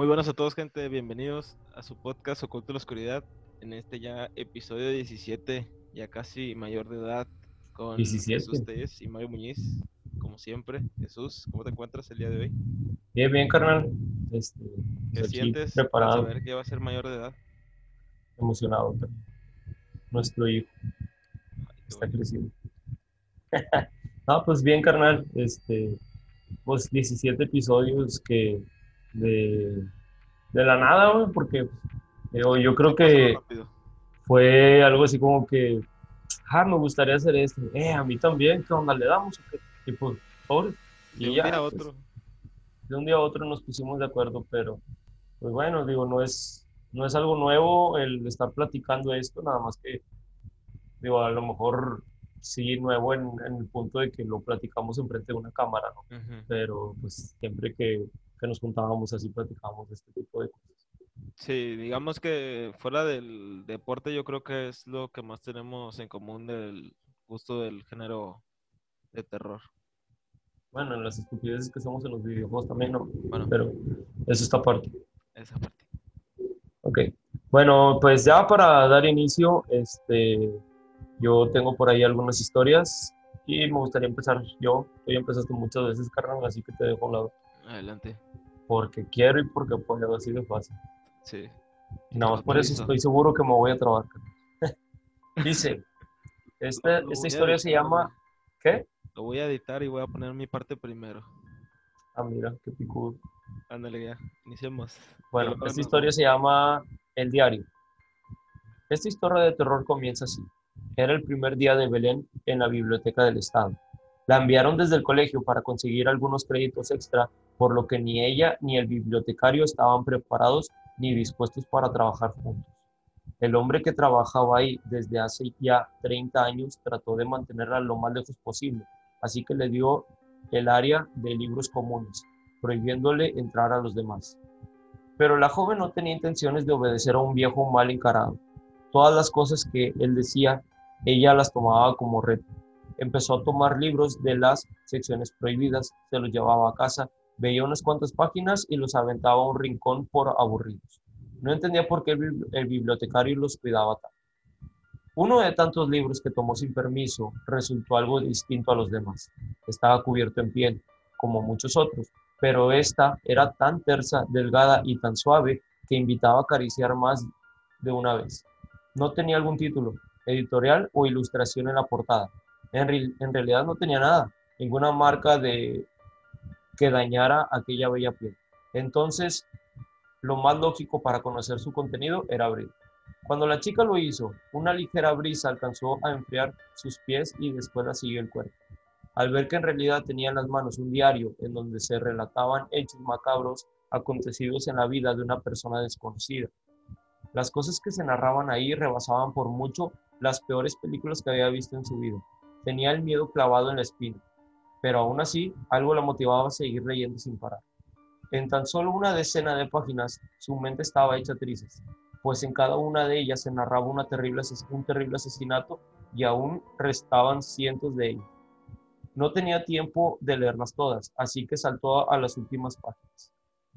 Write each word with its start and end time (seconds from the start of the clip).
Muy 0.00 0.06
buenas 0.06 0.28
a 0.28 0.32
todos, 0.32 0.54
gente. 0.54 0.88
Bienvenidos 0.88 1.58
a 1.74 1.82
su 1.82 1.94
podcast 1.94 2.42
Oculto 2.42 2.72
la 2.72 2.78
Oscuridad. 2.78 3.22
En 3.60 3.74
este 3.74 4.00
ya 4.00 4.30
episodio 4.34 4.88
17, 4.88 5.68
ya 5.92 6.08
casi 6.08 6.54
mayor 6.54 6.88
de 6.88 6.96
edad, 6.96 7.26
con 7.74 7.98
17. 7.98 8.32
Jesús 8.32 8.64
Telles 8.64 9.02
y 9.02 9.08
Mario 9.08 9.28
Muñiz. 9.28 9.58
Como 10.18 10.38
siempre, 10.38 10.80
Jesús, 10.98 11.46
¿cómo 11.50 11.64
te 11.64 11.70
encuentras 11.70 12.10
el 12.12 12.16
día 12.16 12.30
de 12.30 12.40
hoy? 12.40 12.52
Bien, 13.12 13.30
bien, 13.30 13.46
carnal. 13.46 13.90
Este, 14.30 14.64
¿Qué 15.12 15.20
aquí 15.20 15.28
sientes 15.28 15.74
preparado, 15.74 16.22
saber 16.22 16.42
que 16.42 16.54
va 16.54 16.62
a 16.62 16.64
ser 16.64 16.80
mayor 16.80 17.06
de 17.06 17.16
edad? 17.16 17.34
emocionado. 18.38 18.96
pero 18.98 19.12
Nuestro 20.10 20.48
hijo 20.48 20.66
Ay, 20.82 21.76
qué 21.76 21.88
está 21.88 22.10
creciendo. 22.10 22.50
no, 24.26 24.44
pues 24.46 24.62
bien, 24.62 24.80
carnal. 24.80 25.26
Este, 25.34 25.94
pues 26.64 26.90
17 26.90 27.44
episodios 27.44 28.18
que 28.18 28.62
de, 29.12 29.84
de 30.52 30.64
la 30.64 30.76
nada, 30.76 31.12
güey, 31.12 31.32
porque 31.32 31.68
digo, 32.30 32.56
yo 32.56 32.74
creo 32.74 32.94
que 32.94 33.36
fue 34.26 34.82
algo 34.82 35.04
así 35.04 35.18
como 35.18 35.46
que, 35.46 35.80
ah, 36.50 36.64
me 36.64 36.76
gustaría 36.76 37.16
hacer 37.16 37.34
esto. 37.36 37.60
Eh, 37.74 37.92
a 37.92 38.04
mí 38.04 38.16
también, 38.18 38.62
¿qué 38.64 38.72
onda? 38.72 38.94
¿Le 38.94 39.06
damos? 39.06 39.40
Y 39.86 39.92
pues, 39.92 40.18
sobre. 40.46 40.70
De 41.14 41.24
Y 41.24 41.28
un 41.28 41.34
ya, 41.36 41.44
día 41.44 41.56
a 41.56 41.60
pues, 41.60 41.74
otro. 41.74 41.94
de 42.88 42.96
un 42.96 43.04
día 43.04 43.14
a 43.16 43.20
otro 43.20 43.44
nos 43.44 43.62
pusimos 43.62 43.98
de 43.98 44.04
acuerdo, 44.04 44.46
pero 44.50 44.80
pues 45.40 45.52
bueno, 45.52 45.84
digo, 45.86 46.06
no 46.06 46.22
es, 46.22 46.68
no 46.92 47.06
es 47.06 47.14
algo 47.14 47.34
nuevo 47.36 47.98
el 47.98 48.26
estar 48.26 48.50
platicando 48.52 49.14
esto, 49.14 49.42
nada 49.42 49.58
más 49.58 49.76
que, 49.82 50.02
digo, 51.00 51.20
a 51.22 51.30
lo 51.30 51.42
mejor 51.42 52.04
sí 52.40 52.76
nuevo 52.78 53.14
en, 53.14 53.28
en 53.46 53.56
el 53.56 53.66
punto 53.66 53.98
de 54.00 54.10
que 54.10 54.24
lo 54.24 54.40
platicamos 54.40 54.98
enfrente 54.98 55.32
de 55.32 55.38
una 55.38 55.50
cámara. 55.50 55.88
Pero 56.46 56.94
pues 57.00 57.34
siempre 57.40 57.74
que, 57.74 58.04
que 58.40 58.46
nos 58.48 58.58
juntábamos 58.58 59.12
así 59.12 59.28
platicábamos 59.28 59.88
de 59.88 59.94
este 59.94 60.12
tipo 60.12 60.42
de 60.42 60.48
cosas. 60.48 60.70
Sí, 61.34 61.76
digamos 61.76 62.18
que 62.20 62.72
fuera 62.78 63.04
del 63.04 63.64
deporte, 63.66 64.14
yo 64.14 64.24
creo 64.24 64.42
que 64.42 64.68
es 64.68 64.86
lo 64.86 65.08
que 65.08 65.22
más 65.22 65.40
tenemos 65.42 65.98
en 65.98 66.08
común 66.08 66.46
del 66.46 66.94
gusto 67.28 67.60
del 67.60 67.84
género 67.84 68.42
de 69.12 69.22
terror. 69.22 69.60
Bueno, 70.72 70.94
en 70.94 71.04
las 71.04 71.18
estupideces 71.18 71.70
que 71.70 71.78
hacemos 71.80 72.04
en 72.04 72.12
los 72.12 72.22
videojuegos 72.22 72.68
también, 72.68 72.92
¿no? 72.92 73.08
Bueno, 73.24 73.46
Pero 73.48 73.72
eso 74.26 74.44
está 74.44 74.58
aparte. 74.58 74.90
esa 75.34 75.58
parte. 75.58 75.84
Ok. 76.82 76.98
Bueno, 77.50 77.98
pues 78.00 78.24
ya 78.24 78.46
para 78.46 78.86
dar 78.86 79.04
inicio, 79.04 79.64
este, 79.68 80.52
yo 81.18 81.50
tengo 81.50 81.74
por 81.74 81.90
ahí 81.90 82.02
algunas 82.04 82.40
historias 82.40 83.12
y 83.46 83.66
me 83.66 83.78
gustaría 83.78 84.08
empezar 84.08 84.40
yo. 84.60 84.86
Tú 85.04 85.12
ya 85.12 85.18
empezaste 85.18 85.52
muchas 85.52 85.84
veces, 85.88 86.08
carnal, 86.10 86.44
así 86.44 86.62
que 86.62 86.72
te 86.72 86.84
dejo 86.84 87.04
a 87.04 87.08
un 87.08 87.12
lado. 87.14 87.32
Adelante. 87.66 88.16
Porque 88.70 89.04
quiero 89.06 89.40
y 89.40 89.48
porque 89.48 89.76
puedo, 89.78 90.14
así 90.14 90.30
de 90.30 90.44
fácil. 90.44 90.76
Sí. 91.24 91.50
Y 92.12 92.16
nada 92.16 92.34
más 92.34 92.42
por 92.44 92.56
eso 92.56 92.72
estoy 92.72 93.00
seguro 93.00 93.34
que 93.34 93.42
me 93.42 93.50
voy 93.50 93.72
a 93.72 93.76
trabar. 93.76 94.04
carnal. 94.06 94.76
Dice, 95.44 95.82
esta, 96.60 97.00
esta 97.10 97.26
historia 97.26 97.58
se 97.58 97.70
editar, 97.70 97.82
llama... 97.82 98.16
¿Qué? 98.62 98.86
Lo 99.16 99.24
voy 99.24 99.40
a 99.40 99.46
editar 99.46 99.82
y 99.82 99.88
voy 99.88 100.02
a 100.02 100.06
poner 100.06 100.32
mi 100.34 100.46
parte 100.46 100.76
primero. 100.76 101.20
Ah, 102.14 102.22
mira, 102.22 102.54
qué 102.64 102.70
picudo. 102.70 103.16
Ándale, 103.70 104.04
ya. 104.04 104.18
Iniciemos. 104.46 104.96
Bueno, 105.32 105.54
esta 105.54 105.64
nos 105.64 105.78
historia 105.78 106.12
se 106.12 106.22
llama 106.22 106.80
El 107.16 107.32
Diario. 107.32 107.64
Esta 108.88 109.08
historia 109.08 109.42
de 109.42 109.52
terror 109.52 109.84
comienza 109.84 110.26
así. 110.26 110.42
Era 110.94 111.14
el 111.14 111.24
primer 111.24 111.56
día 111.56 111.74
de 111.74 111.88
Belén 111.88 112.28
en 112.46 112.60
la 112.60 112.68
biblioteca 112.68 113.24
del 113.24 113.38
Estado. 113.38 113.76
La 114.28 114.36
enviaron 114.36 114.76
desde 114.76 114.94
el 114.94 115.02
colegio 115.02 115.42
para 115.42 115.60
conseguir 115.60 116.08
algunos 116.08 116.44
créditos 116.44 116.92
extra, 116.92 117.28
por 117.60 117.74
lo 117.74 117.86
que 117.86 117.98
ni 117.98 118.24
ella 118.24 118.56
ni 118.62 118.78
el 118.78 118.86
bibliotecario 118.86 119.64
estaban 119.64 120.02
preparados 120.02 120.70
ni 120.96 121.14
dispuestos 121.14 121.66
para 121.66 121.92
trabajar 121.92 122.32
juntos. 122.42 122.72
El 123.38 123.54
hombre 123.54 123.82
que 123.82 123.92
trabajaba 123.92 124.56
ahí 124.56 124.80
desde 124.86 125.20
hace 125.20 125.52
ya 125.60 125.86
30 126.00 126.42
años 126.42 126.78
trató 126.82 127.16
de 127.16 127.26
mantenerla 127.26 127.80
lo 127.80 127.96
más 127.96 128.14
lejos 128.14 128.34
posible, 128.42 128.82
así 129.20 129.44
que 129.44 129.54
le 129.54 129.68
dio 129.68 130.06
el 130.52 130.70
área 130.70 131.06
de 131.16 131.34
libros 131.34 131.68
comunes, 131.68 132.24
prohibiéndole 132.62 133.38
entrar 133.38 133.74
a 133.74 133.82
los 133.82 133.94
demás. 133.94 134.38
Pero 135.18 135.36
la 135.36 135.50
joven 135.50 135.80
no 135.80 135.90
tenía 135.90 136.14
intenciones 136.14 136.64
de 136.64 136.72
obedecer 136.72 137.14
a 137.14 137.18
un 137.18 137.34
viejo 137.34 137.70
mal 137.70 137.90
encarado. 137.90 138.38
Todas 138.90 139.14
las 139.14 139.30
cosas 139.30 139.66
que 139.70 139.92
él 140.00 140.14
decía, 140.14 140.62
ella 141.04 141.34
las 141.34 141.52
tomaba 141.52 141.94
como 141.96 142.22
reto. 142.22 142.46
Empezó 142.96 143.34
a 143.34 143.44
tomar 143.44 143.78
libros 143.78 144.22
de 144.22 144.38
las 144.38 144.66
secciones 144.86 145.30
prohibidas, 145.38 145.90
se 146.08 146.18
los 146.18 146.30
llevaba 146.30 146.70
a 146.70 146.74
casa, 146.74 147.10
veía 147.40 147.64
unas 147.64 147.82
cuantas 147.82 148.12
páginas 148.12 148.66
y 148.68 148.76
los 148.76 148.94
aventaba 148.94 149.42
a 149.42 149.48
un 149.48 149.58
rincón 149.58 150.06
por 150.06 150.34
aburridos. 150.38 151.00
No 151.40 151.52
entendía 151.52 151.88
por 151.88 152.04
qué 152.04 152.12
el, 152.12 152.18
bibli- 152.18 152.48
el 152.52 152.66
bibliotecario 152.66 153.36
los 153.36 153.56
cuidaba 153.56 153.96
tanto. 153.96 154.16
Uno 155.16 155.40
de 155.40 155.52
tantos 155.52 155.88
libros 155.88 156.20
que 156.20 156.30
tomó 156.30 156.54
sin 156.54 156.72
permiso 156.72 157.32
resultó 157.46 157.96
algo 157.96 158.20
distinto 158.20 158.72
a 158.72 158.76
los 158.76 158.90
demás. 158.90 159.30
Estaba 159.66 160.02
cubierto 160.02 160.40
en 160.40 160.52
piel, 160.52 160.82
como 161.16 161.42
muchos 161.42 161.76
otros, 161.76 162.08
pero 162.40 162.72
esta 162.72 163.18
era 163.24 163.50
tan 163.52 163.82
tersa, 163.82 164.24
delgada 164.28 164.82
y 164.84 164.98
tan 165.00 165.16
suave 165.16 165.62
que 165.88 165.96
invitaba 165.96 166.38
a 166.38 166.42
acariciar 166.42 166.94
más 166.94 167.26
de 167.80 167.90
una 167.90 168.14
vez. 168.14 168.44
No 168.94 169.12
tenía 169.12 169.36
algún 169.36 169.56
título, 169.56 169.94
editorial 170.26 170.88
o 170.92 171.06
ilustración 171.06 171.68
en 171.68 171.74
la 171.74 171.84
portada. 171.84 172.30
En 172.72 173.32
realidad 173.32 173.64
no 173.64 173.74
tenía 173.74 173.98
nada, 173.98 174.32
ninguna 174.58 174.92
marca 174.92 175.38
de 175.38 175.86
que 176.76 176.90
dañara 176.90 177.48
aquella 177.50 177.88
bella 177.88 178.12
piel. 178.12 178.36
Entonces, 178.72 179.46
lo 180.22 180.36
más 180.36 180.58
lógico 180.58 181.02
para 181.02 181.22
conocer 181.22 181.58
su 181.58 181.72
contenido 181.72 182.24
era 182.28 182.46
abrir. 182.46 182.70
Cuando 183.26 183.46
la 183.46 183.60
chica 183.60 183.84
lo 183.84 183.96
hizo, 183.96 184.32
una 184.52 184.72
ligera 184.72 185.12
brisa 185.12 185.48
alcanzó 185.48 185.98
a 186.04 186.12
enfriar 186.12 186.54
sus 186.74 186.98
pies 187.06 187.34
y 187.38 187.52
después 187.52 187.86
la 187.86 187.94
siguió 187.94 188.20
el 188.20 188.30
cuerpo. 188.30 188.52
Al 189.14 189.32
ver 189.32 189.48
que 189.48 189.56
en 189.56 189.62
realidad 189.62 190.04
tenía 190.04 190.30
en 190.30 190.36
las 190.36 190.48
manos 190.48 190.78
un 190.78 190.90
diario 190.90 191.34
en 191.40 191.52
donde 191.52 191.80
se 191.80 191.98
relataban 191.98 192.66
hechos 192.70 193.00
macabros 193.00 193.66
acontecidos 193.90 194.68
en 194.68 194.76
la 194.76 194.86
vida 194.86 195.14
de 195.14 195.22
una 195.22 195.40
persona 195.40 195.80
desconocida. 195.82 196.48
Las 197.32 197.50
cosas 197.50 197.80
que 197.82 197.90
se 197.90 198.04
narraban 198.04 198.50
ahí 198.50 198.74
rebasaban 198.74 199.32
por 199.32 199.48
mucho 199.48 199.92
las 200.20 200.40
peores 200.40 200.76
películas 200.76 201.22
que 201.22 201.30
había 201.30 201.48
visto 201.48 201.76
en 201.76 201.84
su 201.84 201.98
vida. 201.98 202.18
Tenía 202.64 202.90
el 202.92 203.02
miedo 203.02 203.30
clavado 203.30 203.70
en 203.70 203.76
la 203.76 203.82
espina, 203.82 204.20
pero 204.82 205.00
aún 205.00 205.20
así 205.20 205.54
algo 205.70 205.94
la 205.94 206.00
motivaba 206.00 206.48
a 206.48 206.50
seguir 206.50 206.82
leyendo 206.84 207.18
sin 207.18 207.38
parar. 207.38 207.60
En 208.32 208.48
tan 208.48 208.66
solo 208.66 208.92
una 208.92 209.12
decena 209.12 209.56
de 209.56 209.66
páginas, 209.66 210.20
su 210.38 210.54
mente 210.58 210.82
estaba 210.82 211.18
hecha 211.18 211.34
trizas, 211.34 211.82
pues 212.22 212.42
en 212.42 212.52
cada 212.52 212.76
una 212.76 213.08
de 213.08 213.20
ellas 213.20 213.42
se 213.42 213.50
narraba 213.50 213.86
un 213.86 214.06
terrible 214.06 215.16
asesinato 215.16 215.80
y 216.14 216.24
aún 216.24 216.62
restaban 216.78 217.42
cientos 217.42 217.96
de 217.96 218.10
ellos. 218.10 218.24
No 219.14 219.32
tenía 219.32 219.64
tiempo 219.64 220.18
de 220.20 220.38
leerlas 220.38 220.74
todas, 220.74 221.12
así 221.16 221.46
que 221.46 221.56
saltó 221.56 222.10
a 222.10 222.18
las 222.18 222.36
últimas 222.36 222.76
páginas, 222.76 223.32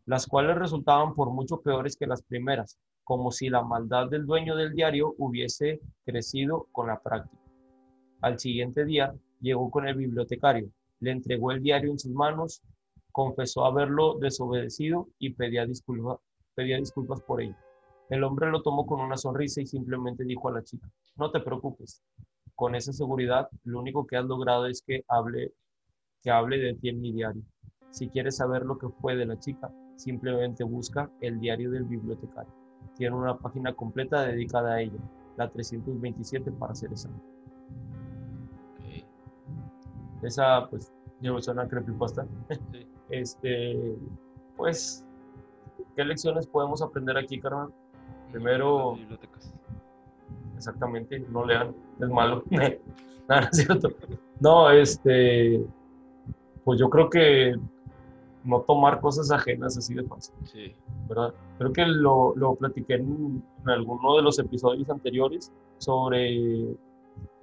las 0.05 0.27
cuales 0.27 0.55
resultaban 0.57 1.15
por 1.15 1.31
mucho 1.31 1.61
peores 1.61 1.97
que 1.97 2.05
las 2.05 2.21
primeras, 2.21 2.77
como 3.03 3.31
si 3.31 3.49
la 3.49 3.63
maldad 3.63 4.09
del 4.09 4.25
dueño 4.25 4.55
del 4.55 4.73
diario 4.73 5.15
hubiese 5.17 5.81
crecido 6.05 6.67
con 6.71 6.87
la 6.87 6.99
práctica. 6.99 7.41
Al 8.21 8.39
siguiente 8.39 8.85
día 8.85 9.13
llegó 9.41 9.69
con 9.71 9.87
el 9.87 9.95
bibliotecario, 9.95 10.69
le 11.03 11.11
entregó 11.11 11.51
el 11.51 11.61
diario 11.61 11.91
en 11.91 11.99
sus 11.99 12.11
manos, 12.13 12.61
confesó 13.11 13.65
haberlo 13.65 14.17
desobedecido 14.19 15.09
y 15.19 15.33
pedía, 15.33 15.65
disculpa- 15.65 16.19
pedía 16.55 16.77
disculpas 16.77 17.21
por 17.21 17.41
ello. 17.41 17.55
El 18.09 18.23
hombre 18.23 18.49
lo 18.49 18.61
tomó 18.61 18.85
con 18.85 19.01
una 19.01 19.17
sonrisa 19.17 19.61
y 19.61 19.67
simplemente 19.67 20.23
dijo 20.23 20.49
a 20.49 20.53
la 20.53 20.63
chica, 20.63 20.89
no 21.17 21.29
te 21.29 21.41
preocupes, 21.41 22.01
con 22.55 22.75
esa 22.75 22.93
seguridad 22.93 23.49
lo 23.65 23.79
único 23.79 24.07
que 24.07 24.17
has 24.17 24.25
logrado 24.25 24.65
es 24.67 24.81
que 24.81 25.03
hable, 25.07 25.53
que 26.21 26.31
hable 26.31 26.57
de 26.57 26.73
ti 26.75 26.89
en 26.89 27.01
mi 27.01 27.11
diario. 27.11 27.43
Si 27.91 28.09
quieres 28.09 28.37
saber 28.37 28.63
lo 28.63 28.77
que 28.77 28.87
fue 28.89 29.15
de 29.15 29.25
la 29.25 29.37
chica, 29.37 29.71
simplemente 29.97 30.63
busca 30.63 31.11
el 31.19 31.39
diario 31.39 31.69
del 31.69 31.83
bibliotecario. 31.83 32.53
Tiene 32.95 33.15
una 33.15 33.37
página 33.37 33.73
completa 33.73 34.23
dedicada 34.23 34.75
a 34.75 34.81
ella, 34.81 34.99
la 35.37 35.49
327 35.49 36.51
para 36.51 36.73
ser 36.75 36.91
exacto. 36.91 37.21
Esa, 40.21 40.69
pues, 40.69 40.92
yo 41.23 41.41
suena 41.41 41.67
creepypasta. 41.67 42.25
Sí. 42.71 42.87
Este, 43.09 43.95
pues, 44.57 45.05
¿qué 45.95 46.03
lecciones 46.03 46.47
podemos 46.47 46.81
aprender 46.81 47.15
aquí, 47.17 47.39
carnal? 47.39 47.71
Primero- 48.31 48.95
bibliotecas. 48.95 49.53
Exactamente, 50.55 51.19
no 51.29 51.45
lean, 51.45 51.75
es 51.99 52.09
malo. 52.09 52.43
no, 52.49 52.59
no 52.59 53.39
es 53.39 53.49
cierto. 53.51 53.89
No, 54.39 54.71
este, 54.71 55.63
pues 56.63 56.79
yo 56.79 56.89
creo 56.89 57.09
que 57.09 57.53
no 58.45 58.61
tomar 58.61 58.99
cosas 58.99 59.29
ajenas 59.31 59.77
así 59.77 59.93
de 59.93 60.03
fácil, 60.03 60.33
Sí. 60.45 60.73
¿verdad? 61.07 61.33
Creo 61.59 61.71
que 61.73 61.85
lo, 61.85 62.33
lo 62.35 62.55
platiqué 62.55 62.95
en, 62.95 63.43
en 63.63 63.69
alguno 63.69 64.15
de 64.15 64.23
los 64.23 64.39
episodios 64.39 64.89
anteriores 64.89 65.51
sobre 65.77 66.71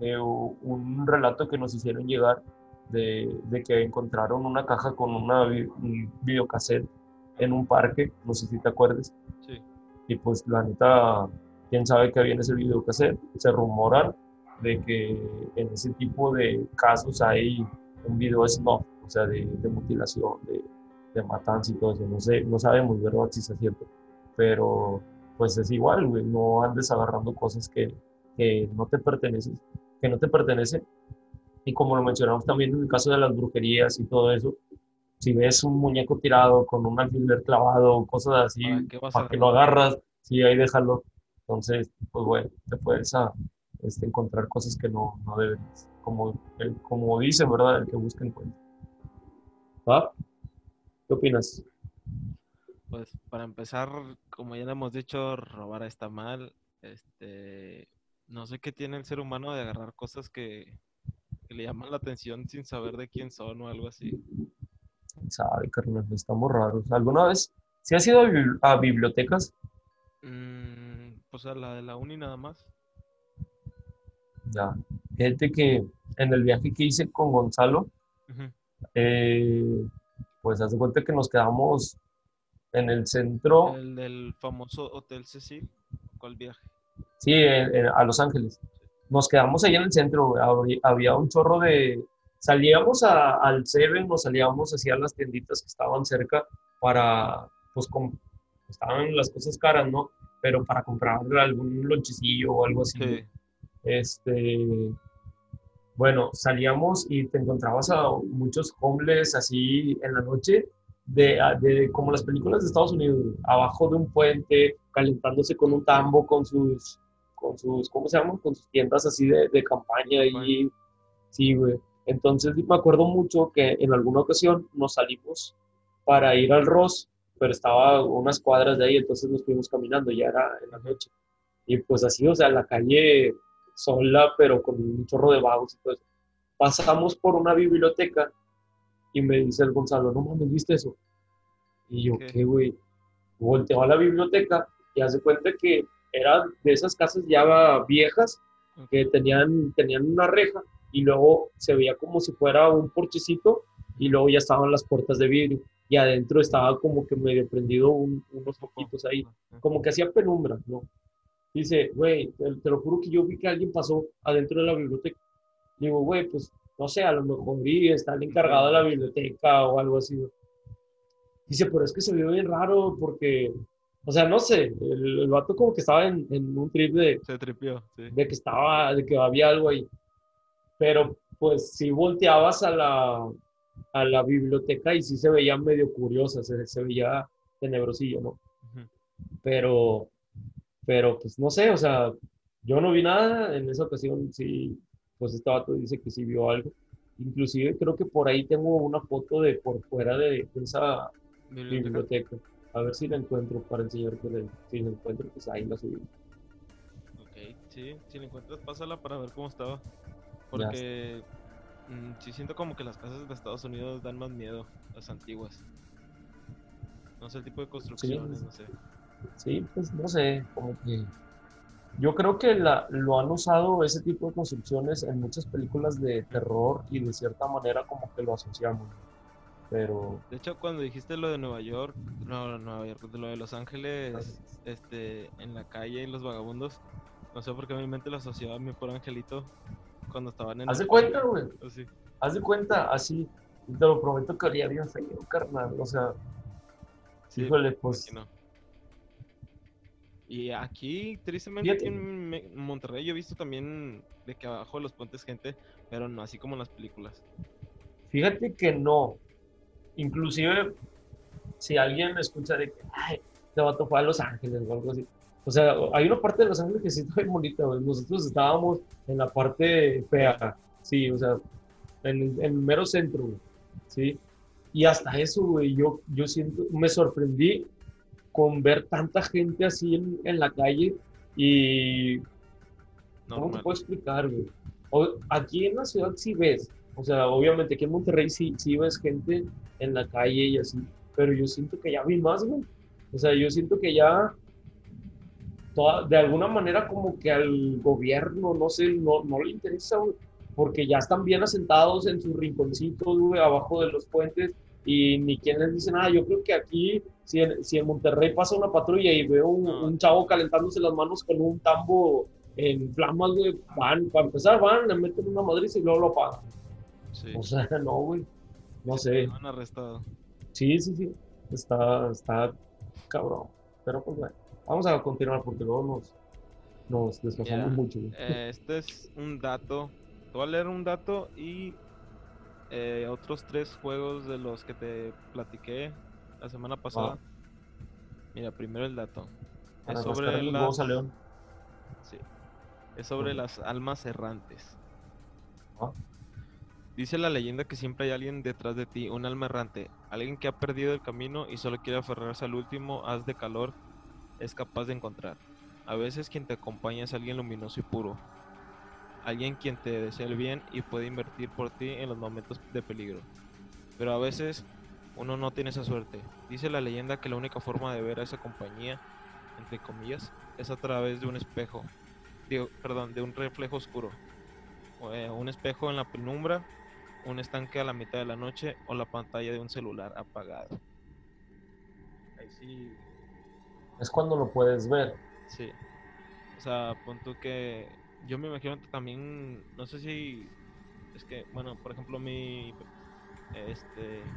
eh, 0.00 0.18
un 0.18 1.06
relato 1.06 1.46
que 1.48 1.58
nos 1.58 1.74
hicieron 1.74 2.06
llegar 2.08 2.42
de, 2.90 3.40
de 3.44 3.62
que 3.62 3.82
encontraron 3.82 4.46
una 4.46 4.64
caja 4.66 4.92
con 4.92 5.14
una 5.14 5.42
un 5.44 6.12
videocassette 6.22 6.88
en 7.38 7.52
un 7.52 7.66
parque, 7.66 8.12
no 8.24 8.34
sé 8.34 8.46
si 8.46 8.58
te 8.58 8.68
acuerdas. 8.68 9.14
Sí. 9.46 9.60
Y 10.08 10.16
pues 10.16 10.46
la 10.46 10.62
neta, 10.62 11.28
quién 11.70 11.86
sabe 11.86 12.12
qué 12.12 12.20
había 12.20 12.34
en 12.34 12.40
ese 12.40 12.54
video 12.54 12.84
hacer. 12.88 13.16
Se 13.38 13.50
rumoran 13.50 14.14
de 14.60 14.80
que 14.82 15.10
en 15.56 15.68
ese 15.72 15.90
tipo 15.94 16.34
de 16.34 16.66
casos 16.76 17.22
hay 17.22 17.66
un 18.06 18.18
video 18.18 18.46
snuff, 18.46 18.82
o 19.04 19.08
sea, 19.08 19.26
de, 19.26 19.46
de 19.46 19.68
mutilación, 19.68 20.34
de, 20.46 20.62
de, 21.14 21.22
matanza 21.22 21.72
y 21.72 21.76
todo 21.76 21.92
eso. 21.92 22.06
No 22.06 22.20
sé, 22.20 22.42
no 22.42 22.58
sabemos, 22.58 23.00
¿verdad? 23.02 23.28
Si 23.30 23.40
es 23.40 23.58
cierto. 23.58 23.86
Pero 24.36 25.00
pues 25.36 25.56
es 25.56 25.70
igual, 25.70 26.06
güey, 26.06 26.24
no 26.24 26.62
andes 26.62 26.90
agarrando 26.90 27.34
cosas 27.34 27.68
que, 27.68 27.94
que 28.36 28.68
no 28.74 28.86
te 28.86 28.98
pertenecen, 28.98 29.58
que 30.00 30.08
no 30.08 30.18
te 30.18 30.28
pertenecen. 30.28 30.84
Y 31.64 31.74
como 31.74 31.96
lo 31.96 32.02
mencionamos 32.02 32.44
también 32.44 32.74
en 32.74 32.82
el 32.82 32.88
caso 32.88 33.10
de 33.10 33.18
las 33.18 33.34
brujerías 33.36 33.98
y 33.98 34.04
todo 34.04 34.32
eso, 34.32 34.56
si 35.18 35.34
ves 35.34 35.62
un 35.64 35.78
muñeco 35.78 36.18
tirado 36.18 36.64
con 36.64 36.86
un 36.86 36.98
alfiler 36.98 37.42
clavado, 37.42 38.06
cosas 38.06 38.46
así, 38.46 38.64
para 39.12 39.28
que 39.28 39.36
lo 39.36 39.50
agarras, 39.50 39.98
sí, 40.22 40.42
ahí 40.42 40.56
déjalo. 40.56 41.04
Entonces, 41.40 41.90
pues 42.10 42.24
bueno, 42.24 42.50
te 42.68 42.76
puedes 42.78 43.12
a, 43.14 43.24
ah, 43.24 43.34
este, 43.80 44.06
encontrar 44.06 44.48
cosas 44.48 44.76
que 44.76 44.88
no, 44.88 45.20
no 45.26 45.36
deben, 45.36 45.58
como, 46.00 46.40
el, 46.58 46.74
como 46.82 47.18
dice, 47.20 47.44
¿verdad? 47.44 47.82
El 47.82 47.86
que 47.86 47.96
busca 47.96 48.24
encuentra. 48.24 48.58
¿Va? 49.86 50.12
¿Qué 51.06 51.14
opinas? 51.14 51.62
Pues 52.88 53.18
para 53.28 53.44
empezar, 53.44 53.90
como 54.30 54.56
ya 54.56 54.64
le 54.64 54.72
hemos 54.72 54.92
dicho, 54.92 55.36
robar 55.36 55.82
está 55.82 56.08
mal. 56.08 56.54
Este, 56.82 57.88
no 58.26 58.46
sé 58.46 58.58
qué 58.58 58.72
tiene 58.72 58.96
el 58.96 59.04
ser 59.04 59.20
humano 59.20 59.52
de 59.52 59.60
agarrar 59.60 59.92
cosas 59.94 60.30
que, 60.30 60.72
que 61.50 61.56
le 61.56 61.64
llaman 61.64 61.90
la 61.90 61.96
atención 61.96 62.48
sin 62.48 62.64
saber 62.64 62.96
de 62.96 63.08
quién 63.08 63.32
son 63.32 63.60
o 63.62 63.66
algo 63.66 63.88
así 63.88 64.22
sabe, 65.28 65.68
carnal, 65.70 66.06
estamos 66.12 66.50
raros. 66.50 66.84
¿Alguna 66.92 67.26
vez? 67.26 67.52
¿Sí 67.82 67.96
has 67.96 68.06
ido 68.06 68.22
a, 68.62 68.76
bibliotecas? 68.76 69.52
Mm, 70.22 71.14
pues 71.28 71.46
a 71.46 71.54
la 71.54 71.74
de 71.74 71.82
la 71.82 71.96
uni 71.96 72.16
nada 72.16 72.36
más. 72.36 72.64
Ya. 74.52 74.74
Gente 75.16 75.50
que 75.50 75.84
en 76.16 76.32
el 76.32 76.44
viaje 76.44 76.72
que 76.72 76.84
hice 76.84 77.10
con 77.10 77.32
Gonzalo, 77.32 77.88
eh, 78.94 79.84
pues 80.42 80.60
hace 80.60 80.78
cuenta 80.78 81.02
que 81.02 81.12
nos 81.12 81.28
quedamos 81.28 81.96
en 82.72 82.90
el 82.90 83.06
centro. 83.08 83.76
El 83.76 83.96
del 83.96 84.34
famoso 84.40 84.90
Hotel 84.92 85.24
Cecil. 85.26 85.68
¿Cuál 86.18 86.36
viaje? 86.36 86.60
Sí, 87.18 87.34
a 87.34 88.04
Los 88.04 88.20
Ángeles. 88.20 88.60
Nos 89.10 89.28
quedamos 89.28 89.64
ahí 89.64 89.74
en 89.74 89.82
el 89.82 89.92
centro. 89.92 90.34
había 90.82 91.16
un 91.16 91.28
chorro 91.28 91.58
de, 91.58 92.02
salíamos 92.38 93.02
al 93.02 93.66
Seven 93.66 94.06
o 94.08 94.16
salíamos 94.16 94.72
hacia 94.72 94.96
las 94.96 95.14
tienditas 95.14 95.60
que 95.60 95.66
estaban 95.66 96.04
cerca 96.04 96.44
para, 96.80 97.46
pues, 97.74 97.88
estaban 98.68 99.14
las 99.14 99.30
cosas 99.30 99.58
caras, 99.58 99.90
¿no? 99.90 100.10
Pero 100.40 100.64
para 100.64 100.82
comprar 100.82 101.20
algún 101.38 101.86
lonchecillo 101.86 102.52
o 102.52 102.66
algo 102.66 102.82
así. 102.82 103.24
Este, 103.82 104.58
bueno, 105.96 106.30
salíamos 106.32 107.06
y 107.10 107.26
te 107.26 107.38
encontrabas 107.38 107.90
a 107.90 108.10
muchos 108.24 108.72
homeless 108.80 109.34
así 109.34 109.98
en 110.02 110.14
la 110.14 110.22
noche, 110.22 110.66
de, 111.04 111.38
de, 111.60 111.90
como 111.90 112.12
las 112.12 112.22
películas 112.22 112.62
de 112.62 112.68
Estados 112.68 112.92
Unidos, 112.92 113.34
abajo 113.44 113.88
de 113.88 113.96
un 113.96 114.12
puente, 114.12 114.76
calentándose 114.92 115.56
con 115.56 115.72
un 115.72 115.84
tambo, 115.84 116.26
con 116.26 116.46
sus, 116.46 117.00
con 117.40 117.58
sus, 117.58 117.88
¿cómo 117.90 118.08
se 118.08 118.18
llaman? 118.18 118.38
Con 118.38 118.54
sus 118.54 118.66
tiendas 118.68 119.06
así 119.06 119.26
de, 119.26 119.48
de 119.48 119.64
campaña 119.64 120.24
y, 120.24 120.70
sí, 121.30 121.54
güey. 121.54 121.80
Entonces 122.06 122.54
me 122.56 122.74
acuerdo 122.74 123.06
mucho 123.06 123.50
que 123.52 123.76
en 123.78 123.92
alguna 123.92 124.20
ocasión 124.20 124.68
nos 124.74 124.94
salimos 124.94 125.54
para 126.04 126.34
ir 126.34 126.52
al 126.52 126.66
Ross, 126.66 127.08
pero 127.38 127.52
estaba 127.52 128.04
unas 128.04 128.40
cuadras 128.40 128.78
de 128.78 128.84
ahí, 128.84 128.96
entonces 128.96 129.30
nos 129.30 129.44
fuimos 129.44 129.68
caminando, 129.68 130.10
ya 130.10 130.26
era 130.26 130.58
en 130.62 130.70
la 130.70 130.78
noche. 130.78 131.10
Y 131.66 131.78
pues 131.78 132.04
así, 132.04 132.26
o 132.26 132.34
sea, 132.34 132.48
la 132.48 132.66
calle 132.66 133.34
sola, 133.74 134.32
pero 134.36 134.62
con 134.62 134.76
un 134.76 135.06
chorro 135.06 135.32
de 135.32 135.40
vagos 135.40 135.74
y 135.74 135.78
todo 135.78 135.94
eso. 135.94 136.04
Pasamos 136.58 137.16
por 137.16 137.34
una 137.36 137.54
biblioteca 137.54 138.30
y 139.12 139.22
me 139.22 139.38
dice 139.38 139.64
el 139.64 139.72
Gonzalo, 139.72 140.12
no 140.12 140.20
mames, 140.20 140.50
¿viste 140.50 140.74
eso? 140.74 140.96
Y 141.88 142.04
yo, 142.04 142.18
¿qué, 142.18 142.44
güey? 142.44 142.76
Volteo 143.38 143.82
a 143.82 143.86
la 143.86 143.96
biblioteca 143.96 144.68
y 144.94 145.00
hace 145.00 145.20
cuenta 145.20 145.50
que 145.58 145.84
era 146.12 146.44
de 146.64 146.72
esas 146.72 146.94
casas 146.96 147.24
ya 147.26 147.84
viejas 147.88 148.40
que 148.90 149.04
tenían, 149.06 149.72
tenían 149.74 150.06
una 150.06 150.26
reja 150.26 150.62
y 150.92 151.02
luego 151.02 151.50
se 151.56 151.74
veía 151.74 151.94
como 151.96 152.20
si 152.20 152.32
fuera 152.32 152.68
un 152.70 152.90
porchecito 152.90 153.64
y 153.98 154.08
luego 154.08 154.28
ya 154.28 154.38
estaban 154.38 154.70
las 154.70 154.84
puertas 154.84 155.18
de 155.18 155.28
vidrio 155.28 155.60
y 155.88 155.96
adentro 155.96 156.40
estaba 156.40 156.78
como 156.78 157.06
que 157.06 157.16
medio 157.16 157.46
prendido 157.48 157.90
unos 157.90 158.58
poquitos 158.58 159.04
ahí, 159.04 159.26
como 159.58 159.82
que 159.82 159.90
hacía 159.90 160.10
penumbra, 160.10 160.56
¿no? 160.66 160.82
Dice, 161.52 161.90
güey, 161.94 162.32
te, 162.38 162.70
lo 162.70 162.80
juro 162.80 163.00
que 163.00 163.10
yo 163.10 163.24
vi 163.24 163.36
que 163.36 163.48
alguien 163.48 163.72
pasó 163.72 164.04
adentro 164.22 164.60
de 164.60 164.66
la 164.66 164.74
biblioteca. 164.74 165.18
Digo, 165.80 166.00
güey, 166.00 166.28
pues 166.28 166.52
no 166.78 166.86
sé, 166.86 167.02
a 167.02 167.12
lo 167.12 167.24
mejor 167.24 167.58
está 167.66 168.14
el 168.14 168.22
encargado 168.22 168.68
de 168.68 168.72
la 168.72 168.82
biblioteca 168.82 169.66
o 169.66 169.80
algo 169.80 169.98
así. 169.98 170.16
Dice, 171.48 171.66
pero 171.66 171.84
es 171.84 171.92
que 171.92 172.00
se 172.00 172.14
vio 172.14 172.30
bien 172.30 172.46
raro 172.46 172.96
porque, 172.98 173.52
o 174.04 174.12
sea, 174.12 174.28
no 174.28 174.38
sé, 174.38 174.74
el, 174.80 175.28
vato 175.28 175.54
como 175.54 175.74
que 175.74 175.80
estaba 175.80 176.06
en, 176.06 176.26
en 176.30 176.56
un 176.56 176.70
trip 176.70 176.94
de... 176.94 177.20
Se 177.22 177.38
tripió, 177.38 177.82
sí. 177.96 178.10
De 178.10 178.26
que 178.26 178.34
estaba, 178.34 178.94
de 178.94 179.04
que 179.04 179.16
había 179.16 179.48
algo 179.48 179.68
ahí 179.68 179.86
pero 180.80 181.18
pues 181.38 181.74
si 181.74 181.90
volteabas 181.90 182.62
a 182.62 182.70
la, 182.70 183.30
a 183.92 184.04
la 184.04 184.22
biblioteca 184.22 184.94
y 184.94 185.02
sí 185.02 185.18
se 185.18 185.28
veía 185.28 185.58
medio 185.58 185.92
curiosa, 185.92 186.42
se, 186.42 186.66
se 186.66 186.82
veía 186.82 187.28
tenebrosillo, 187.60 188.22
¿no? 188.22 188.40
Pero, 189.42 190.08
pero 190.86 191.18
pues 191.18 191.38
no 191.38 191.50
sé, 191.50 191.68
o 191.68 191.76
sea, 191.76 192.10
yo 192.62 192.80
no 192.80 192.92
vi 192.92 193.02
nada, 193.02 193.54
en 193.54 193.68
esa 193.68 193.84
ocasión 193.84 194.32
sí, 194.32 194.78
pues 195.18 195.34
este 195.34 195.50
vato 195.50 195.74
dice 195.74 196.00
que 196.00 196.10
sí 196.10 196.24
vio 196.24 196.48
algo. 196.48 196.72
Inclusive 197.18 197.76
creo 197.76 197.94
que 197.94 198.06
por 198.06 198.26
ahí 198.26 198.44
tengo 198.46 198.76
una 198.76 199.02
foto 199.02 199.42
de 199.42 199.56
por 199.56 199.82
fuera 199.82 200.16
de, 200.16 200.48
esa 200.62 201.10
biblioteca. 201.50 202.38
A 202.72 202.82
ver 202.82 202.94
si 202.94 203.08
la 203.08 203.16
encuentro 203.16 203.62
para 203.62 203.82
enseñarte. 203.84 204.28
Si 204.68 204.80
la 204.80 204.90
encuentro, 204.90 205.28
pues 205.32 205.48
ahí 205.48 205.64
la 205.64 205.76
subí. 205.76 206.00
Ok, 207.18 207.56
sí, 207.68 207.96
si 208.08 208.18
la 208.18 208.24
encuentras, 208.24 208.60
pásala 208.60 209.00
para 209.00 209.18
ver 209.18 209.30
cómo 209.32 209.48
estaba. 209.48 209.82
Porque 210.50 211.22
mm, 211.86 212.12
sí 212.18 212.32
siento 212.32 212.54
como 212.54 212.74
que 212.76 212.84
las 212.84 212.96
casas 212.96 213.28
de 213.28 213.34
Estados 213.34 213.64
Unidos 213.64 214.02
dan 214.02 214.18
más 214.18 214.30
miedo, 214.30 214.66
las 214.94 215.08
antiguas. 215.10 215.62
No 217.20 217.28
sé 217.28 217.38
el 217.38 217.44
tipo 217.44 217.60
de 217.60 217.68
construcciones, 217.68 218.42
no 218.42 218.50
sé. 218.50 218.66
Sí, 219.36 219.68
pues 219.74 219.92
no 219.92 220.08
sé, 220.08 220.46
como 220.54 220.76
que... 220.84 221.06
Yo 221.98 222.14
creo 222.14 222.38
que 222.38 222.54
la, 222.54 222.86
lo 222.90 223.20
han 223.20 223.30
usado 223.30 223.84
ese 223.84 224.00
tipo 224.00 224.28
de 224.28 224.34
construcciones 224.34 225.02
en 225.02 225.20
muchas 225.20 225.44
películas 225.46 226.00
de 226.00 226.22
terror 226.24 226.84
y 226.90 227.00
de 227.00 227.12
cierta 227.12 227.46
manera 227.46 227.84
como 227.86 228.10
que 228.14 228.22
lo 228.22 228.34
asociamos. 228.34 228.88
Pero... 229.70 230.20
De 230.30 230.36
hecho, 230.36 230.58
cuando 230.58 230.82
dijiste 230.82 231.16
lo 231.16 231.30
de 231.30 231.38
Nueva 231.38 231.60
York, 231.60 231.94
no, 232.26 232.58
Nueva 232.58 232.86
York, 232.86 233.00
lo 233.12 233.28
de 233.28 233.36
Los 233.36 233.54
Ángeles, 233.54 234.40
este, 234.64 235.30
en 235.38 235.54
la 235.54 235.64
calle 235.64 236.02
y 236.02 236.06
los 236.06 236.22
vagabundos, 236.22 236.80
no 237.34 237.40
sé 237.40 237.54
por 237.54 237.66
qué 237.66 237.74
mi 237.74 237.86
mente 237.86 238.10
lo 238.10 238.16
asociaba 238.16 238.56
a 238.56 238.58
mi 238.58 238.72
por 238.72 238.90
angelito, 238.90 239.44
cuando 240.10 240.30
estaban 240.30 240.60
en. 240.60 240.68
Haz 240.68 240.78
de 240.78 240.86
cuenta, 240.86 241.20
güey. 241.22 241.44
Así. 241.64 241.86
Haz 242.20 242.34
de 242.34 242.40
cuenta, 242.40 242.92
así. 242.92 243.28
Te 243.66 243.86
lo 243.86 244.00
prometo 244.00 244.36
que 244.36 244.46
haría 244.46 244.68
bien 244.68 244.88
feo, 244.88 245.04
carnal. 245.28 245.74
O 245.78 245.86
sea. 245.86 246.12
Sí, 247.28 247.42
híjole, 247.42 247.72
pues. 247.72 248.10
Y 250.26 250.50
aquí, 250.50 251.18
tristemente, 251.24 251.86
en 251.86 252.56
Monterrey, 252.56 253.04
yo 253.04 253.12
he 253.12 253.14
visto 253.14 253.34
también 253.34 254.02
de 254.26 254.34
que 254.34 254.46
abajo 254.46 254.78
de 254.78 254.82
los 254.84 254.92
puentes 254.92 255.24
gente, 255.24 255.56
pero 255.88 256.08
no 256.08 256.22
así 256.22 256.38
como 256.38 256.54
en 256.54 256.60
las 256.60 256.68
películas. 256.68 257.22
Fíjate 258.10 258.54
que 258.54 258.72
no. 258.72 259.16
Inclusive, 259.96 260.72
si 261.58 261.76
alguien 261.76 262.14
me 262.14 262.20
escucha 262.20 262.56
de 262.56 262.70
que, 262.70 262.80
ay, 262.92 263.20
este 263.48 263.60
vato 263.60 263.86
fue 263.86 263.98
a 263.98 264.02
Los 264.02 264.20
Ángeles 264.20 264.62
o 264.66 264.72
algo 264.72 264.92
así, 264.92 265.06
o 265.44 265.50
sea, 265.50 265.74
hay 265.92 266.06
una 266.06 266.20
parte 266.20 266.42
de 266.42 266.48
Los 266.48 266.60
Ángeles 266.60 266.82
que 266.82 266.90
sí 266.90 267.00
está 267.00 267.14
bien 267.16 267.32
bonita, 267.32 267.64
Nosotros 267.64 268.26
estábamos 268.26 268.80
en 269.06 269.18
la 269.18 269.30
parte 269.32 270.04
fea, 270.10 270.56
sí, 270.82 271.10
o 271.10 271.18
sea, 271.18 271.38
en, 272.04 272.38
el 272.40 272.52
mero 272.52 272.86
centro, 272.86 273.30
sí. 273.88 274.18
Y 274.72 274.84
hasta 274.84 275.18
eso, 275.18 275.42
güey, 275.42 275.74
yo, 275.74 276.00
yo 276.14 276.26
siento, 276.28 276.62
me 276.70 276.88
sorprendí 276.88 277.66
con 278.32 278.62
ver 278.62 278.86
tanta 278.86 279.22
gente 279.22 279.64
así 279.64 279.96
en, 280.24 280.38
la 280.38 280.50
calle 280.50 280.94
y... 281.36 282.18
¿Cómo 283.28 283.50
te 283.50 283.62
puedo 283.62 283.76
explicar, 283.76 284.28
güey? 284.28 284.46
aquí 285.28 285.66
en 285.66 285.76
la 285.76 285.84
ciudad 285.84 286.12
sí 286.16 286.34
ves, 286.34 286.68
o 287.00 287.04
sea, 287.04 287.28
obviamente 287.28 287.74
aquí 287.74 287.84
en 287.84 287.92
Monterrey 287.92 288.28
sí, 288.28 288.54
sí 288.58 288.76
ves 288.76 288.98
gente 288.98 289.46
en 289.78 289.94
la 289.94 290.06
calle 290.06 290.44
y 290.44 290.58
así, 290.58 290.78
pero 291.16 291.32
yo 291.32 291.46
siento 291.46 291.80
que 291.80 291.92
ya 291.92 292.02
vi 292.02 292.18
más, 292.18 292.44
güey. 292.44 292.62
O 293.12 293.18
sea, 293.18 293.34
yo 293.34 293.50
siento 293.50 293.80
que 293.80 293.94
ya 293.94 294.34
de 296.10 296.16
alguna 296.18 296.46
manera 296.46 296.86
como 296.86 297.18
que 297.18 297.30
al 297.32 297.80
gobierno, 297.80 298.52
no 298.52 298.68
sé, 298.68 298.92
no, 298.92 299.24
no 299.24 299.42
le 299.42 299.52
interesa, 299.52 299.96
porque 300.54 300.86
ya 300.86 300.98
están 300.98 301.24
bien 301.24 301.42
asentados 301.42 302.06
en 302.06 302.20
sus 302.20 302.36
rinconcitos, 302.36 303.16
abajo 303.38 303.80
de 303.80 303.92
los 303.92 304.04
puentes, 304.04 304.54
y 304.84 305.16
ni 305.16 305.38
quien 305.38 305.58
les 305.58 305.72
dice 305.72 305.92
nada. 305.92 306.10
Yo 306.10 306.26
creo 306.26 306.42
que 306.42 306.52
aquí, 306.52 307.02
si 307.24 307.40
en, 307.40 307.64
si 307.64 307.78
en 307.78 307.86
Monterrey 307.86 308.34
pasa 308.34 308.56
una 308.56 308.70
patrulla 308.70 309.10
y 309.10 309.26
veo 309.26 309.48
un, 309.48 309.64
No. 309.64 309.86
un 309.86 309.96
chavo 309.96 310.26
calentándose 310.26 310.80
las 310.80 310.92
manos 310.92 311.24
con 311.24 311.40
un 311.40 311.58
tambo 311.60 312.26
en 312.56 312.92
flamas, 312.92 313.30
güey, 313.30 313.58
van, 313.74 314.10
para 314.10 314.26
empezar, 314.26 314.60
van, 314.60 314.86
le 314.86 314.94
meten 314.96 315.28
una 315.28 315.40
madriz 315.40 315.76
y 315.76 315.80
luego 315.80 316.00
lo 316.00 316.06
apagan. 316.08 316.40
Sí. 317.12 317.32
O 317.36 317.42
sea, 317.42 317.68
no, 317.84 317.92
güey. 317.92 318.26
No 318.84 318.96
sé. 318.96 319.26
Lo 319.26 319.34
han 319.34 319.46
arrestado. 319.46 320.04
Sí, 320.52 320.78
sí, 320.78 320.94
sí. 320.94 321.14
Está, 321.50 322.10
está 322.10 322.52
cabrón. 323.08 323.48
Pero 323.84 324.02
pues 324.04 324.18
bueno, 324.18 324.34
vamos 324.66 324.86
a 324.86 325.02
continuar 325.02 325.42
porque 325.42 325.64
luego 325.64 325.82
nos, 325.82 326.12
nos 326.88 327.20
desfasamos 327.22 327.72
mucho. 327.72 327.98
Eh, 328.18 328.48
este 328.50 328.78
es 328.78 329.10
un 329.16 329.38
dato. 329.38 329.90
Te 330.30 330.38
voy 330.38 330.46
a 330.46 330.50
leer 330.50 330.68
un 330.68 330.84
dato 330.84 331.28
y 331.36 331.74
eh, 332.70 333.06
otros 333.10 333.44
tres 333.44 333.74
juegos 333.76 334.26
de 334.26 334.38
los 334.38 334.64
que 334.64 334.74
te 334.74 335.12
platiqué 335.32 335.92
la 336.40 336.48
semana 336.48 336.76
pasada. 336.76 337.18
Mira, 338.34 338.52
primero 338.52 338.86
el 338.86 338.94
dato. 338.94 339.28
Para 339.84 339.98
Es 339.98 340.04
sobre 340.04 340.42
las, 340.42 340.78
León. 340.78 341.12
sí, 342.02 342.16
es 342.96 343.06
sobre 343.06 343.34
las 343.34 343.58
almas 343.58 344.06
errantes. 344.06 344.78
Ah. 345.80 345.92
Dice 347.00 347.16
la 347.16 347.30
leyenda 347.30 347.64
que 347.64 347.76
siempre 347.76 348.04
hay 348.04 348.12
alguien 348.12 348.42
detrás 348.42 348.76
de 348.76 348.84
ti, 348.84 349.08
un 349.08 349.24
alma 349.24 349.46
errante, 349.46 349.90
alguien 350.10 350.36
que 350.36 350.48
ha 350.48 350.52
perdido 350.52 350.92
el 350.92 351.00
camino 351.00 351.48
y 351.48 351.56
solo 351.56 351.78
quiere 351.78 351.98
aferrarse 351.98 352.44
al 352.44 352.54
último 352.54 353.06
haz 353.06 353.24
de 353.24 353.34
calor 353.34 353.74
es 354.36 354.54
capaz 354.54 354.84
de 354.84 354.92
encontrar. 354.92 355.38
A 355.86 355.96
veces 355.96 356.28
quien 356.28 356.44
te 356.44 356.52
acompaña 356.52 357.04
es 357.04 357.14
alguien 357.14 357.38
luminoso 357.38 357.80
y 357.80 357.84
puro, 357.84 358.20
alguien 359.22 359.56
quien 359.56 359.78
te 359.78 359.98
desea 359.98 360.26
el 360.26 360.36
bien 360.36 360.62
y 360.66 360.82
puede 360.82 361.06
invertir 361.06 361.50
por 361.50 361.70
ti 361.70 361.88
en 361.88 362.10
los 362.10 362.18
momentos 362.18 362.60
de 362.68 362.82
peligro. 362.82 363.26
Pero 363.96 364.12
a 364.12 364.18
veces 364.18 364.66
uno 365.14 365.38
no 365.38 365.52
tiene 365.52 365.70
esa 365.70 365.84
suerte. 365.84 366.26
Dice 366.48 366.68
la 366.68 366.82
leyenda 366.82 367.16
que 367.16 367.30
la 367.30 367.36
única 367.36 367.60
forma 367.60 367.94
de 367.94 368.02
ver 368.02 368.20
a 368.20 368.24
esa 368.24 368.36
compañía, 368.36 369.00
entre 369.56 369.80
comillas, 369.80 370.34
es 370.58 370.68
a 370.68 370.76
través 370.76 371.20
de 371.20 371.28
un 371.28 371.36
espejo, 371.36 371.90
digo, 372.46 372.70
perdón, 372.82 373.14
de 373.14 373.22
un 373.22 373.34
reflejo 373.34 373.76
oscuro. 373.76 374.20
Eh, 375.14 375.30
un 375.30 375.48
espejo 375.48 375.88
en 375.88 375.96
la 375.96 376.04
penumbra, 376.04 376.66
un 377.22 377.38
estanque 377.38 377.80
a 377.80 377.84
la 377.84 377.92
mitad 377.94 378.18
de 378.18 378.24
la 378.26 378.36
noche 378.36 378.78
o 378.84 378.94
la 378.94 379.06
pantalla 379.06 379.52
de 379.52 379.60
un 379.60 379.68
celular 379.70 380.12
apagado. 380.16 380.80
Ahí 382.36 382.50
sí, 382.50 383.00
Es 384.00 384.10
cuando 384.10 384.34
lo 384.34 384.52
puedes 384.52 384.88
ver. 384.88 385.20
sí. 385.46 385.72
O 386.54 386.60
sea, 386.60 386.96
punto 387.04 387.38
que 387.38 387.96
yo 388.20 388.38
me 388.38 388.48
imagino 388.48 388.80
que 388.80 388.88
también, 388.88 389.66
no 389.76 389.86
sé 389.86 390.00
si 390.00 390.52
es 391.14 391.24
que, 391.24 391.46
bueno, 391.52 391.78
por 391.78 391.92
ejemplo, 391.92 392.20
mi 392.20 392.76
este 393.52 394.36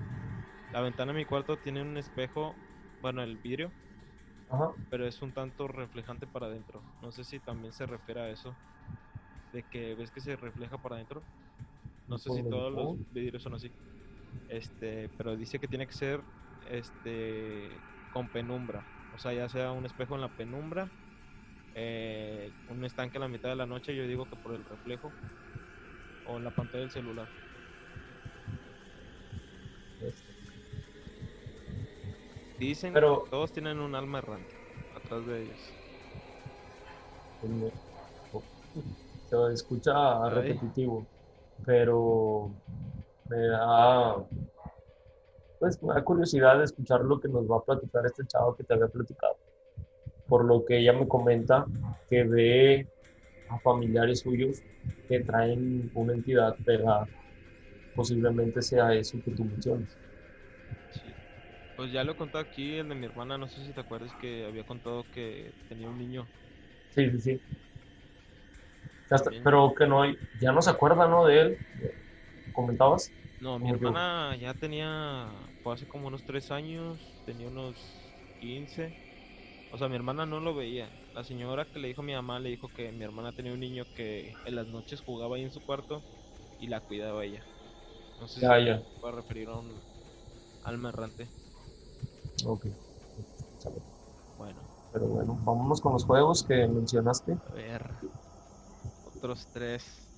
la 0.72 0.82
ventana 0.82 1.14
de 1.14 1.20
mi 1.20 1.26
cuarto 1.26 1.60
tiene 1.60 1.82
un 1.84 1.98
espejo, 1.98 2.62
bueno, 3.00 3.24
el 3.24 3.38
vidrio, 3.40 3.76
Ajá. 4.48 4.74
pero 4.90 5.08
es 5.08 5.22
un 5.22 5.34
tanto 5.34 5.68
reflejante 5.68 6.28
para 6.28 6.48
adentro. 6.48 6.86
No 7.02 7.12
sé 7.12 7.24
si 7.24 7.40
también 7.40 7.74
se 7.74 7.86
refiere 7.86 8.22
a 8.22 8.30
eso, 8.30 8.60
de 9.52 9.66
que 9.66 9.96
ves 9.96 10.12
que 10.12 10.22
se 10.22 10.36
refleja 10.38 10.80
para 10.80 10.96
adentro. 10.98 11.28
No 12.08 12.18
sé 12.18 12.30
si 12.32 12.44
todos 12.50 12.72
los 12.74 12.98
vidrios 13.12 13.42
son 13.44 13.56
así. 13.56 13.72
Este, 14.48 15.10
pero 15.18 15.36
dice 15.36 15.60
que 15.60 15.68
tiene 15.68 15.88
que 15.88 15.94
ser 15.94 16.24
este 16.62 17.82
con 18.10 18.28
penumbra. 18.30 18.86
O 19.12 19.18
sea, 19.18 19.34
ya 19.34 19.48
sea 19.50 19.72
un 19.72 19.86
espejo 19.86 20.16
en 20.16 20.22
la 20.22 20.30
penumbra, 20.30 20.90
eh, 21.74 22.54
un 22.68 22.84
estanque 22.84 23.18
a 23.18 23.22
la 23.22 23.28
mitad 23.28 23.50
de 23.50 23.56
la 23.56 23.66
noche, 23.66 23.96
yo 23.96 24.06
digo 24.08 24.26
que 24.26 24.36
por 24.38 24.54
el 24.56 24.64
reflejo, 24.66 25.14
o 26.26 26.38
en 26.38 26.44
la 26.44 26.52
pantalla 26.52 26.82
del 26.82 26.92
celular. 26.92 27.28
Dicen 32.58 32.94
Pero- 32.94 33.24
que 33.24 33.30
todos 33.32 33.52
tienen 33.52 33.80
un 33.80 33.96
alma 33.96 34.20
errante 34.20 34.56
atrás 34.96 35.26
de 35.26 35.44
ellos. 35.44 35.74
Se 39.30 39.54
escucha 39.54 40.30
repetitivo, 40.30 41.08
pero 41.66 42.52
me 43.30 43.38
da, 43.48 44.16
pues, 45.60 45.82
me 45.82 45.94
da 45.94 46.04
curiosidad 46.04 46.58
de 46.60 46.66
escuchar 46.66 47.02
lo 47.02 47.20
que 47.20 47.28
nos 47.28 47.50
va 47.50 47.58
a 47.58 47.64
platicar 47.64 48.06
este 48.06 48.26
chavo 48.28 48.56
que 48.56 48.64
te 48.64 48.74
había 48.74 48.88
platicado. 48.88 49.36
Por 50.28 50.46
lo 50.46 50.66
que 50.66 50.80
ella 50.80 50.94
me 50.94 51.08
comenta 51.08 51.66
que 52.10 52.24
ve 52.24 52.88
a 53.50 53.60
familiares 53.60 54.22
suyos 54.22 54.64
que 55.08 55.24
traen 55.24 55.90
una 55.94 56.14
entidad 56.14 56.56
pegada. 56.66 57.08
Posiblemente 57.94 58.62
sea 58.62 58.94
eso 58.94 59.22
que 59.24 59.32
tú 59.32 59.46
mencionas. 59.46 59.98
Sí. 60.90 61.14
Pues 61.76 61.92
ya 61.92 62.04
lo 62.04 62.14
he 62.14 62.16
contado 62.16 62.44
aquí, 62.44 62.76
el 62.76 62.90
de 62.90 62.96
mi 62.96 63.06
hermana, 63.06 63.38
no 63.38 63.48
sé 63.48 63.66
si 63.66 63.74
te 63.74 63.82
acuerdas 63.82 64.14
que 64.20 64.46
había 64.46 64.64
contado 64.64 65.06
que 65.12 65.54
tenía 65.68 65.90
un 65.90 65.98
niño. 65.98 66.30
Sí, 66.90 67.10
sí, 67.12 67.20
sí. 67.20 67.42
Pero 69.44 69.74
que 69.76 69.88
no, 69.88 70.04
ya 70.40 70.52
no 70.52 70.62
se 70.62 70.70
acuerda, 70.70 71.08
¿no? 71.08 71.26
De 71.26 71.42
él. 71.42 71.58
¿Comentabas? 72.54 73.14
No, 73.40 73.60
mi 73.60 73.70
hermana 73.70 74.36
ya 74.38 74.54
tenía, 74.54 75.52
fue 75.62 75.74
hace 75.74 75.86
como 75.88 76.08
unos 76.08 76.24
tres 76.24 76.50
años, 76.52 77.22
tenía 77.26 77.48
unos 77.48 78.16
15. 78.40 78.96
O 79.70 79.78
sea, 79.78 79.90
mi 79.90 79.96
hermana 79.96 80.26
no 80.26 80.40
lo 80.40 80.56
veía. 80.56 80.94
La 81.14 81.24
señora 81.24 81.66
que 81.66 81.80
le 81.80 81.90
dijo 81.90 82.02
a 82.02 82.06
mi 82.06 82.14
mamá 82.14 82.40
le 82.40 82.50
dijo 82.50 82.70
que 82.70 82.92
mi 82.94 83.04
hermana 83.06 83.34
tenía 83.34 83.54
un 83.54 83.60
niño 83.62 83.86
que 83.94 84.40
en 84.46 84.56
las 84.56 84.68
noches 84.68 85.02
jugaba 85.02 85.36
ahí 85.38 85.44
en 85.44 85.52
su 85.52 85.62
cuarto 85.62 86.06
y 86.58 86.68
la 86.68 86.82
cuidaba 86.82 87.26
ella. 87.26 87.48
No 88.20 88.28
sé 88.30 88.42
Ya, 88.42 88.60
si 88.60 88.60
ya. 88.60 88.84
se 88.86 88.96
puede 89.00 89.16
referir 89.16 89.50
a 89.50 89.58
un 89.58 89.84
alma 90.64 90.90
errante. 90.90 91.32
Ok. 92.46 92.66
Bueno, 94.36 94.70
Pero 94.94 95.08
bueno, 95.08 95.38
vámonos 95.42 95.82
con 95.82 95.92
los 95.92 96.06
juegos 96.06 96.44
que 96.44 96.66
mencionaste. 96.70 97.38
a 97.46 97.52
ver. 97.54 97.84
Otros 99.24 99.48
tres. 99.54 100.10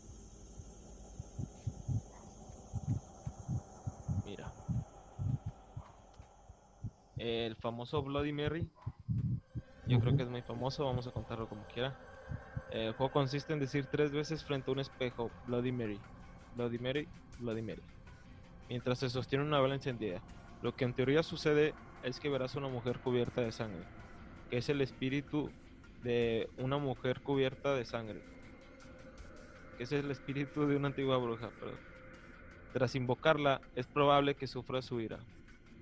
Mira. 4.26 4.52
El 7.16 7.56
famoso 7.58 8.02
Bloody 8.02 8.34
Mary. 8.34 8.68
Yo 9.86 10.00
creo 10.00 10.18
que 10.18 10.24
es 10.24 10.30
muy 10.30 10.42
famoso, 10.42 10.86
vamos 10.86 11.06
a 11.06 11.12
contarlo 11.12 11.48
como 11.48 11.68
quiera. 11.68 11.96
El 12.72 12.94
juego 12.94 13.12
consiste 13.12 13.54
en 13.54 13.60
decir 13.60 13.86
tres 13.92 14.12
veces 14.12 14.44
frente 14.44 14.72
a 14.72 14.74
un 14.74 14.80
espejo 14.80 15.30
Bloody 15.46 15.72
Mary, 15.72 16.02
Bloody 16.56 16.80
Mary, 16.80 17.08
Bloody 17.38 17.62
Mary. 17.62 17.84
Mientras 18.70 18.98
se 18.98 19.12
sostiene 19.12 19.46
una 19.46 19.62
vela 19.62 19.76
encendida. 19.76 20.20
Lo 20.64 20.76
que 20.76 20.84
en 20.84 20.96
teoría 20.96 21.22
sucede 21.22 21.76
es 22.02 22.20
que 22.20 22.30
verás 22.30 22.56
una 22.56 22.70
mujer 22.70 23.00
cubierta 23.02 23.42
de 23.42 23.52
sangre, 23.52 23.86
que 24.50 24.58
es 24.58 24.70
el 24.70 24.82
espíritu 24.82 25.52
de 26.02 26.50
una 26.58 26.80
mujer 26.80 27.22
cubierta 27.22 27.76
de 27.76 27.86
sangre. 27.86 28.35
Que 29.78 29.84
es 29.84 29.92
el 29.92 30.12
espíritu 30.12 30.68
de 30.68 30.76
una 30.78 30.90
antigua 30.90 31.18
bruja, 31.18 31.52
perdón. 31.52 31.82
Tras 32.74 32.96
invocarla, 32.96 33.62
es 33.76 33.88
probable 33.88 34.36
que 34.36 34.48
sufra 34.48 34.82
su 34.82 35.02
ira. 35.02 35.26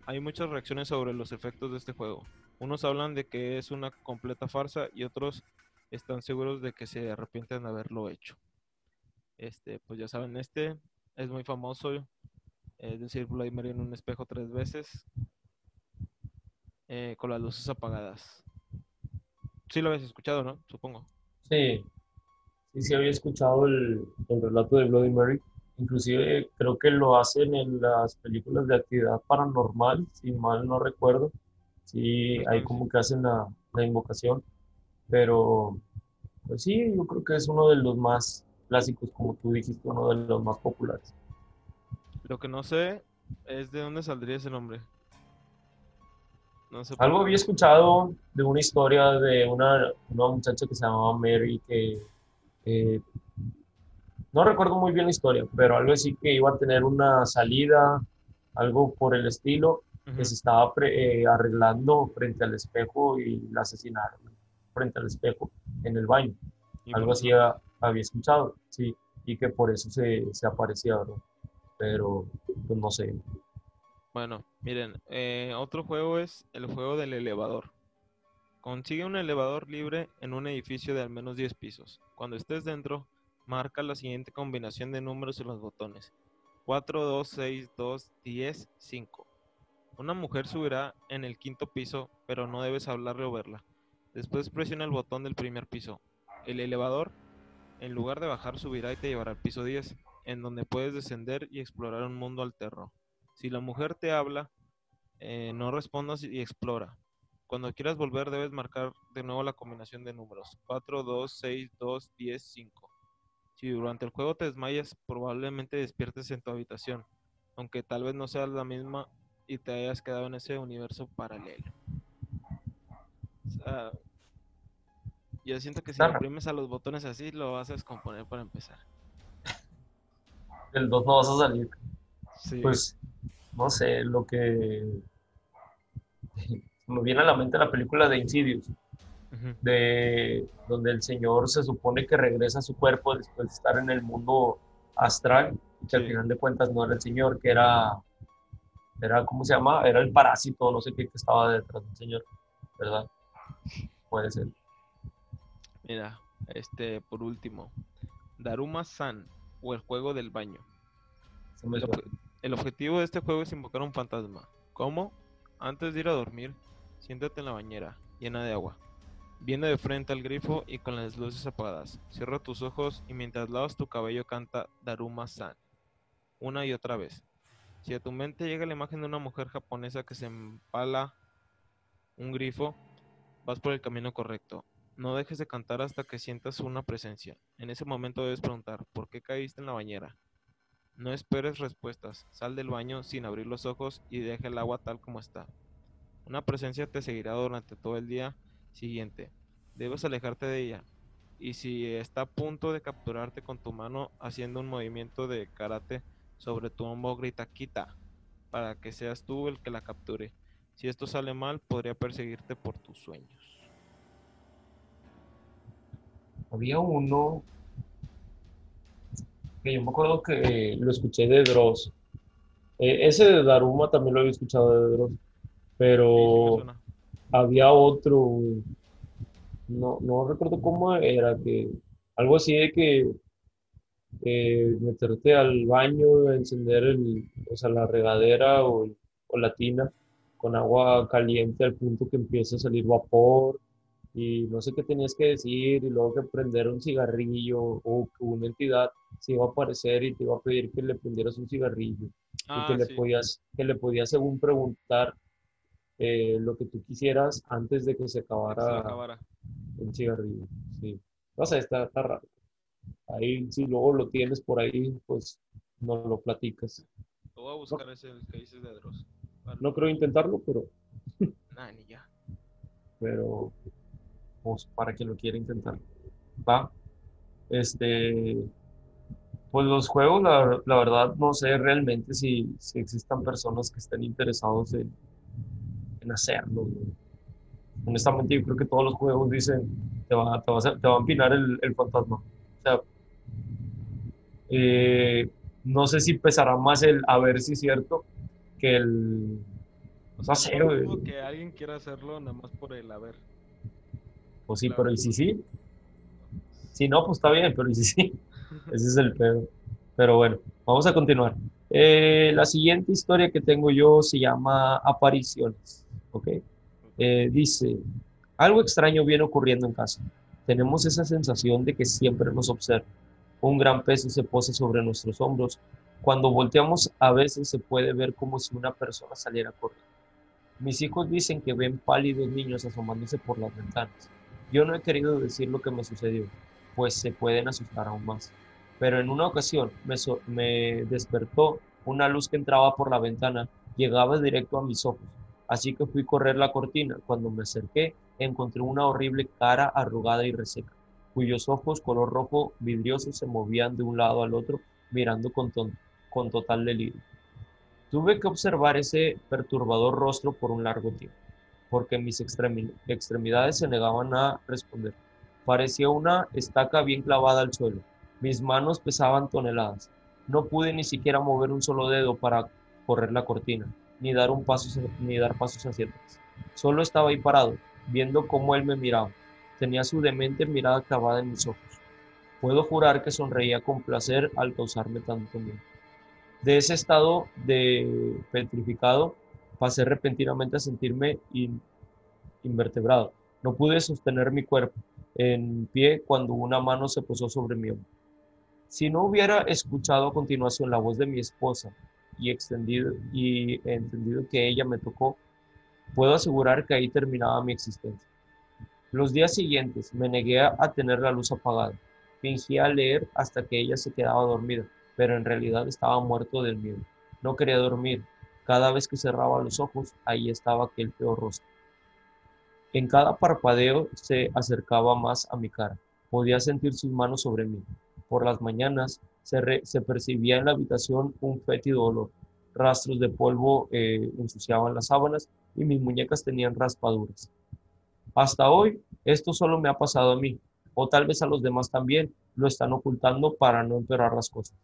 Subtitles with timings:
[0.05, 2.29] Hay muchas reacciones sobre los efectos de este juego.
[2.59, 5.43] Unos hablan de que es una completa farsa y otros
[5.91, 8.37] están seguros de que se arrepienten de haberlo hecho.
[9.37, 10.77] Este, pues ya saben, este
[11.15, 12.07] es muy famoso.
[12.79, 15.05] Es decir, Mary en un espejo tres veces.
[16.87, 18.43] eh, con las luces apagadas.
[19.69, 20.63] Sí lo habías escuchado, ¿no?
[20.69, 21.09] Supongo.
[21.49, 21.83] Sí,
[22.73, 25.41] sí, sí había escuchado el, el relato de Bloody Mary.
[25.77, 31.31] Inclusive creo que lo hacen en las películas de actividad paranormal, si mal no recuerdo.
[31.85, 32.63] Sí, sí.
[32.63, 34.43] como que hacen la, la invocación.
[35.09, 35.77] Pero,
[36.47, 40.09] pues sí, yo creo que es uno de los más clásicos, como tú dijiste, uno
[40.09, 41.13] de los más populares.
[42.23, 43.03] Lo que no sé
[43.45, 44.81] es de dónde saldría ese nombre.
[46.71, 50.85] No sé por Algo había escuchado de una historia de una, una muchacha que se
[50.85, 52.01] llamaba Mary que
[52.65, 53.01] eh,
[54.31, 58.01] no recuerdo muy bien la historia, pero algo así que iba a tener una salida,
[58.55, 60.17] algo por el estilo, Ujú.
[60.17, 64.19] que se estaba pre- eh, arreglando frente al espejo y la asesinaron
[64.73, 65.51] frente al espejo
[65.83, 66.33] en el baño.
[66.85, 67.29] Y Algo por así
[67.79, 71.15] había escuchado, sí, y que por eso se, se aparecía, ¿verdad?
[71.77, 72.25] Pero,
[72.67, 73.13] pues no sé.
[74.13, 77.71] Bueno, miren, eh, otro juego es el juego del elevador.
[78.63, 81.99] Consigue un elevador libre en un edificio de al menos 10 pisos.
[82.15, 83.05] Cuando estés dentro,
[83.45, 86.13] marca la siguiente combinación de números en los botones.
[86.63, 89.27] 4, 2, 6, 2, 10, 5.
[89.97, 93.65] Una mujer subirá en el quinto piso, pero no debes hablarle o verla.
[94.13, 95.99] Después presiona el botón del primer piso.
[96.45, 97.11] El elevador,
[97.81, 99.93] en lugar de bajar, subirá y te llevará al piso 10,
[100.23, 102.93] en donde puedes descender y explorar un mundo alterno.
[103.33, 104.51] Si la mujer te habla,
[105.19, 106.97] eh, no respondas y explora.
[107.53, 110.57] Cuando quieras volver debes marcar de nuevo la combinación de números.
[110.65, 112.89] 4, 2, 6, 2, 10, 5.
[113.53, 117.05] Si durante el juego te desmayas, probablemente despiertes en tu habitación,
[117.55, 119.07] aunque tal vez no sea la misma
[119.45, 121.63] y te hayas quedado en ese universo paralelo.
[123.45, 123.91] O sea,
[125.45, 126.15] yo siento que si Claro.
[126.15, 128.79] oprimes a los botones así, lo vas a descomponer para empezar.
[130.71, 131.69] Del 2 no vas a salir.
[132.35, 132.61] Sí.
[132.63, 132.97] Pues,
[133.55, 135.03] no sé, lo que
[136.87, 138.69] me viene a la mente la película de Insidious,
[139.61, 143.89] de donde el señor se supone que regresa a su cuerpo después de estar en
[143.89, 144.59] el mundo
[144.95, 145.57] astral,
[145.89, 147.91] que al final de cuentas no era el señor, que era,
[149.01, 149.87] era, ¿cómo se llama?
[149.87, 152.23] Era el parásito, no sé qué, que estaba detrás del señor,
[152.79, 153.07] ¿verdad?
[154.09, 154.47] Puede ser.
[155.83, 157.71] Mira, este, por último,
[158.37, 159.27] Daruma San
[159.61, 160.59] o el juego del baño.
[162.41, 164.47] El objetivo de este juego es invocar un fantasma.
[164.73, 165.11] ¿Cómo?
[165.59, 166.53] Antes de ir a dormir,
[167.03, 168.77] siéntate en la bañera, llena de agua.
[169.41, 171.99] Viene de frente al grifo y con las luces apagadas.
[172.09, 175.57] Cierra tus ojos y mientras lavas tu cabello canta Daruma San.
[176.39, 177.21] Una y otra vez.
[177.81, 181.13] Si a tu mente llega la imagen de una mujer japonesa que se empala
[182.15, 182.73] un grifo,
[183.43, 184.63] vas por el camino correcto.
[184.95, 187.37] No dejes de cantar hasta que sientas una presencia.
[187.57, 190.15] En ese momento debes preguntar, ¿por qué caíste en la bañera?
[190.95, 192.27] No esperes respuestas.
[192.31, 195.47] Sal del baño sin abrir los ojos y deja el agua tal como está.
[196.25, 198.35] Una presencia te seguirá durante todo el día
[198.71, 199.29] siguiente.
[199.75, 200.83] Debes alejarte de ella.
[201.39, 206.01] Y si está a punto de capturarte con tu mano haciendo un movimiento de karate
[206.37, 207.95] sobre tu hombro, grita quita
[208.49, 210.31] para que seas tú el que la capture.
[210.75, 213.59] Si esto sale mal, podría perseguirte por tus sueños.
[216.51, 217.43] Había uno
[219.63, 221.91] que yo me acuerdo que lo escuché de Dross.
[222.77, 225.11] Eh, ese de Daruma también lo había escuchado de Dross,
[226.15, 226.67] Sí, sí me pero
[227.31, 228.41] había otro,
[229.67, 231.69] no, no recuerdo cómo era, que
[232.15, 233.11] algo así de que
[234.21, 238.87] eh, meterte al baño, encender el, o sea, la regadera o,
[239.27, 239.91] o la tina
[240.37, 243.59] con agua caliente al punto que empiece a salir vapor
[244.13, 248.23] y no sé qué tenías que decir y luego que prender un cigarrillo o que
[248.23, 251.47] una entidad se iba a aparecer y te iba a pedir que le prendieras un
[251.49, 252.07] cigarrillo
[252.53, 252.93] y Ah, que le sí.
[252.95, 255.15] podías, que le podías según preguntar
[255.97, 259.19] eh, lo que tú quisieras antes de que se Se acabara acabara.
[259.79, 260.47] el cigarrillo.
[260.79, 260.99] Sí.
[261.37, 262.27] No sé, está, está raro.
[263.07, 265.39] Ahí, si luego lo tienes por ahí, pues
[265.79, 266.85] no lo platicas.
[267.35, 269.05] Lo voy a buscar ese que dices de Dross.
[269.45, 269.59] Vale.
[269.61, 270.65] No creo intentarlo, pero,
[271.55, 272.07] Nah, ni ya.
[272.99, 273.51] pero
[274.43, 275.77] pues para quien lo quiera intentar.
[276.47, 276.71] Va.
[277.49, 278.43] Este,
[279.51, 284.03] pues los juegos, la, la verdad, no sé realmente si, si existan personas que estén
[284.03, 284.91] interesados en,
[286.03, 286.67] en hacerlo.
[287.85, 289.61] Honestamente, yo creo que todos los juegos dicen,
[290.07, 292.17] te va, te vas a- te va a empinar el, el fantasma.
[292.17, 292.23] O
[292.63, 292.79] sea,
[294.49, 295.29] eh,
[295.63, 298.05] no sé si pesará más el a ver si es cierto
[298.57, 299.39] que el,
[300.17, 303.15] O No sea, no que alguien quiera hacerlo nada más por el haber.
[304.45, 304.83] pues sí, Claro.
[304.83, 305.43] pero ¿y si sí?
[306.71, 308.13] Si no, pues está bien, pero ¿y si sí?
[308.71, 309.47] Ese es el pedo.
[309.95, 311.35] Pero bueno, vamos a continuar.
[311.69, 315.85] Eh, la siguiente historia que tengo yo se llama Apariciones.
[316.13, 316.27] ¿Ok?
[316.97, 317.77] Eh, dice,
[318.37, 320.01] algo extraño viene ocurriendo en casa.
[320.45, 322.85] Tenemos esa sensación de que siempre nos observa.
[323.41, 325.59] Un gran peso se posa sobre nuestros hombros.
[326.01, 329.85] Cuando volteamos a veces se puede ver como si una persona saliera corriendo.
[330.59, 334.09] Mis hijos dicen que ven pálidos niños asomándose por las ventanas.
[334.51, 336.25] Yo no he querido decir lo que me sucedió,
[336.75, 338.31] pues se pueden asustar aún más.
[338.79, 339.95] Pero en una ocasión me,
[340.27, 345.01] me despertó una luz que entraba por la ventana, llegaba directo a mis ojos.
[345.53, 346.97] Así que fui correr la cortina.
[347.05, 350.73] Cuando me acerqué, encontré una horrible cara arrugada y reseca,
[351.13, 355.51] cuyos ojos color rojo vidrioso se movían de un lado al otro, mirando con,
[356.09, 356.99] con total delirio.
[357.91, 361.15] Tuve que observar ese perturbador rostro por un largo tiempo,
[361.69, 364.95] porque mis extremi- extremidades se negaban a responder.
[365.45, 367.81] Parecía una estaca bien clavada al suelo.
[368.21, 369.91] Mis manos pesaban toneladas.
[370.27, 372.47] No pude ni siquiera mover un solo dedo para
[372.87, 373.67] correr la cortina.
[374.03, 376.19] Ni dar un paso ni dar pasos hacia atrás.
[376.55, 377.55] Solo estaba ahí parado,
[377.87, 379.09] viendo cómo él me miraba.
[379.59, 381.61] Tenía su demente mirada clavada en mis ojos.
[382.41, 385.57] Puedo jurar que sonreía con placer al causarme tanto miedo.
[386.41, 389.15] De ese estado de petrificado
[389.57, 391.19] pasé repentinamente a sentirme
[392.43, 393.13] invertebrado.
[393.41, 394.77] No pude sostener mi cuerpo
[395.15, 397.89] en pie cuando una mano se posó sobre mi hombro.
[398.67, 401.73] Si no hubiera escuchado a continuación la voz de mi esposa
[402.17, 405.17] y, extendido, y entendido que ella me tocó,
[405.95, 408.07] puedo asegurar que ahí terminaba mi existencia.
[408.91, 411.73] Los días siguientes me negué a tener la luz apagada.
[412.21, 416.77] Fingía leer hasta que ella se quedaba dormida, pero en realidad estaba muerto del miedo.
[417.21, 418.05] No quería dormir.
[418.45, 421.47] Cada vez que cerraba los ojos, ahí estaba aquel peor rostro.
[422.73, 425.77] En cada parpadeo se acercaba más a mi cara.
[426.09, 427.63] Podía sentir sus manos sobre mí.
[428.07, 432.11] Por las mañanas se, percibía en la habitación un fétido olor.
[432.53, 437.31] Rastros de polvo eh, ensuciaban las sábanas y mis muñecas tenían raspaduras.
[438.15, 440.39] Hasta hoy, esto solo me ha pasado a mí,
[440.75, 444.55] o tal vez a los demás también lo están ocultando para no empeorar las cosas.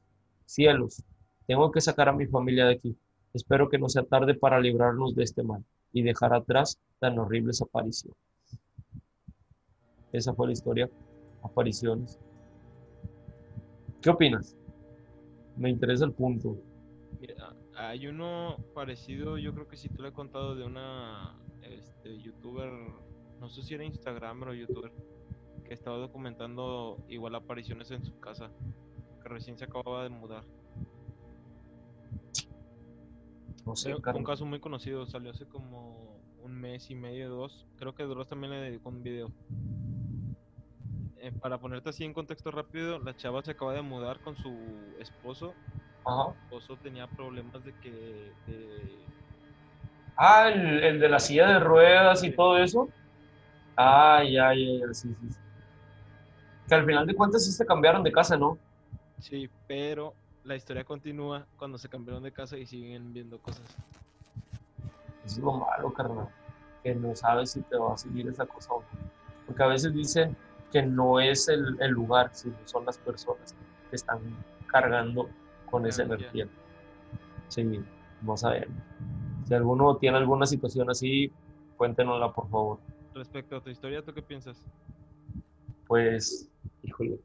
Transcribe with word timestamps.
Cielos, 0.46 1.04
tengo 1.48 1.72
que 1.72 1.82
sacar 1.82 2.10
a 2.10 2.14
mi 2.14 2.28
familia 2.28 2.66
de 2.66 2.74
aquí. 2.74 2.96
Espero 3.34 3.70
que 3.70 3.80
no 3.80 3.90
sea 3.90 4.04
tarde 4.04 4.36
para 4.36 4.60
librarnos 4.60 5.16
de 5.16 5.24
este 5.24 5.44
mal 5.44 5.64
y 5.92 6.04
dejar 6.04 6.34
atrás 6.34 6.80
tan 7.00 7.18
horribles 7.18 7.62
apariciones. 7.62 8.18
Esa 10.12 10.34
fue 10.34 10.48
la 10.48 10.54
historia, 10.54 10.90
apariciones. 11.44 12.20
¿Qué 14.02 14.10
opinas? 14.10 14.56
Me 15.58 15.70
interesa 15.70 16.06
el 16.06 16.14
punto. 16.14 16.58
Mira, 17.20 17.54
hay 17.76 18.08
uno 18.08 18.58
parecido, 18.74 19.38
yo 19.38 19.54
creo 19.54 19.68
que 19.68 19.76
sí 19.76 19.90
te 19.90 20.02
lo 20.02 20.08
he 20.08 20.14
contado 20.14 20.56
de 20.56 20.64
una 20.64 21.38
este, 21.62 22.18
youtuber, 22.20 22.72
no 23.40 23.50
sé 23.50 23.64
si 23.64 23.74
era 23.74 23.84
Instagram 23.84 24.44
o 24.44 24.54
youtuber, 24.54 24.92
que 25.66 25.74
estaba 25.74 25.98
documentando 25.98 27.04
igual 27.10 27.36
apariciones 27.36 27.92
en 27.92 28.06
su 28.06 28.20
casa, 28.20 28.52
que 29.22 29.30
recién 29.30 29.58
se 29.58 29.66
acababa 29.66 30.04
de 30.04 30.10
mudar. 30.10 30.46
No 33.66 33.76
sé, 33.76 33.94
un 33.94 34.24
caso 34.24 34.46
muy 34.46 34.60
conocido, 34.60 35.06
salió 35.06 35.32
hace 35.32 35.46
como 35.46 36.20
un 36.42 36.54
mes 36.54 36.90
y 36.90 36.96
medio, 36.96 37.30
dos. 37.30 37.68
Creo 37.76 37.94
que 37.94 38.04
Dross 38.04 38.30
también 38.30 38.52
le 38.52 38.62
dedicó 38.62 38.90
un 38.90 39.04
video. 39.04 39.32
Eh, 41.22 41.34
para 41.34 41.58
ponerte 41.58 41.90
así 41.90 42.06
en 42.06 42.14
contexto 42.14 42.50
rápido, 42.50 42.98
la 43.00 43.14
chava 43.14 43.42
se 43.42 43.52
acaba 43.52 43.74
de 43.74 43.82
mudar 43.82 44.22
con 44.22 44.38
su 44.38 44.96
esposo. 45.00 45.54
Ajá. 46.06 46.26
Su 46.26 46.44
esposo 46.44 46.78
tenía 46.78 47.08
problemas 47.08 47.64
de 47.64 47.74
que. 47.74 48.34
Ah, 50.16 50.50
el, 50.50 51.00
de 51.00 51.10
la 51.10 51.20
silla 51.20 51.48
de 51.48 51.60
ruedas 51.60 52.24
y 52.24 52.32
todo 52.32 52.58
eso. 52.58 52.90
Ay, 53.76 54.38
ay, 54.38 54.82
ay, 54.82 54.94
sí, 54.94 55.14
sí, 55.20 55.30
sí. 55.30 55.40
Que 56.68 56.76
al 56.76 56.86
final 56.86 57.06
de 57.06 57.16
cuentas 57.16 57.46
sí 57.46 57.52
se 57.52 57.66
cambiaron 57.66 58.04
de 58.04 58.12
casa, 58.12 58.38
¿no? 58.38 58.58
Sí, 59.20 59.50
pero 59.68 60.14
la 60.44 60.56
historia 60.56 60.86
continúa 60.86 61.46
cuando 61.58 61.78
se 61.78 61.90
cambiaron 61.90 62.24
de 62.24 62.32
casa 62.32 62.58
y 62.58 62.66
siguen 62.66 63.14
viendo 63.14 63.40
cosas. 63.40 63.66
Eso 65.26 65.36
es 65.36 65.38
lo 65.40 65.52
malo, 65.54 65.92
carnal. 65.94 66.30
Que 66.82 66.96
no 66.96 67.14
sabes 67.14 67.52
si 67.52 67.62
te 67.62 67.78
va 67.78 67.94
a 67.94 67.98
seguir 67.98 68.28
esa 68.28 68.46
cosa 68.46 68.74
o 68.74 68.82
no. 68.82 68.88
Porque 69.46 69.64
a 69.64 69.68
veces 69.68 69.94
dicen 69.94 70.36
que 70.72 70.84
no 70.84 71.20
es 71.20 71.48
el, 71.48 71.78
el 71.80 71.92
lugar, 71.92 72.30
sino 72.34 72.56
son 72.66 72.86
las 72.86 72.98
personas 72.98 73.56
que 73.90 73.96
están 73.96 74.20
cargando 74.68 75.30
con 75.66 75.86
esa 75.86 76.04
energía. 76.04 76.48
Sí, 77.48 77.82
no 78.22 78.38
sabemos. 78.38 78.76
Si 79.48 79.54
alguno 79.54 79.98
tiene 79.98 80.18
alguna 80.18 80.46
situación 80.46 80.90
así, 80.90 81.32
cuéntenosla, 81.78 82.32
por 82.34 82.50
favor. 82.50 82.80
Respecto 83.14 83.56
a 83.56 83.62
tu 83.62 83.70
historia, 83.70 84.04
¿tú 84.04 84.14
qué 84.14 84.22
piensas? 84.22 84.64
Pues, 85.88 86.50
híjole. 86.84 87.20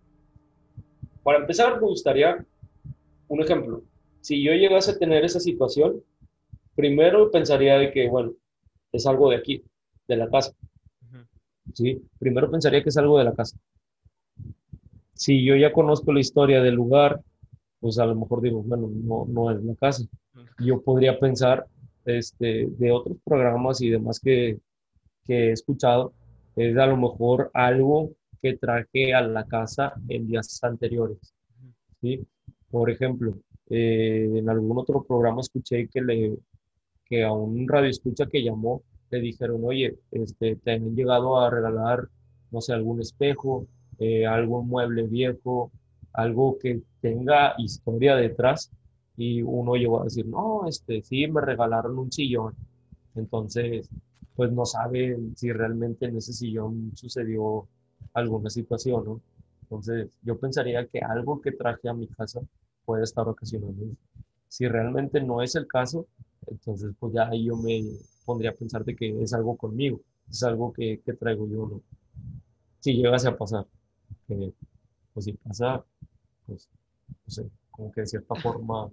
Para 1.23 1.39
empezar, 1.39 1.81
me 1.81 1.87
gustaría 1.87 2.45
un 3.29 3.43
ejemplo, 3.43 3.83
si 4.21 4.43
yo 4.43 4.53
llegase 4.53 4.93
a 4.93 4.99
tener 4.99 5.25
esa 5.25 5.41
situación, 5.41 6.03
primero 6.75 7.31
pensaría 7.31 7.79
de 7.79 7.93
que, 7.93 8.09
bueno, 8.09 8.33
es 8.93 9.07
algo 9.07 9.31
de 9.31 9.37
aquí, 9.37 9.63
de 10.09 10.17
la 10.17 10.29
casa. 10.31 10.55
¿Sí? 11.75 12.01
Primero 12.19 12.51
pensaría 12.51 12.83
que 12.83 12.89
es 12.89 12.97
algo 12.97 13.19
de 13.19 13.25
la 13.25 13.35
casa. 13.35 13.59
Si 15.13 15.45
yo 15.45 15.57
ya 15.57 15.73
conozco 15.73 16.13
la 16.13 16.21
historia 16.21 16.63
del 16.63 16.75
lugar, 16.75 17.21
pues 17.81 17.99
a 17.99 18.07
lo 18.07 18.15
mejor 18.15 18.41
digo, 18.41 18.63
bueno, 18.63 18.91
no, 18.93 19.27
no 19.29 19.51
es 19.51 19.63
la 19.63 19.75
casa. 19.75 20.05
Yo 20.59 20.81
podría 20.83 21.19
pensar 21.19 21.67
este, 22.05 22.67
de 22.79 22.93
otros 22.93 23.19
programas 23.25 23.81
y 23.81 23.91
demás 23.91 24.21
que, 24.21 24.59
que 25.25 25.49
he 25.49 25.53
escuchado, 25.53 26.13
es 26.57 26.77
a 26.77 26.87
lo 26.87 26.97
mejor 26.97 27.51
algo 27.55 28.13
que 28.41 28.57
traje 28.57 29.15
a 29.15 29.23
la 29.23 29.45
casa 29.47 29.95
en 30.09 30.27
días 30.27 30.63
anteriores. 30.63 31.35
¿sí? 32.01 32.27
Por 32.71 32.91
ejemplo, 32.91 33.35
eh, 33.71 34.31
en 34.35 34.49
algún 34.49 34.79
otro 34.79 35.03
programa 35.03 35.41
escuché 35.41 35.89
que, 35.89 36.03
le, 36.03 36.37
que 37.05 37.25
a 37.25 37.33
un 37.33 37.67
radio 37.67 37.89
escucha 37.89 38.27
que 38.27 38.43
llamó 38.43 38.83
le 39.14 39.20
dijeron, 39.20 39.62
oye, 39.64 39.96
este, 40.11 40.57
te 40.57 40.72
han 40.72 40.94
llegado 40.96 41.38
a 41.40 41.50
regalar, 41.50 42.09
no 42.50 42.61
sé, 42.61 42.72
algún 42.72 43.00
espejo, 43.00 43.66
eh, 43.98 44.27
algún 44.27 44.68
mueble 44.68 45.05
viejo, 45.05 45.70
algo 46.12 46.59
que 46.59 46.83
tenga 47.00 47.55
historia 47.59 48.16
detrás. 48.16 48.70
Y 49.16 49.42
uno 49.42 49.77
llegó 49.77 50.00
a 50.00 50.05
decir, 50.05 50.27
no, 50.27 50.66
este, 50.68 51.03
sí, 51.03 51.27
me 51.29 51.40
regalaron 51.40 51.98
un 51.98 52.11
sillón. 52.12 52.55
Entonces, 53.14 53.88
pues 54.35 54.50
no 54.53 54.64
sabe 54.66 55.16
si 55.37 55.53
realmente 55.53 56.07
en 56.07 56.16
ese 56.16 56.33
sillón 56.33 56.92
sucedió 56.96 57.68
alguna 58.14 58.50
situación, 58.50 59.05
¿no? 59.05 59.20
Entonces, 59.62 60.11
yo 60.22 60.38
pensaría 60.38 60.87
que 60.87 61.00
algo 61.00 61.40
que 61.40 61.53
traje 61.53 61.88
a 61.88 61.94
mi 61.94 62.07
casa 62.09 62.40
puede 62.85 63.05
estar 63.05 63.29
ocasionando 63.29 63.85
Si 64.48 64.68
realmente 64.68 65.20
no 65.22 65.42
es 65.42 65.55
el 65.55 65.66
caso, 65.66 66.07
entonces 66.46 66.92
pues 66.98 67.14
ya 67.14 67.31
yo 67.35 67.57
me 67.57 67.83
pondría 68.25 68.51
a 68.51 68.55
pensar 68.55 68.85
de 68.85 68.97
que 68.97 69.23
es 69.23 69.33
algo 69.33 69.57
conmigo, 69.57 70.01
es 70.29 70.43
algo 70.43 70.73
que, 70.73 71.01
traigo 71.19 71.49
yo. 71.49 71.81
Si 72.81 72.95
llegase 72.95 73.29
a 73.29 73.37
pasar, 73.37 73.67
pues 74.27 75.25
si 75.25 75.33
pasa, 75.33 75.85
pues 76.47 76.69
no 77.09 77.31
sé, 77.31 77.51
como 77.71 77.93
que 77.93 78.03
de 78.03 78.07
cierta 78.07 78.35
forma 78.37 78.91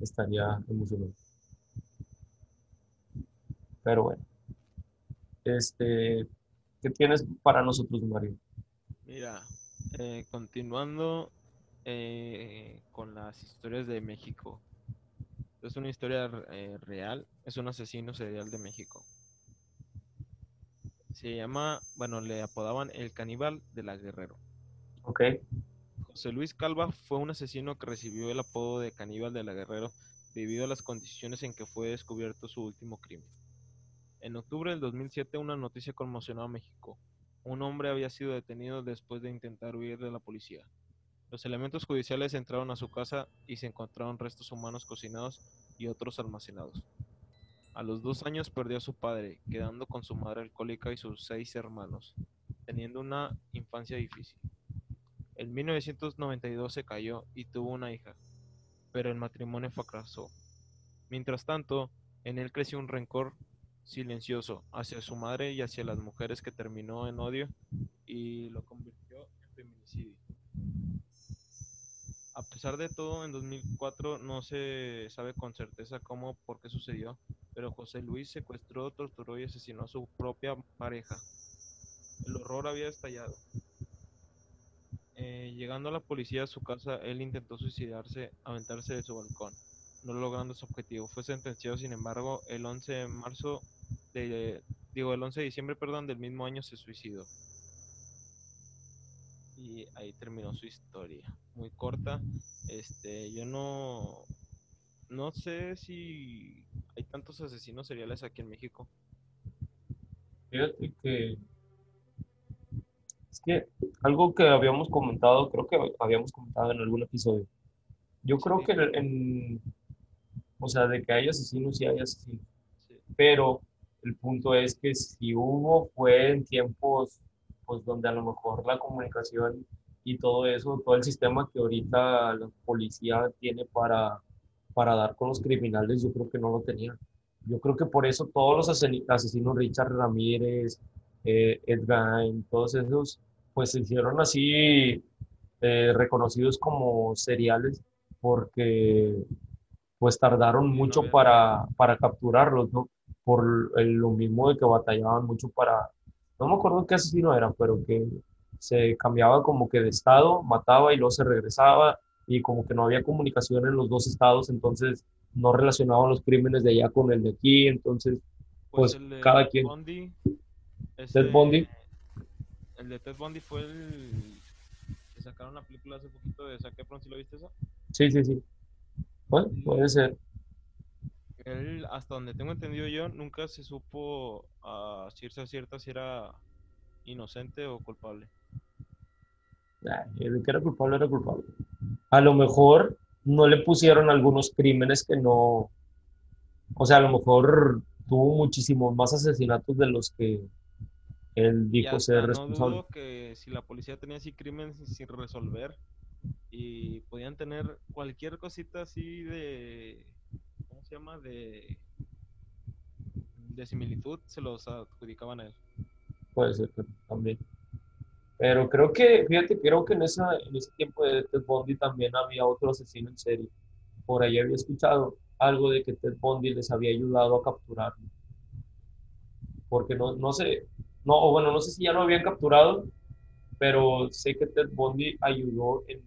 estaría 0.00 0.62
emocionado. 0.68 1.12
Pero 3.82 4.04
bueno, 4.04 4.24
este, 5.44 6.28
¿qué 6.80 6.90
tienes 6.90 7.24
para 7.42 7.62
nosotros, 7.62 8.02
Mario? 8.02 8.36
Mira, 9.06 9.42
eh, 9.98 10.24
continuando 10.30 11.32
eh, 11.84 12.80
con 12.92 13.14
las 13.14 13.42
historias 13.42 13.86
de 13.86 14.00
México. 14.00 14.60
Es 15.62 15.76
una 15.76 15.88
historia 15.88 16.28
eh, 16.50 16.76
real, 16.80 17.26
es 17.44 17.56
un 17.56 17.68
asesino 17.68 18.14
serial 18.14 18.50
de 18.50 18.58
México. 18.58 19.04
Se 21.12 21.36
llama, 21.36 21.80
bueno, 21.96 22.20
le 22.20 22.42
apodaban 22.42 22.90
el 22.94 23.12
caníbal 23.12 23.62
de 23.72 23.84
la 23.84 23.96
Guerrero. 23.96 24.36
Ok. 25.04 25.22
José 26.06 26.32
Luis 26.32 26.52
Calva 26.52 26.90
fue 26.90 27.18
un 27.18 27.30
asesino 27.30 27.78
que 27.78 27.86
recibió 27.86 28.30
el 28.30 28.40
apodo 28.40 28.80
de 28.80 28.90
caníbal 28.90 29.32
de 29.32 29.44
la 29.44 29.54
Guerrero 29.54 29.92
debido 30.34 30.64
a 30.64 30.68
las 30.68 30.82
condiciones 30.82 31.44
en 31.44 31.54
que 31.54 31.66
fue 31.66 31.90
descubierto 31.90 32.48
su 32.48 32.64
último 32.64 33.00
crimen. 33.00 33.28
En 34.20 34.34
octubre 34.34 34.72
del 34.72 34.80
2007 34.80 35.38
una 35.38 35.56
noticia 35.56 35.92
conmocionó 35.92 36.42
a 36.42 36.48
México. 36.48 36.98
Un 37.44 37.62
hombre 37.62 37.88
había 37.88 38.10
sido 38.10 38.32
detenido 38.32 38.82
después 38.82 39.22
de 39.22 39.30
intentar 39.30 39.76
huir 39.76 39.98
de 39.98 40.10
la 40.10 40.18
policía. 40.18 40.66
Los 41.32 41.46
elementos 41.46 41.86
judiciales 41.86 42.34
entraron 42.34 42.70
a 42.70 42.76
su 42.76 42.90
casa 42.90 43.26
y 43.46 43.56
se 43.56 43.66
encontraron 43.66 44.18
restos 44.18 44.52
humanos 44.52 44.84
cocinados 44.84 45.40
y 45.78 45.86
otros 45.86 46.18
almacenados. 46.18 46.82
A 47.72 47.82
los 47.82 48.02
dos 48.02 48.22
años 48.24 48.50
perdió 48.50 48.76
a 48.76 48.80
su 48.80 48.92
padre, 48.92 49.38
quedando 49.50 49.86
con 49.86 50.02
su 50.02 50.14
madre 50.14 50.42
alcohólica 50.42 50.92
y 50.92 50.98
sus 50.98 51.24
seis 51.24 51.56
hermanos, 51.56 52.14
teniendo 52.66 53.00
una 53.00 53.34
infancia 53.54 53.96
difícil. 53.96 54.38
En 55.36 55.54
1992 55.54 56.70
se 56.70 56.84
cayó 56.84 57.24
y 57.34 57.46
tuvo 57.46 57.70
una 57.70 57.94
hija, 57.94 58.14
pero 58.92 59.10
el 59.10 59.16
matrimonio 59.16 59.70
fracasó. 59.70 60.28
Mientras 61.08 61.46
tanto, 61.46 61.90
En 62.24 62.38
él 62.38 62.52
creció 62.52 62.78
un 62.78 62.88
rencor 62.88 63.32
silencioso 63.84 64.64
hacia 64.70 65.00
su 65.00 65.16
madre 65.16 65.52
y 65.52 65.62
hacia 65.62 65.82
las 65.82 65.98
mujeres 65.98 66.42
que 66.42 66.52
terminó 66.52 67.08
en 67.08 67.18
odio 67.18 67.48
y 68.04 68.50
lo 68.50 68.62
convirtió 68.66 69.26
en 69.42 69.54
feminicidio. 69.54 70.14
A 72.34 72.42
pesar 72.62 72.76
de 72.76 72.88
todo, 72.88 73.24
en 73.24 73.32
2004 73.32 74.18
no 74.18 74.40
se 74.40 75.08
sabe 75.10 75.34
con 75.34 75.52
certeza 75.52 75.98
cómo 75.98 76.34
por 76.46 76.60
qué 76.60 76.68
sucedió, 76.68 77.18
pero 77.54 77.72
José 77.72 78.02
Luis 78.02 78.30
secuestró, 78.30 78.92
torturó 78.92 79.36
y 79.36 79.42
asesinó 79.42 79.82
a 79.82 79.88
su 79.88 80.06
propia 80.16 80.54
pareja. 80.78 81.20
El 82.24 82.36
horror 82.36 82.68
había 82.68 82.86
estallado. 82.86 83.34
Eh, 85.16 85.52
llegando 85.56 85.88
a 85.88 85.92
la 85.92 85.98
policía 85.98 86.44
a 86.44 86.46
su 86.46 86.60
casa, 86.60 86.98
él 86.98 87.20
intentó 87.20 87.58
suicidarse, 87.58 88.30
aventarse 88.44 88.94
de 88.94 89.02
su 89.02 89.16
balcón, 89.16 89.52
no 90.04 90.12
logrando 90.12 90.54
su 90.54 90.64
objetivo. 90.64 91.08
Fue 91.08 91.24
sentenciado, 91.24 91.76
sin 91.76 91.92
embargo, 91.92 92.42
el 92.46 92.64
11 92.64 92.92
de 92.92 93.08
marzo 93.08 93.60
de, 94.14 94.62
digo, 94.94 95.12
el 95.14 95.22
11 95.24 95.40
de 95.40 95.46
diciembre, 95.46 95.74
perdón, 95.74 96.06
del 96.06 96.20
mismo 96.20 96.46
año 96.46 96.62
se 96.62 96.76
suicidó. 96.76 97.26
Y 99.58 99.84
ahí 99.96 100.12
terminó 100.12 100.54
su 100.54 100.66
historia. 100.66 101.24
Muy 101.54 101.70
corta. 101.70 102.20
Este, 102.68 103.32
yo 103.32 103.44
no 103.44 104.24
no 105.12 105.30
sé 105.30 105.76
si 105.76 106.64
hay 106.96 107.04
tantos 107.04 107.40
asesinos 107.42 107.86
seriales 107.86 108.22
aquí 108.22 108.40
en 108.40 108.48
México. 108.48 108.88
Fíjate 110.48 110.92
que 111.02 111.36
es 113.30 113.40
que 113.44 113.66
algo 114.02 114.34
que 114.34 114.48
habíamos 114.48 114.88
comentado, 114.88 115.50
creo 115.50 115.66
que 115.66 115.76
habíamos 116.00 116.32
comentado 116.32 116.72
en 116.72 116.80
algún 116.80 117.02
episodio. 117.02 117.46
Yo 118.22 118.38
creo 118.38 118.64
que 118.64 118.72
en, 118.72 119.60
o 120.58 120.68
sea, 120.68 120.86
de 120.86 121.02
que 121.02 121.12
hay 121.12 121.28
asesinos 121.28 121.80
y 121.80 121.86
hay 121.86 122.00
asesinos. 122.00 122.46
Pero 123.14 123.60
el 124.02 124.16
punto 124.16 124.54
es 124.54 124.78
que 124.78 124.94
si 124.94 125.34
hubo 125.34 125.90
fue 125.94 126.30
en 126.30 126.44
tiempos 126.44 127.20
pues 127.66 127.84
donde 127.84 128.08
a 128.08 128.12
lo 128.12 128.24
mejor 128.24 128.66
la 128.66 128.78
comunicación 128.78 129.66
y 130.04 130.18
todo 130.18 130.46
eso, 130.46 130.80
todo 130.84 130.96
el 130.96 131.04
sistema 131.04 131.48
que 131.52 131.60
ahorita 131.60 132.34
la 132.34 132.50
policía 132.64 133.30
tiene 133.38 133.64
para, 133.66 134.18
para 134.74 134.94
dar 134.94 135.14
con 135.16 135.28
los 135.28 135.40
criminales, 135.40 136.02
yo 136.02 136.12
creo 136.12 136.30
que 136.30 136.38
no 136.38 136.50
lo 136.50 136.60
tenía. 136.60 136.96
Yo 137.46 137.58
creo 137.60 137.76
que 137.76 137.86
por 137.86 138.06
eso 138.06 138.30
todos 138.32 138.56
los 138.56 138.68
asesinos, 139.08 139.56
Richard 139.56 139.92
Ramírez, 139.92 140.80
eh, 141.24 141.60
Edgar, 141.66 142.24
todos 142.50 142.74
esos, 142.74 143.20
pues 143.54 143.72
se 143.72 143.80
hicieron 143.80 144.20
así 144.20 145.02
eh, 145.60 145.92
reconocidos 145.94 146.58
como 146.58 147.14
seriales 147.16 147.82
porque 148.20 149.24
pues 149.98 150.18
tardaron 150.18 150.74
mucho 150.74 151.10
para, 151.10 151.64
para 151.76 151.96
capturarlos, 151.96 152.72
¿no? 152.72 152.88
Por 153.24 153.80
lo 153.80 154.10
mismo 154.10 154.48
de 154.48 154.58
que 154.58 154.64
batallaban 154.64 155.26
mucho 155.26 155.48
para, 155.48 155.90
no 156.40 156.48
me 156.48 156.54
acuerdo 156.54 156.86
qué 156.86 156.96
asesino 156.96 157.36
era, 157.36 157.52
pero 157.52 157.84
que 157.86 158.04
se 158.62 158.96
cambiaba 158.96 159.42
como 159.42 159.68
que 159.68 159.80
de 159.80 159.88
estado, 159.88 160.40
mataba 160.44 160.94
y 160.94 160.96
luego 160.96 161.10
se 161.10 161.24
regresaba 161.24 161.98
y 162.28 162.40
como 162.40 162.64
que 162.64 162.74
no 162.74 162.84
había 162.84 163.02
comunicación 163.02 163.66
en 163.66 163.74
los 163.74 163.88
dos 163.88 164.06
estados, 164.06 164.50
entonces 164.50 165.04
no 165.34 165.52
relacionaban 165.52 166.10
los 166.10 166.22
crímenes 166.22 166.62
de 166.62 166.70
allá 166.70 166.88
con 166.88 167.12
el 167.12 167.24
de 167.24 167.30
aquí, 167.30 167.66
entonces 167.66 168.20
pues, 168.70 168.94
pues 168.94 169.20
cada 169.20 169.48
quien... 169.48 169.66
Ted 171.12 171.32
Bundy. 171.32 171.68
El 172.76 172.88
de 172.88 173.00
Ted 173.00 173.16
Bundy 173.16 173.40
fue 173.40 173.62
el 173.62 174.40
que 175.12 175.20
sacaron 175.20 175.54
una 175.54 175.62
película 175.62 175.96
hace 175.96 176.08
poquito 176.08 176.46
de 176.46 176.60
Zac 176.60 176.78
Efron, 176.78 177.02
¿sí 177.02 177.08
lo 177.08 177.16
viste 177.16 177.34
eso? 177.34 177.50
Sí, 177.90 178.12
sí, 178.12 178.24
sí. 178.24 178.44
Bueno, 179.26 179.48
puede 179.64 179.88
ser. 179.88 180.16
Él, 181.44 181.84
hasta 181.90 182.14
donde 182.14 182.32
tengo 182.32 182.52
entendido 182.52 182.86
yo, 182.86 183.08
nunca 183.08 183.48
se 183.48 183.64
supo 183.64 184.46
a 184.62 185.08
cierta 185.16 185.48
cierta 185.48 185.80
si 185.80 185.90
era 185.90 186.30
inocente 187.04 187.66
o 187.66 187.80
culpable. 187.80 188.28
El 190.18 190.42
que 190.42 190.50
era 190.50 190.60
culpable 190.60 190.96
era 190.96 191.08
culpable. 191.08 191.44
A 192.10 192.20
lo 192.20 192.34
mejor 192.34 192.96
no 193.24 193.46
le 193.46 193.58
pusieron 193.58 194.10
algunos 194.10 194.52
crímenes 194.56 195.04
que 195.04 195.16
no, 195.16 195.70
o 196.74 196.86
sea, 196.86 196.98
a 196.98 197.00
lo 197.00 197.10
mejor 197.18 197.82
tuvo 198.08 198.36
muchísimos 198.36 198.94
más 198.94 199.12
asesinatos 199.12 199.76
de 199.76 199.86
los 199.86 200.10
que 200.10 200.40
él 201.34 201.70
dijo 201.70 201.98
ser 201.98 202.26
responsable. 202.26 202.76
No 202.76 202.82
dudo 202.82 202.88
que 202.88 203.32
si 203.36 203.50
la 203.50 203.62
policía 203.62 203.96
tenía 203.96 204.18
así 204.18 204.32
crímenes 204.32 204.76
sin 204.96 205.08
resolver 205.08 205.76
y 206.50 207.00
podían 207.02 207.36
tener 207.36 207.78
cualquier 207.92 208.38
cosita 208.38 208.82
así 208.82 209.22
de, 209.22 210.06
¿cómo 210.68 210.82
se 210.84 210.94
llama? 210.94 211.18
De, 211.18 211.78
de 213.36 213.66
similitud, 213.66 214.20
se 214.26 214.40
los 214.40 214.68
adjudicaban 214.68 215.40
a 215.40 215.46
él. 215.46 215.54
Puede 216.34 216.54
ser 216.54 216.70
también. 217.08 217.38
Pero 218.38 218.68
creo 218.68 218.92
que, 218.92 219.24
fíjate, 219.26 219.60
creo 219.60 219.84
que 219.84 219.94
en, 219.94 220.02
esa, 220.02 220.26
en 220.46 220.56
ese 220.56 220.70
tiempo 220.76 221.04
de 221.04 221.22
Ted 221.24 221.42
Bundy 221.46 221.76
también 221.76 222.14
había 222.16 222.44
otro 222.44 222.70
asesino 222.70 223.10
en 223.10 223.18
serie. 223.18 223.46
Por 224.04 224.22
ahí 224.22 224.38
había 224.38 224.56
escuchado 224.56 225.16
algo 225.38 225.70
de 225.70 225.82
que 225.84 225.92
Ted 225.94 226.16
Bundy 226.20 226.54
les 226.54 226.70
había 226.70 226.90
ayudado 226.90 227.36
a 227.36 227.42
capturarlo. 227.42 228.04
Porque 229.68 229.94
no, 229.94 230.16
no 230.16 230.32
sé, 230.32 230.66
no, 231.04 231.14
o 231.14 231.32
bueno, 231.32 231.52
no 231.52 231.60
sé 231.60 231.70
si 231.72 231.84
ya 231.84 231.92
lo 231.92 232.02
habían 232.02 232.22
capturado, 232.22 232.84
pero 233.58 234.08
sé 234.10 234.36
que 234.36 234.46
Ted 234.46 234.68
Bundy 234.72 235.16
ayudó 235.20 235.84
en, 235.88 236.02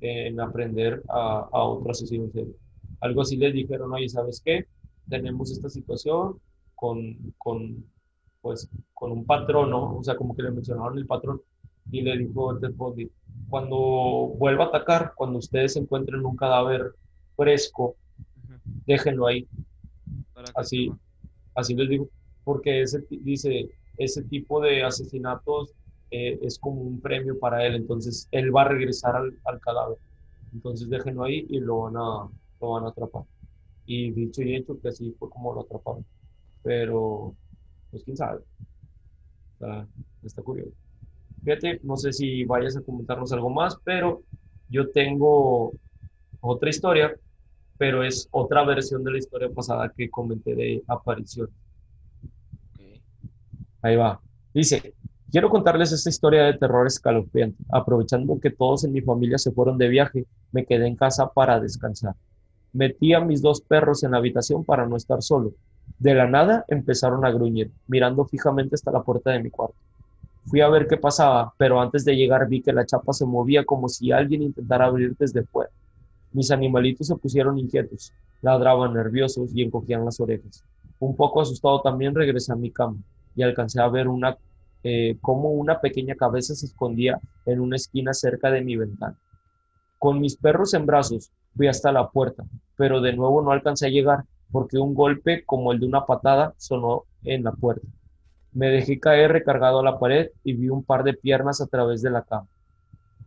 en 0.00 0.40
aprender 0.40 1.02
a, 1.08 1.48
a 1.52 1.62
otro 1.64 1.90
asesino 1.90 2.24
en 2.24 2.32
serie. 2.32 2.54
Algo 3.00 3.22
así 3.22 3.36
les 3.36 3.52
dijeron, 3.52 3.92
oye, 3.92 4.08
¿sabes 4.08 4.40
qué? 4.44 4.66
Tenemos 5.08 5.50
esta 5.50 5.68
situación 5.68 6.40
con, 6.74 7.16
con 7.38 7.84
pues 8.46 8.68
con 8.94 9.10
un 9.10 9.24
patrón, 9.24 9.70
¿no? 9.70 9.96
O 9.96 10.04
sea, 10.04 10.14
como 10.14 10.36
que 10.36 10.42
le 10.44 10.52
mencionaron 10.52 10.96
el 10.96 11.04
patrón 11.04 11.42
y 11.90 12.00
le 12.00 12.16
dijo 12.16 12.56
Ted 12.58 12.74
Bundy, 12.76 13.10
cuando 13.48 13.76
vuelva 14.38 14.66
a 14.66 14.68
atacar, 14.68 15.14
cuando 15.16 15.38
ustedes 15.38 15.74
encuentren 15.74 16.24
un 16.24 16.36
cadáver 16.36 16.92
fresco, 17.34 17.96
déjenlo 18.86 19.26
ahí. 19.26 19.48
Así, 20.54 20.92
así 21.56 21.74
les 21.74 21.88
digo, 21.88 22.08
porque 22.44 22.82
ese, 22.82 23.04
dice, 23.10 23.68
ese 23.96 24.22
tipo 24.22 24.60
de 24.60 24.84
asesinatos 24.84 25.72
eh, 26.12 26.38
es 26.40 26.56
como 26.60 26.82
un 26.82 27.00
premio 27.00 27.36
para 27.40 27.66
él, 27.66 27.74
entonces 27.74 28.28
él 28.30 28.54
va 28.54 28.62
a 28.62 28.68
regresar 28.68 29.16
al, 29.16 29.36
al, 29.44 29.58
cadáver. 29.58 29.98
Entonces 30.52 30.88
déjenlo 30.88 31.24
ahí 31.24 31.46
y 31.48 31.58
lo 31.58 31.80
van, 31.80 31.96
a, 31.96 32.30
lo 32.60 32.70
van 32.70 32.84
a 32.84 32.90
atrapar. 32.90 33.24
Y 33.86 34.12
dicho 34.12 34.40
y 34.42 34.54
hecho 34.54 34.80
que 34.80 34.86
así 34.90 35.12
fue 35.18 35.28
como 35.30 35.52
lo 35.52 35.62
atraparon. 35.62 36.06
Pero 36.62 37.34
pues 37.96 38.04
quién 38.04 38.16
sabe. 38.16 38.40
Está, 40.22 40.42
curioso. 40.42 40.72
Fíjate, 41.42 41.80
no 41.82 41.96
sé 41.96 42.12
si 42.12 42.44
vayas 42.44 42.76
a 42.76 42.82
comentarnos 42.82 43.32
algo 43.32 43.48
más, 43.48 43.76
pero 43.84 44.22
yo 44.68 44.90
tengo 44.90 45.72
otra 46.40 46.68
historia, 46.68 47.14
pero 47.78 48.02
es 48.02 48.28
otra 48.32 48.64
versión 48.64 49.02
de 49.02 49.12
la 49.12 49.18
historia 49.18 49.48
pasada 49.48 49.92
que 49.96 50.10
comenté 50.10 50.54
de 50.54 50.82
aparición. 50.86 51.48
Ahí 53.80 53.96
va. 53.96 54.20
Dice, 54.52 54.94
quiero 55.30 55.48
contarles 55.48 55.92
esta 55.92 56.10
historia 56.10 56.44
de 56.44 56.58
terror 56.58 56.86
escalofriante. 56.86 57.62
Aprovechando 57.70 58.38
que 58.40 58.50
todos 58.50 58.84
en 58.84 58.92
mi 58.92 59.00
familia 59.00 59.38
se 59.38 59.52
fueron 59.52 59.78
de 59.78 59.88
viaje, 59.88 60.26
me 60.52 60.66
quedé 60.66 60.86
en 60.86 60.96
casa 60.96 61.32
para 61.32 61.60
descansar. 61.60 62.14
Metí 62.72 63.14
a 63.14 63.20
mis 63.20 63.40
dos 63.40 63.62
perros 63.62 64.02
en 64.02 64.10
la 64.10 64.18
habitación 64.18 64.64
para 64.64 64.86
no 64.86 64.96
estar 64.96 65.22
solo 65.22 65.54
de 65.98 66.14
la 66.14 66.26
nada 66.26 66.64
empezaron 66.68 67.24
a 67.24 67.30
gruñir, 67.30 67.70
mirando 67.86 68.24
fijamente 68.24 68.74
hasta 68.74 68.90
la 68.90 69.02
puerta 69.02 69.30
de 69.30 69.42
mi 69.42 69.50
cuarto. 69.50 69.76
Fui 70.44 70.60
a 70.60 70.68
ver 70.68 70.86
qué 70.86 70.96
pasaba, 70.96 71.52
pero 71.56 71.80
antes 71.80 72.04
de 72.04 72.14
llegar 72.14 72.48
vi 72.48 72.62
que 72.62 72.72
la 72.72 72.86
chapa 72.86 73.12
se 73.12 73.24
movía 73.24 73.64
como 73.64 73.88
si 73.88 74.12
alguien 74.12 74.42
intentara 74.42 74.86
abrir 74.86 75.16
desde 75.18 75.42
fuera. 75.42 75.70
Mis 76.32 76.50
animalitos 76.50 77.06
se 77.08 77.16
pusieron 77.16 77.58
inquietos, 77.58 78.12
ladraban 78.42 78.94
nerviosos 78.94 79.50
y 79.54 79.62
encogían 79.62 80.04
las 80.04 80.20
orejas. 80.20 80.62
Un 81.00 81.16
poco 81.16 81.40
asustado 81.40 81.80
también 81.80 82.14
regresé 82.14 82.52
a 82.52 82.56
mi 82.56 82.70
cama 82.70 82.96
y 83.34 83.42
alcancé 83.42 83.80
a 83.80 83.88
ver 83.88 84.06
una, 84.06 84.36
eh, 84.84 85.16
cómo 85.20 85.50
una 85.50 85.80
pequeña 85.80 86.14
cabeza 86.14 86.54
se 86.54 86.66
escondía 86.66 87.18
en 87.44 87.60
una 87.60 87.76
esquina 87.76 88.14
cerca 88.14 88.50
de 88.50 88.62
mi 88.62 88.76
ventana. 88.76 89.16
Con 89.98 90.20
mis 90.20 90.36
perros 90.36 90.74
en 90.74 90.86
brazos 90.86 91.32
fui 91.56 91.66
hasta 91.66 91.90
la 91.90 92.08
puerta, 92.08 92.44
pero 92.76 93.00
de 93.00 93.14
nuevo 93.14 93.42
no 93.42 93.50
alcancé 93.50 93.86
a 93.86 93.90
llegar 93.90 94.24
porque 94.50 94.78
un 94.78 94.94
golpe 94.94 95.44
como 95.44 95.72
el 95.72 95.80
de 95.80 95.86
una 95.86 96.06
patada 96.06 96.54
sonó 96.56 97.04
en 97.24 97.44
la 97.44 97.52
puerta. 97.52 97.86
Me 98.52 98.68
dejé 98.68 98.98
caer 98.98 99.32
recargado 99.32 99.80
a 99.80 99.82
la 99.82 99.98
pared 99.98 100.30
y 100.44 100.54
vi 100.54 100.68
un 100.68 100.82
par 100.82 101.04
de 101.04 101.14
piernas 101.14 101.60
a 101.60 101.66
través 101.66 102.02
de 102.02 102.10
la 102.10 102.22
cama. 102.22 102.48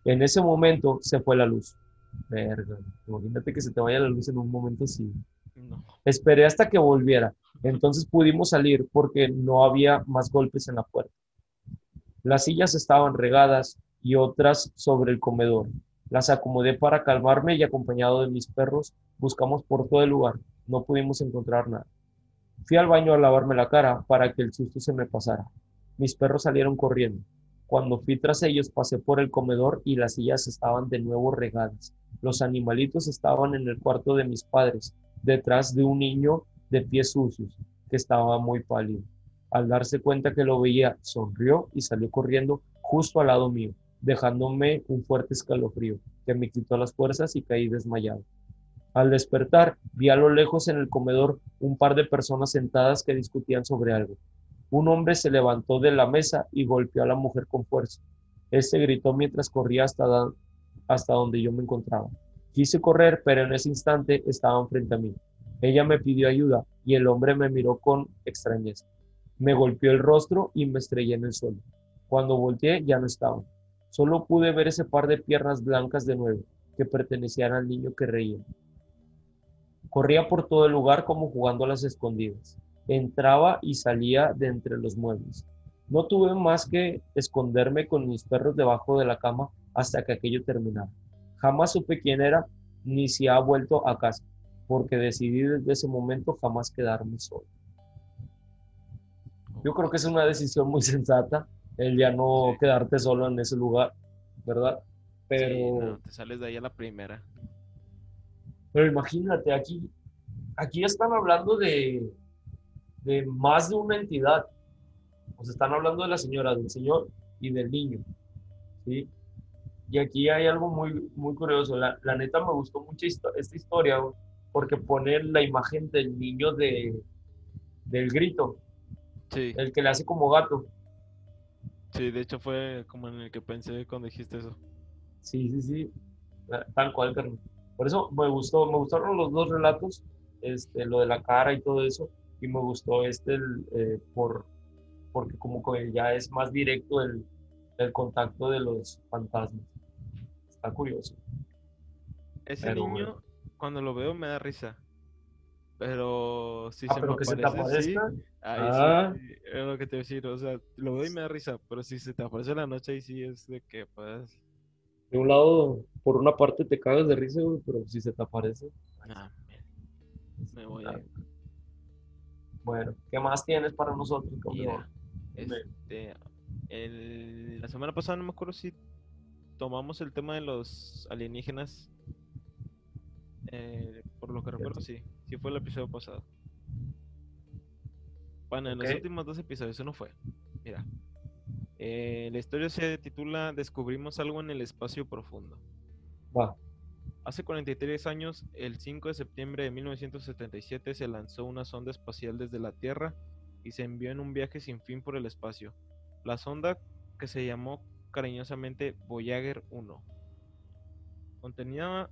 En 0.06 0.24
ese 0.24 0.42
momento 0.42 1.00
se 1.02 1.20
fue 1.20 1.36
la 1.36 1.46
luz. 1.46 1.76
Verga, 2.30 2.78
imagínate 3.08 3.54
que 3.54 3.62
se 3.62 3.72
te 3.72 3.82
vaya 3.82 4.00
la 4.00 4.10
luz 4.10 4.28
en 4.30 4.38
un 4.38 4.50
momento 4.50 4.86
así. 4.86 5.12
Esperé 6.06 6.46
hasta 6.46 6.70
que 6.70 6.80
volviera. 6.80 7.34
Entonces 7.62 8.06
pudimos 8.06 8.50
salir 8.50 8.88
porque 8.92 9.28
no 9.28 9.64
había 9.66 10.04
más 10.08 10.32
golpes 10.32 10.68
en 10.68 10.76
la 10.76 10.84
puerta. 10.84 11.14
Las 12.24 12.46
sillas 12.46 12.74
estaban 12.74 13.14
regadas 13.14 13.78
y 14.02 14.16
otras 14.16 14.72
sobre 14.76 15.12
el 15.12 15.20
comedor. 15.20 15.68
Las 16.10 16.30
acomodé 16.30 16.74
para 16.74 17.04
calmarme 17.04 17.56
y 17.56 17.64
acompañado 17.64 18.22
de 18.22 18.30
mis 18.30 18.48
perros 18.48 18.94
buscamos 19.20 19.64
por 19.64 19.88
todo 19.88 20.02
el 20.02 20.10
lugar 20.10 20.36
No 20.70 20.84
pudimos 20.84 21.20
encontrar 21.22 21.68
nada. 21.68 21.88
Fui 22.66 22.78
al 22.78 22.86
baño 22.86 23.14
a 23.14 23.18
lavarme 23.18 23.56
la 23.56 23.70
cara 23.70 24.04
para 24.08 24.32
que 24.34 24.44
el 24.44 24.54
susto 24.54 24.80
se 24.80 24.94
me 24.94 25.08
pasara. 25.08 25.46
Mis 25.98 26.14
perros 26.14 26.44
salieron 26.44 26.78
corriendo. 26.78 27.24
Cuando 27.66 27.98
fui 27.98 28.18
tras 28.18 28.44
ellos 28.44 28.70
pasé 28.70 29.00
por 29.00 29.20
el 29.20 29.32
comedor 29.32 29.82
y 29.84 29.96
las 29.96 30.14
sillas 30.14 30.48
estaban 30.48 30.88
de 30.88 31.00
nuevo 31.00 31.32
regadas. 31.32 31.96
Los 32.22 32.44
animalitos 32.44 33.08
estaban 33.08 33.56
en 33.56 33.68
el 33.68 33.80
cuarto 33.80 34.16
de 34.16 34.26
mis 34.26 34.44
padres, 34.44 34.94
detrás 35.24 35.74
de 35.74 35.84
un 35.84 35.98
niño 35.98 36.44
de 36.70 36.82
pies 36.82 37.14
sucios, 37.14 37.58
que 37.90 37.96
estaba 37.96 38.38
muy 38.38 38.62
pálido. 38.62 39.02
Al 39.50 39.68
darse 39.68 40.00
cuenta 40.00 40.36
que 40.36 40.44
lo 40.44 40.62
veía, 40.62 40.98
sonrió 41.02 41.70
y 41.74 41.82
salió 41.82 42.12
corriendo 42.12 42.62
justo 42.82 43.22
al 43.22 43.28
lado 43.28 43.50
mío, 43.50 43.74
dejándome 44.02 44.84
un 44.88 45.04
fuerte 45.04 45.34
escalofrío 45.34 45.98
que 46.28 46.36
me 46.36 46.52
quitó 46.52 46.78
las 46.78 46.94
fuerzas 46.94 47.36
y 47.36 47.42
caí 47.42 47.70
desmayado. 47.70 48.24
Al 49.00 49.12
despertar, 49.12 49.78
vi 49.94 50.10
a 50.10 50.18
lo 50.18 50.30
lejos 50.30 50.68
en 50.68 50.76
el 50.76 50.90
comedor 50.90 51.40
un 51.62 51.78
par 51.78 51.96
de 51.96 52.04
personas 52.04 52.52
sentadas 52.52 53.02
que 53.02 53.16
discutían 53.16 53.64
sobre 53.64 53.94
algo. 53.94 54.18
Un 54.72 54.90
hombre 54.90 55.16
se 55.16 55.32
levantó 55.32 55.80
de 55.80 55.92
la 55.92 56.06
mesa 56.06 56.48
y 56.52 56.66
golpeó 56.66 57.04
a 57.04 57.06
la 57.06 57.16
mujer 57.16 57.48
con 57.48 57.64
fuerza. 57.64 58.02
Este 58.52 58.78
gritó 58.78 59.14
mientras 59.14 59.50
corría 59.50 59.86
hasta, 59.86 61.14
donde 61.14 61.42
yo 61.42 61.54
me 61.54 61.64
encontraba. 61.64 62.10
Quise 62.52 62.82
correr, 62.82 63.22
pero 63.24 63.44
en 63.44 63.54
ese 63.54 63.70
instante 63.70 64.22
estaban 64.28 64.68
frente 64.68 64.96
a 64.96 64.98
mí. 64.98 65.16
Ella 65.62 65.86
me 65.86 66.00
pidió 66.00 66.28
ayuda 66.28 66.66
y 66.84 66.96
el 66.96 67.08
hombre 67.08 67.36
me 67.36 67.48
miró 67.48 67.78
con 67.78 68.06
extrañeza. 68.26 68.86
Me 69.38 69.54
golpeó 69.54 69.92
el 69.92 70.00
rostro 70.00 70.52
y 70.54 70.66
me 70.66 70.80
estrellé 70.80 71.14
en 71.14 71.24
el 71.24 71.32
suelo. 71.32 71.60
Cuando 72.10 72.36
volteé 72.36 72.84
ya 72.84 73.00
no 73.00 73.06
estaban. 73.06 73.46
Solo 73.92 74.26
pude 74.26 74.52
ver 74.52 74.68
ese 74.68 74.84
par 74.84 75.08
de 75.08 75.20
piernas 75.20 75.64
blancas 75.64 76.06
de 76.06 76.18
nuevo, 76.18 76.42
que 76.76 76.84
pertenecían 76.84 77.54
al 77.54 77.66
niño 77.66 77.94
que 77.96 78.06
reía. 78.06 78.40
Corría 79.90 80.28
por 80.28 80.48
todo 80.48 80.66
el 80.66 80.72
lugar 80.72 81.06
como 81.06 81.30
jugando 81.30 81.66
a 81.66 81.70
las 81.70 81.84
escondidas. 81.84 82.58
Entraba 82.88 83.60
y 83.62 83.76
salía 83.76 84.34
de 84.34 84.48
entre 84.48 84.78
los 84.78 84.96
muebles. 84.96 85.46
No 85.88 86.06
tuve 86.06 86.36
más 86.36 86.70
que 86.70 87.02
esconderme 87.16 87.88
con 87.88 88.08
mis 88.08 88.24
perros 88.24 88.56
debajo 88.56 89.00
de 89.00 89.06
la 89.06 89.18
cama 89.18 89.50
hasta 89.74 90.04
que 90.04 90.14
aquello 90.14 90.44
terminara. 90.44 90.90
Jamás 91.38 91.72
supe 91.72 92.00
quién 92.02 92.22
era 92.22 92.46
ni 92.84 93.08
si 93.08 93.28
ha 93.28 93.40
vuelto 93.40 93.88
a 93.88 93.98
casa, 93.98 94.24
porque 94.68 94.98
decidí 94.98 95.42
desde 95.42 95.74
ese 95.74 95.88
momento 95.88 96.38
jamás 96.42 96.72
quedarme 96.72 97.20
solo. 97.20 97.46
Yo 99.64 99.74
creo 99.74 99.90
que 99.90 99.98
es 99.98 100.06
una 100.06 100.26
decisión 100.26 100.70
muy 100.70 100.82
sensata 100.84 101.48
el 101.78 101.98
ya 101.98 102.12
no 102.12 102.58
quedarte 102.60 103.00
solo 103.00 103.28
en 103.28 103.40
ese 103.40 103.56
lugar, 103.56 103.94
¿verdad? 104.46 104.80
Pero 105.30 106.00
te 106.04 106.12
sales 106.12 106.40
de 106.40 106.48
ahí 106.48 106.58
a 106.58 106.62
la 106.62 106.74
primera. 106.74 107.24
Pero 108.72 108.88
imagínate, 108.88 109.52
aquí, 109.54 109.90
aquí 110.56 110.84
están 110.84 111.12
hablando 111.14 111.58
de, 111.58 112.12
de 113.04 113.26
más 113.26 113.70
de 113.70 113.76
una 113.76 113.98
entidad. 113.98 114.46
O 115.38 115.44
sea, 115.44 115.54
están 115.54 115.74
hablando 115.74 116.04
de 116.04 116.10
la 116.10 116.18
señora, 116.18 116.56
del 116.56 116.70
señor 116.70 117.08
y 117.40 117.52
del 117.52 117.72
niño. 117.72 118.00
¿sí? 118.86 119.08
Y 119.90 119.98
aquí 119.98 120.30
hay 120.30 120.48
algo 120.48 120.70
muy, 120.70 121.10
muy 121.16 121.34
curioso. 121.36 121.76
La, 121.76 121.98
la 122.04 122.16
neta 122.16 122.40
me 122.46 122.52
gustó 122.52 122.82
mucho 122.82 123.06
esta 123.06 123.56
historia 123.56 124.00
porque 124.52 124.78
pone 124.78 125.24
la 125.24 125.42
imagen 125.42 125.90
del 125.92 126.18
niño 126.18 126.54
de, 126.54 127.02
del 127.86 128.10
grito. 128.10 128.58
Sí. 129.32 129.54
El 129.58 129.72
que 129.72 129.82
le 129.82 129.90
hace 129.90 130.06
como 130.06 130.30
gato. 130.30 130.66
Sí, 131.92 132.12
de 132.12 132.22
hecho 132.22 132.40
fue 132.40 132.86
como 132.88 133.10
en 133.10 133.22
el 133.22 133.32
que 133.32 133.42
pensé 133.42 133.86
cuando 133.86 134.08
dijiste 134.08 134.38
eso. 134.38 134.56
Sí, 135.22 135.50
sí, 135.50 135.62
sí. 135.62 135.92
Tal 136.76 136.94
cual, 136.94 137.14
carnal. 137.14 137.40
Por 137.80 137.88
eso 137.88 138.12
me 138.12 138.28
gustó, 138.28 138.70
me 138.70 138.78
gustaron 138.78 139.16
los 139.16 139.32
dos 139.32 139.50
relatos, 139.50 140.04
este, 140.42 140.86
lo 140.86 141.00
de 141.00 141.06
la 141.06 141.24
cara 141.24 141.54
y 141.54 141.62
todo 141.62 141.86
eso, 141.86 142.10
y 142.42 142.50
me 142.50 142.60
gustó 142.60 143.06
este 143.06 143.36
eh, 143.74 144.02
por, 144.14 144.46
porque 145.14 145.38
como 145.38 145.64
que 145.64 145.90
ya 145.94 146.14
es 146.14 146.30
más 146.30 146.52
directo 146.52 147.02
el, 147.02 147.26
el 147.78 147.94
contacto 147.94 148.50
de 148.50 148.60
los 148.60 149.00
fantasmas. 149.10 149.66
Está 150.50 150.72
curioso. 150.72 151.16
Ese 152.46 152.76
niño, 152.76 153.22
cuando 153.56 153.82
lo 153.82 153.94
veo, 153.94 154.14
me 154.14 154.28
da 154.28 154.40
risa. 154.40 154.78
Pero 155.78 156.72
si 156.74 156.86
ah, 156.90 156.96
se 156.96 157.00
pero 157.00 157.14
me 157.14 157.18
que 157.18 157.46
aparece, 157.46 157.82
se 157.82 157.82
te 157.82 157.94
sí, 157.94 157.98
ahí 158.42 158.70
Ah. 158.74 159.14
sí, 159.16 159.36
es 159.54 159.66
lo 159.66 159.78
que 159.78 159.88
te 159.88 159.96
voy 159.96 160.00
a 160.00 160.04
decir. 160.04 160.28
O 160.28 160.38
sea, 160.38 160.60
lo 160.76 160.96
veo 160.96 161.06
y 161.06 161.12
me 161.12 161.22
da 161.22 161.30
risa, 161.30 161.58
pero 161.70 161.82
si 161.82 161.98
se 161.98 162.14
te 162.14 162.24
aparece 162.24 162.52
en 162.52 162.58
la 162.58 162.68
noche, 162.68 162.92
ahí 162.92 163.02
sí 163.02 163.24
es 163.24 163.48
de 163.48 163.62
que, 163.62 163.86
pues, 163.86 164.38
De 165.12 165.18
un 165.18 165.28
lado, 165.28 165.84
por 166.04 166.18
una 166.18 166.36
parte 166.36 166.66
te 166.66 166.80
cagas 166.80 167.08
de 167.08 167.16
risa, 167.16 167.42
güey, 167.42 167.60
pero 167.66 167.84
si 167.88 168.00
se 168.02 168.14
te 168.14 168.22
aparece. 168.22 168.70
ah, 169.10 169.32
me, 169.48 170.62
me 170.62 170.66
voy 170.66 170.86
a... 170.86 171.02
Bueno, 172.64 172.94
¿qué 173.10 173.20
más 173.20 173.44
tienes 173.46 173.74
para 173.74 173.96
nosotros? 173.96 174.32
Mira, 174.54 174.88
este, 175.36 175.66
el- 176.70 177.62
la 177.62 177.68
semana 177.68 177.94
pasada 177.94 178.18
no 178.18 178.24
me 178.26 178.30
acuerdo 178.30 178.54
si 178.54 178.74
tomamos 179.58 180.02
el 180.02 180.12
tema 180.14 180.36
de 180.36 180.42
los 180.42 181.08
alienígenas. 181.10 181.90
Eh, 183.52 184.02
por 184.20 184.32
lo 184.32 184.44
que 184.44 184.52
recuerdo, 184.52 184.82
sí. 184.82 185.02
Sí 185.28 185.38
fue 185.38 185.50
el 185.52 185.58
episodio 185.58 185.88
pasado. 185.88 186.24
Bueno, 188.50 188.70
en 188.70 188.78
los 188.78 188.88
últimos 188.98 189.26
dos 189.26 189.38
episodios, 189.40 189.76
eso 189.76 189.84
no 189.84 189.94
fue. 189.94 190.12
Mira. 190.64 190.84
Eh, 191.82 192.30
la 192.34 192.40
historia 192.40 192.70
se 192.70 192.98
titula 192.98 193.54
Descubrimos 193.54 194.20
algo 194.20 194.42
en 194.42 194.50
el 194.50 194.62
espacio 194.62 195.06
profundo. 195.06 195.58
Va. 196.38 196.56
Hace 197.24 197.44
43 197.44 198.06
años, 198.06 198.46
el 198.54 198.80
5 198.80 199.08
de 199.08 199.14
septiembre 199.14 199.64
de 199.64 199.72
1977, 199.72 200.94
se 200.94 201.08
lanzó 201.08 201.46
una 201.46 201.64
sonda 201.64 201.92
espacial 201.92 202.38
desde 202.38 202.60
la 202.60 202.74
Tierra 202.74 203.16
y 203.64 203.72
se 203.72 203.84
envió 203.84 204.12
en 204.12 204.20
un 204.20 204.34
viaje 204.34 204.60
sin 204.60 204.82
fin 204.82 205.02
por 205.02 205.16
el 205.16 205.26
espacio. 205.26 205.74
La 206.26 206.38
sonda, 206.38 206.78
que 207.18 207.28
se 207.28 207.46
llamó 207.46 207.82
cariñosamente 208.12 208.96
Voyager 209.08 209.64
1, 209.70 210.04
contenía 211.40 212.10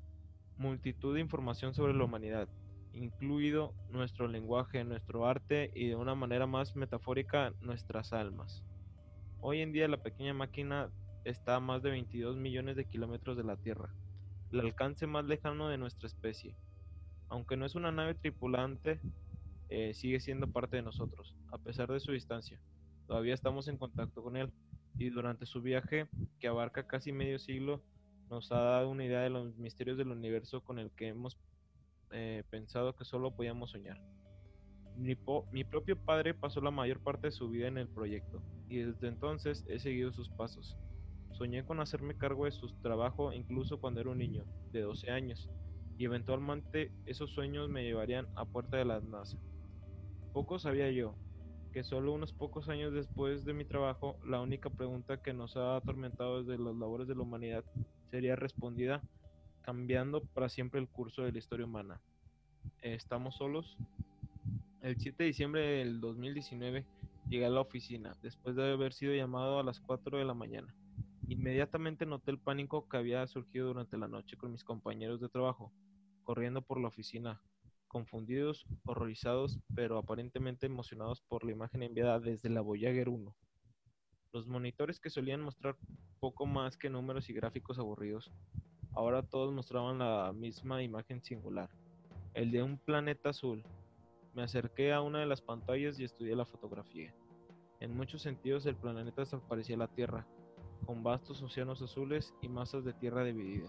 multitud 0.57 1.13
de 1.13 1.21
información 1.21 1.73
sobre 1.73 1.93
la 1.93 2.05
humanidad, 2.05 2.47
incluido 2.93 3.73
nuestro 3.89 4.27
lenguaje, 4.27 4.83
nuestro 4.83 5.25
arte 5.25 5.71
y 5.75 5.87
de 5.87 5.95
una 5.95 6.15
manera 6.15 6.47
más 6.47 6.75
metafórica 6.75 7.53
nuestras 7.59 8.13
almas. 8.13 8.63
Hoy 9.39 9.61
en 9.61 9.71
día 9.71 9.87
la 9.87 10.01
pequeña 10.01 10.33
máquina 10.33 10.89
está 11.23 11.55
a 11.55 11.59
más 11.59 11.83
de 11.83 11.91
22 11.91 12.37
millones 12.37 12.75
de 12.75 12.85
kilómetros 12.85 13.37
de 13.37 13.43
la 13.43 13.57
Tierra 13.57 13.93
el 14.51 14.61
alcance 14.61 15.07
más 15.07 15.25
lejano 15.25 15.69
de 15.69 15.77
nuestra 15.77 16.07
especie. 16.07 16.55
Aunque 17.29 17.57
no 17.57 17.65
es 17.65 17.75
una 17.75 17.91
nave 17.91 18.15
tripulante, 18.15 18.99
eh, 19.69 19.93
sigue 19.93 20.19
siendo 20.19 20.47
parte 20.47 20.77
de 20.77 20.83
nosotros, 20.83 21.35
a 21.51 21.57
pesar 21.57 21.91
de 21.91 21.99
su 21.99 22.11
distancia. 22.11 22.59
Todavía 23.07 23.33
estamos 23.33 23.67
en 23.67 23.77
contacto 23.77 24.23
con 24.23 24.37
él 24.37 24.51
y 24.97 25.09
durante 25.09 25.45
su 25.45 25.61
viaje, 25.61 26.07
que 26.39 26.47
abarca 26.47 26.87
casi 26.87 27.11
medio 27.11 27.39
siglo, 27.39 27.81
nos 28.29 28.51
ha 28.51 28.59
dado 28.59 28.89
una 28.89 29.05
idea 29.05 29.21
de 29.21 29.29
los 29.29 29.55
misterios 29.57 29.97
del 29.97 30.11
universo 30.11 30.61
con 30.61 30.79
el 30.79 30.91
que 30.91 31.09
hemos 31.09 31.37
eh, 32.11 32.43
pensado 32.49 32.95
que 32.95 33.05
solo 33.05 33.35
podíamos 33.35 33.71
soñar. 33.71 33.99
Mi, 34.97 35.63
propio 35.63 35.95
padre 35.95 36.33
pasó 36.33 36.59
la 36.59 36.71
mayor 36.71 36.99
parte 36.99 37.27
de 37.27 37.31
su 37.31 37.49
vida 37.49 37.67
en 37.67 37.77
el 37.77 37.87
proyecto 37.87 38.41
y 38.67 38.79
desde 38.79 39.07
entonces 39.07 39.63
he 39.67 39.77
seguido 39.77 40.11
sus 40.11 40.29
pasos. 40.29 40.75
Soñé 41.33 41.63
con 41.63 41.79
hacerme 41.79 42.17
cargo 42.17 42.45
de 42.45 42.51
su 42.51 42.67
trabajo 42.81 43.31
incluso 43.31 43.79
cuando 43.79 44.01
era 44.01 44.09
un 44.09 44.17
niño, 44.17 44.45
de 44.71 44.81
12 44.81 45.11
años, 45.11 45.49
y 45.99 46.05
eventualmente 46.05 46.91
esos 47.05 47.31
sueños 47.31 47.69
me 47.69 47.83
llevarían 47.83 48.27
a 48.35 48.45
puerta 48.45 48.77
de 48.77 48.85
la 48.85 48.99
NASA. 48.99 49.37
Poco 50.33 50.57
sabía 50.57 50.89
yo 50.89 51.15
que 51.71 51.83
solo 51.83 52.13
unos 52.13 52.33
pocos 52.33 52.67
años 52.67 52.91
después 52.91 53.45
de 53.45 53.53
mi 53.53 53.65
trabajo, 53.65 54.17
la 54.25 54.41
única 54.41 54.71
pregunta 54.71 55.21
que 55.21 55.33
nos 55.33 55.57
ha 55.57 55.75
atormentado 55.75 56.43
desde 56.43 56.61
las 56.63 56.75
labores 56.75 57.07
de 57.07 57.13
la 57.13 57.21
humanidad 57.21 57.63
sería 58.09 58.35
respondida 58.35 59.03
cambiando 59.61 60.23
para 60.33 60.49
siempre 60.49 60.79
el 60.79 60.87
curso 60.87 61.21
de 61.21 61.33
la 61.33 61.37
historia 61.37 61.65
humana. 61.65 62.01
¿Estamos 62.81 63.35
solos? 63.35 63.77
El 64.87 64.95
7 64.97 65.21
de 65.21 65.27
diciembre 65.27 65.61
del 65.79 65.99
2019 65.99 66.85
llegué 67.27 67.45
a 67.45 67.49
la 67.49 67.59
oficina, 67.59 68.15
después 68.21 68.55
de 68.55 68.71
haber 68.71 68.93
sido 68.93 69.13
llamado 69.13 69.59
a 69.59 69.63
las 69.63 69.81
4 69.81 70.17
de 70.17 70.23
la 70.23 70.33
mañana. 70.33 70.73
Inmediatamente 71.27 72.05
noté 72.05 72.31
el 72.31 72.39
pánico 72.39 72.87
que 72.87 72.95
había 72.95 73.27
surgido 73.27 73.67
durante 73.67 73.97
la 73.97 74.07
noche 74.07 74.37
con 74.37 74.53
mis 74.53 74.63
compañeros 74.63 75.19
de 75.19 75.27
trabajo, 75.27 75.73
corriendo 76.23 76.61
por 76.61 76.79
la 76.79 76.87
oficina, 76.87 77.41
confundidos, 77.89 78.65
horrorizados, 78.85 79.59
pero 79.75 79.97
aparentemente 79.97 80.67
emocionados 80.67 81.19
por 81.19 81.43
la 81.43 81.51
imagen 81.51 81.83
enviada 81.83 82.21
desde 82.21 82.47
la 82.47 82.61
Voyager 82.61 83.09
1. 83.09 83.35
Los 84.31 84.47
monitores 84.47 85.01
que 85.01 85.09
solían 85.09 85.41
mostrar 85.41 85.75
poco 86.21 86.45
más 86.45 86.77
que 86.77 86.89
números 86.89 87.29
y 87.29 87.33
gráficos 87.33 87.77
aburridos, 87.77 88.31
ahora 88.93 89.21
todos 89.21 89.53
mostraban 89.53 89.97
la 89.97 90.31
misma 90.31 90.81
imagen 90.81 91.21
singular, 91.21 91.69
el 92.33 92.51
de 92.51 92.63
un 92.63 92.77
planeta 92.77 93.31
azul. 93.31 93.65
Me 94.37 94.43
acerqué 94.43 94.93
a 94.93 95.01
una 95.01 95.21
de 95.21 95.25
las 95.25 95.41
pantallas 95.41 95.99
y 95.99 96.03
estudié 96.03 96.35
la 96.35 96.45
fotografía. 96.45 97.11
En 97.79 97.97
muchos 97.97 98.21
sentidos 98.21 98.67
el 98.67 98.75
planeta 98.75 99.23
parecía 99.49 99.77
la 99.77 99.87
Tierra, 99.87 100.27
con 100.85 101.01
vastos 101.01 101.41
océanos 101.41 101.81
azules 101.81 102.35
y 102.43 102.47
masas 102.47 102.85
de 102.85 102.93
tierra 102.93 103.23
dividida, 103.23 103.67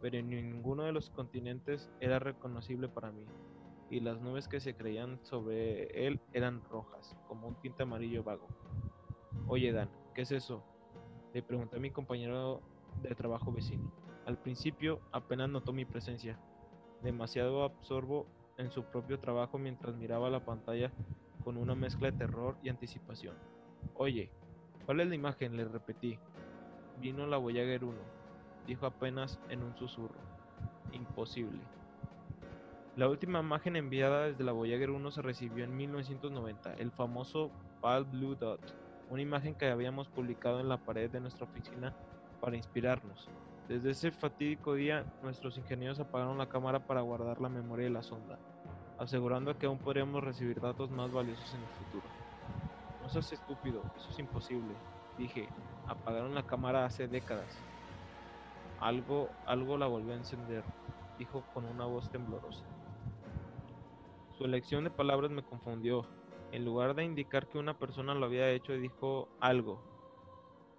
pero 0.00 0.16
en 0.16 0.30
ninguno 0.30 0.84
de 0.84 0.92
los 0.92 1.10
continentes 1.10 1.90
era 1.98 2.20
reconocible 2.20 2.88
para 2.88 3.10
mí, 3.10 3.24
y 3.90 3.98
las 3.98 4.20
nubes 4.20 4.46
que 4.46 4.60
se 4.60 4.76
creían 4.76 5.18
sobre 5.24 6.06
él 6.06 6.20
eran 6.32 6.62
rojas, 6.70 7.16
como 7.26 7.48
un 7.48 7.56
tinte 7.56 7.82
amarillo 7.82 8.22
vago. 8.22 8.46
Oye 9.48 9.72
Dan, 9.72 9.90
¿qué 10.14 10.22
es 10.22 10.30
eso? 10.30 10.62
Le 11.32 11.42
pregunté 11.42 11.78
a 11.78 11.80
mi 11.80 11.90
compañero 11.90 12.60
de 13.02 13.16
trabajo 13.16 13.50
vecino. 13.50 13.90
Al 14.26 14.38
principio 14.38 15.00
apenas 15.10 15.50
notó 15.50 15.72
mi 15.72 15.84
presencia, 15.84 16.38
demasiado 17.02 17.64
absorbo 17.64 18.28
en 18.58 18.70
su 18.70 18.84
propio 18.84 19.18
trabajo 19.18 19.58
mientras 19.58 19.94
miraba 19.94 20.30
la 20.30 20.44
pantalla 20.44 20.90
con 21.42 21.56
una 21.56 21.74
mezcla 21.74 22.10
de 22.10 22.18
terror 22.18 22.56
y 22.62 22.68
anticipación. 22.68 23.34
Oye, 23.94 24.30
¿cuál 24.86 25.00
es 25.00 25.08
la 25.08 25.14
imagen? 25.14 25.56
Le 25.56 25.64
repetí. 25.64 26.18
Vino 27.00 27.26
la 27.26 27.36
Voyager 27.36 27.84
1, 27.84 27.96
dijo 28.66 28.86
apenas 28.86 29.40
en 29.48 29.62
un 29.62 29.76
susurro. 29.76 30.14
Imposible. 30.92 31.60
La 32.96 33.08
última 33.08 33.40
imagen 33.40 33.74
enviada 33.74 34.26
desde 34.26 34.44
la 34.44 34.52
Voyager 34.52 34.90
1 34.90 35.10
se 35.10 35.22
recibió 35.22 35.64
en 35.64 35.76
1990, 35.76 36.74
el 36.74 36.92
famoso 36.92 37.50
Pale 37.80 38.04
Blue 38.04 38.36
Dot, 38.36 38.60
una 39.10 39.20
imagen 39.20 39.56
que 39.56 39.66
habíamos 39.66 40.08
publicado 40.08 40.60
en 40.60 40.68
la 40.68 40.78
pared 40.78 41.10
de 41.10 41.20
nuestra 41.20 41.44
oficina 41.44 41.92
para 42.40 42.56
inspirarnos. 42.56 43.28
Desde 43.68 43.92
ese 43.92 44.10
fatídico 44.10 44.74
día, 44.74 45.06
nuestros 45.22 45.56
ingenieros 45.56 45.98
apagaron 45.98 46.36
la 46.36 46.50
cámara 46.50 46.80
para 46.80 47.00
guardar 47.00 47.40
la 47.40 47.48
memoria 47.48 47.84
de 47.84 47.92
la 47.92 48.02
sonda, 48.02 48.38
asegurando 48.98 49.56
que 49.58 49.64
aún 49.64 49.78
podríamos 49.78 50.22
recibir 50.22 50.60
datos 50.60 50.90
más 50.90 51.10
valiosos 51.10 51.54
en 51.54 51.62
el 51.62 51.68
futuro. 51.68 52.06
No 53.00 53.08
seas 53.08 53.32
estúpido, 53.32 53.82
eso 53.96 54.10
es 54.10 54.18
imposible. 54.18 54.74
Dije, 55.16 55.48
apagaron 55.88 56.34
la 56.34 56.42
cámara 56.42 56.84
hace 56.84 57.08
décadas. 57.08 57.58
Algo, 58.80 59.30
algo 59.46 59.78
la 59.78 59.86
volvió 59.86 60.12
a 60.12 60.16
encender, 60.16 60.62
dijo 61.18 61.42
con 61.54 61.64
una 61.64 61.86
voz 61.86 62.10
temblorosa. 62.10 62.64
Su 64.36 64.44
elección 64.44 64.84
de 64.84 64.90
palabras 64.90 65.30
me 65.30 65.42
confundió. 65.42 66.06
En 66.52 66.66
lugar 66.66 66.94
de 66.94 67.04
indicar 67.04 67.48
que 67.48 67.58
una 67.58 67.78
persona 67.78 68.14
lo 68.14 68.26
había 68.26 68.50
hecho, 68.50 68.74
dijo 68.74 69.28
algo. 69.40 69.80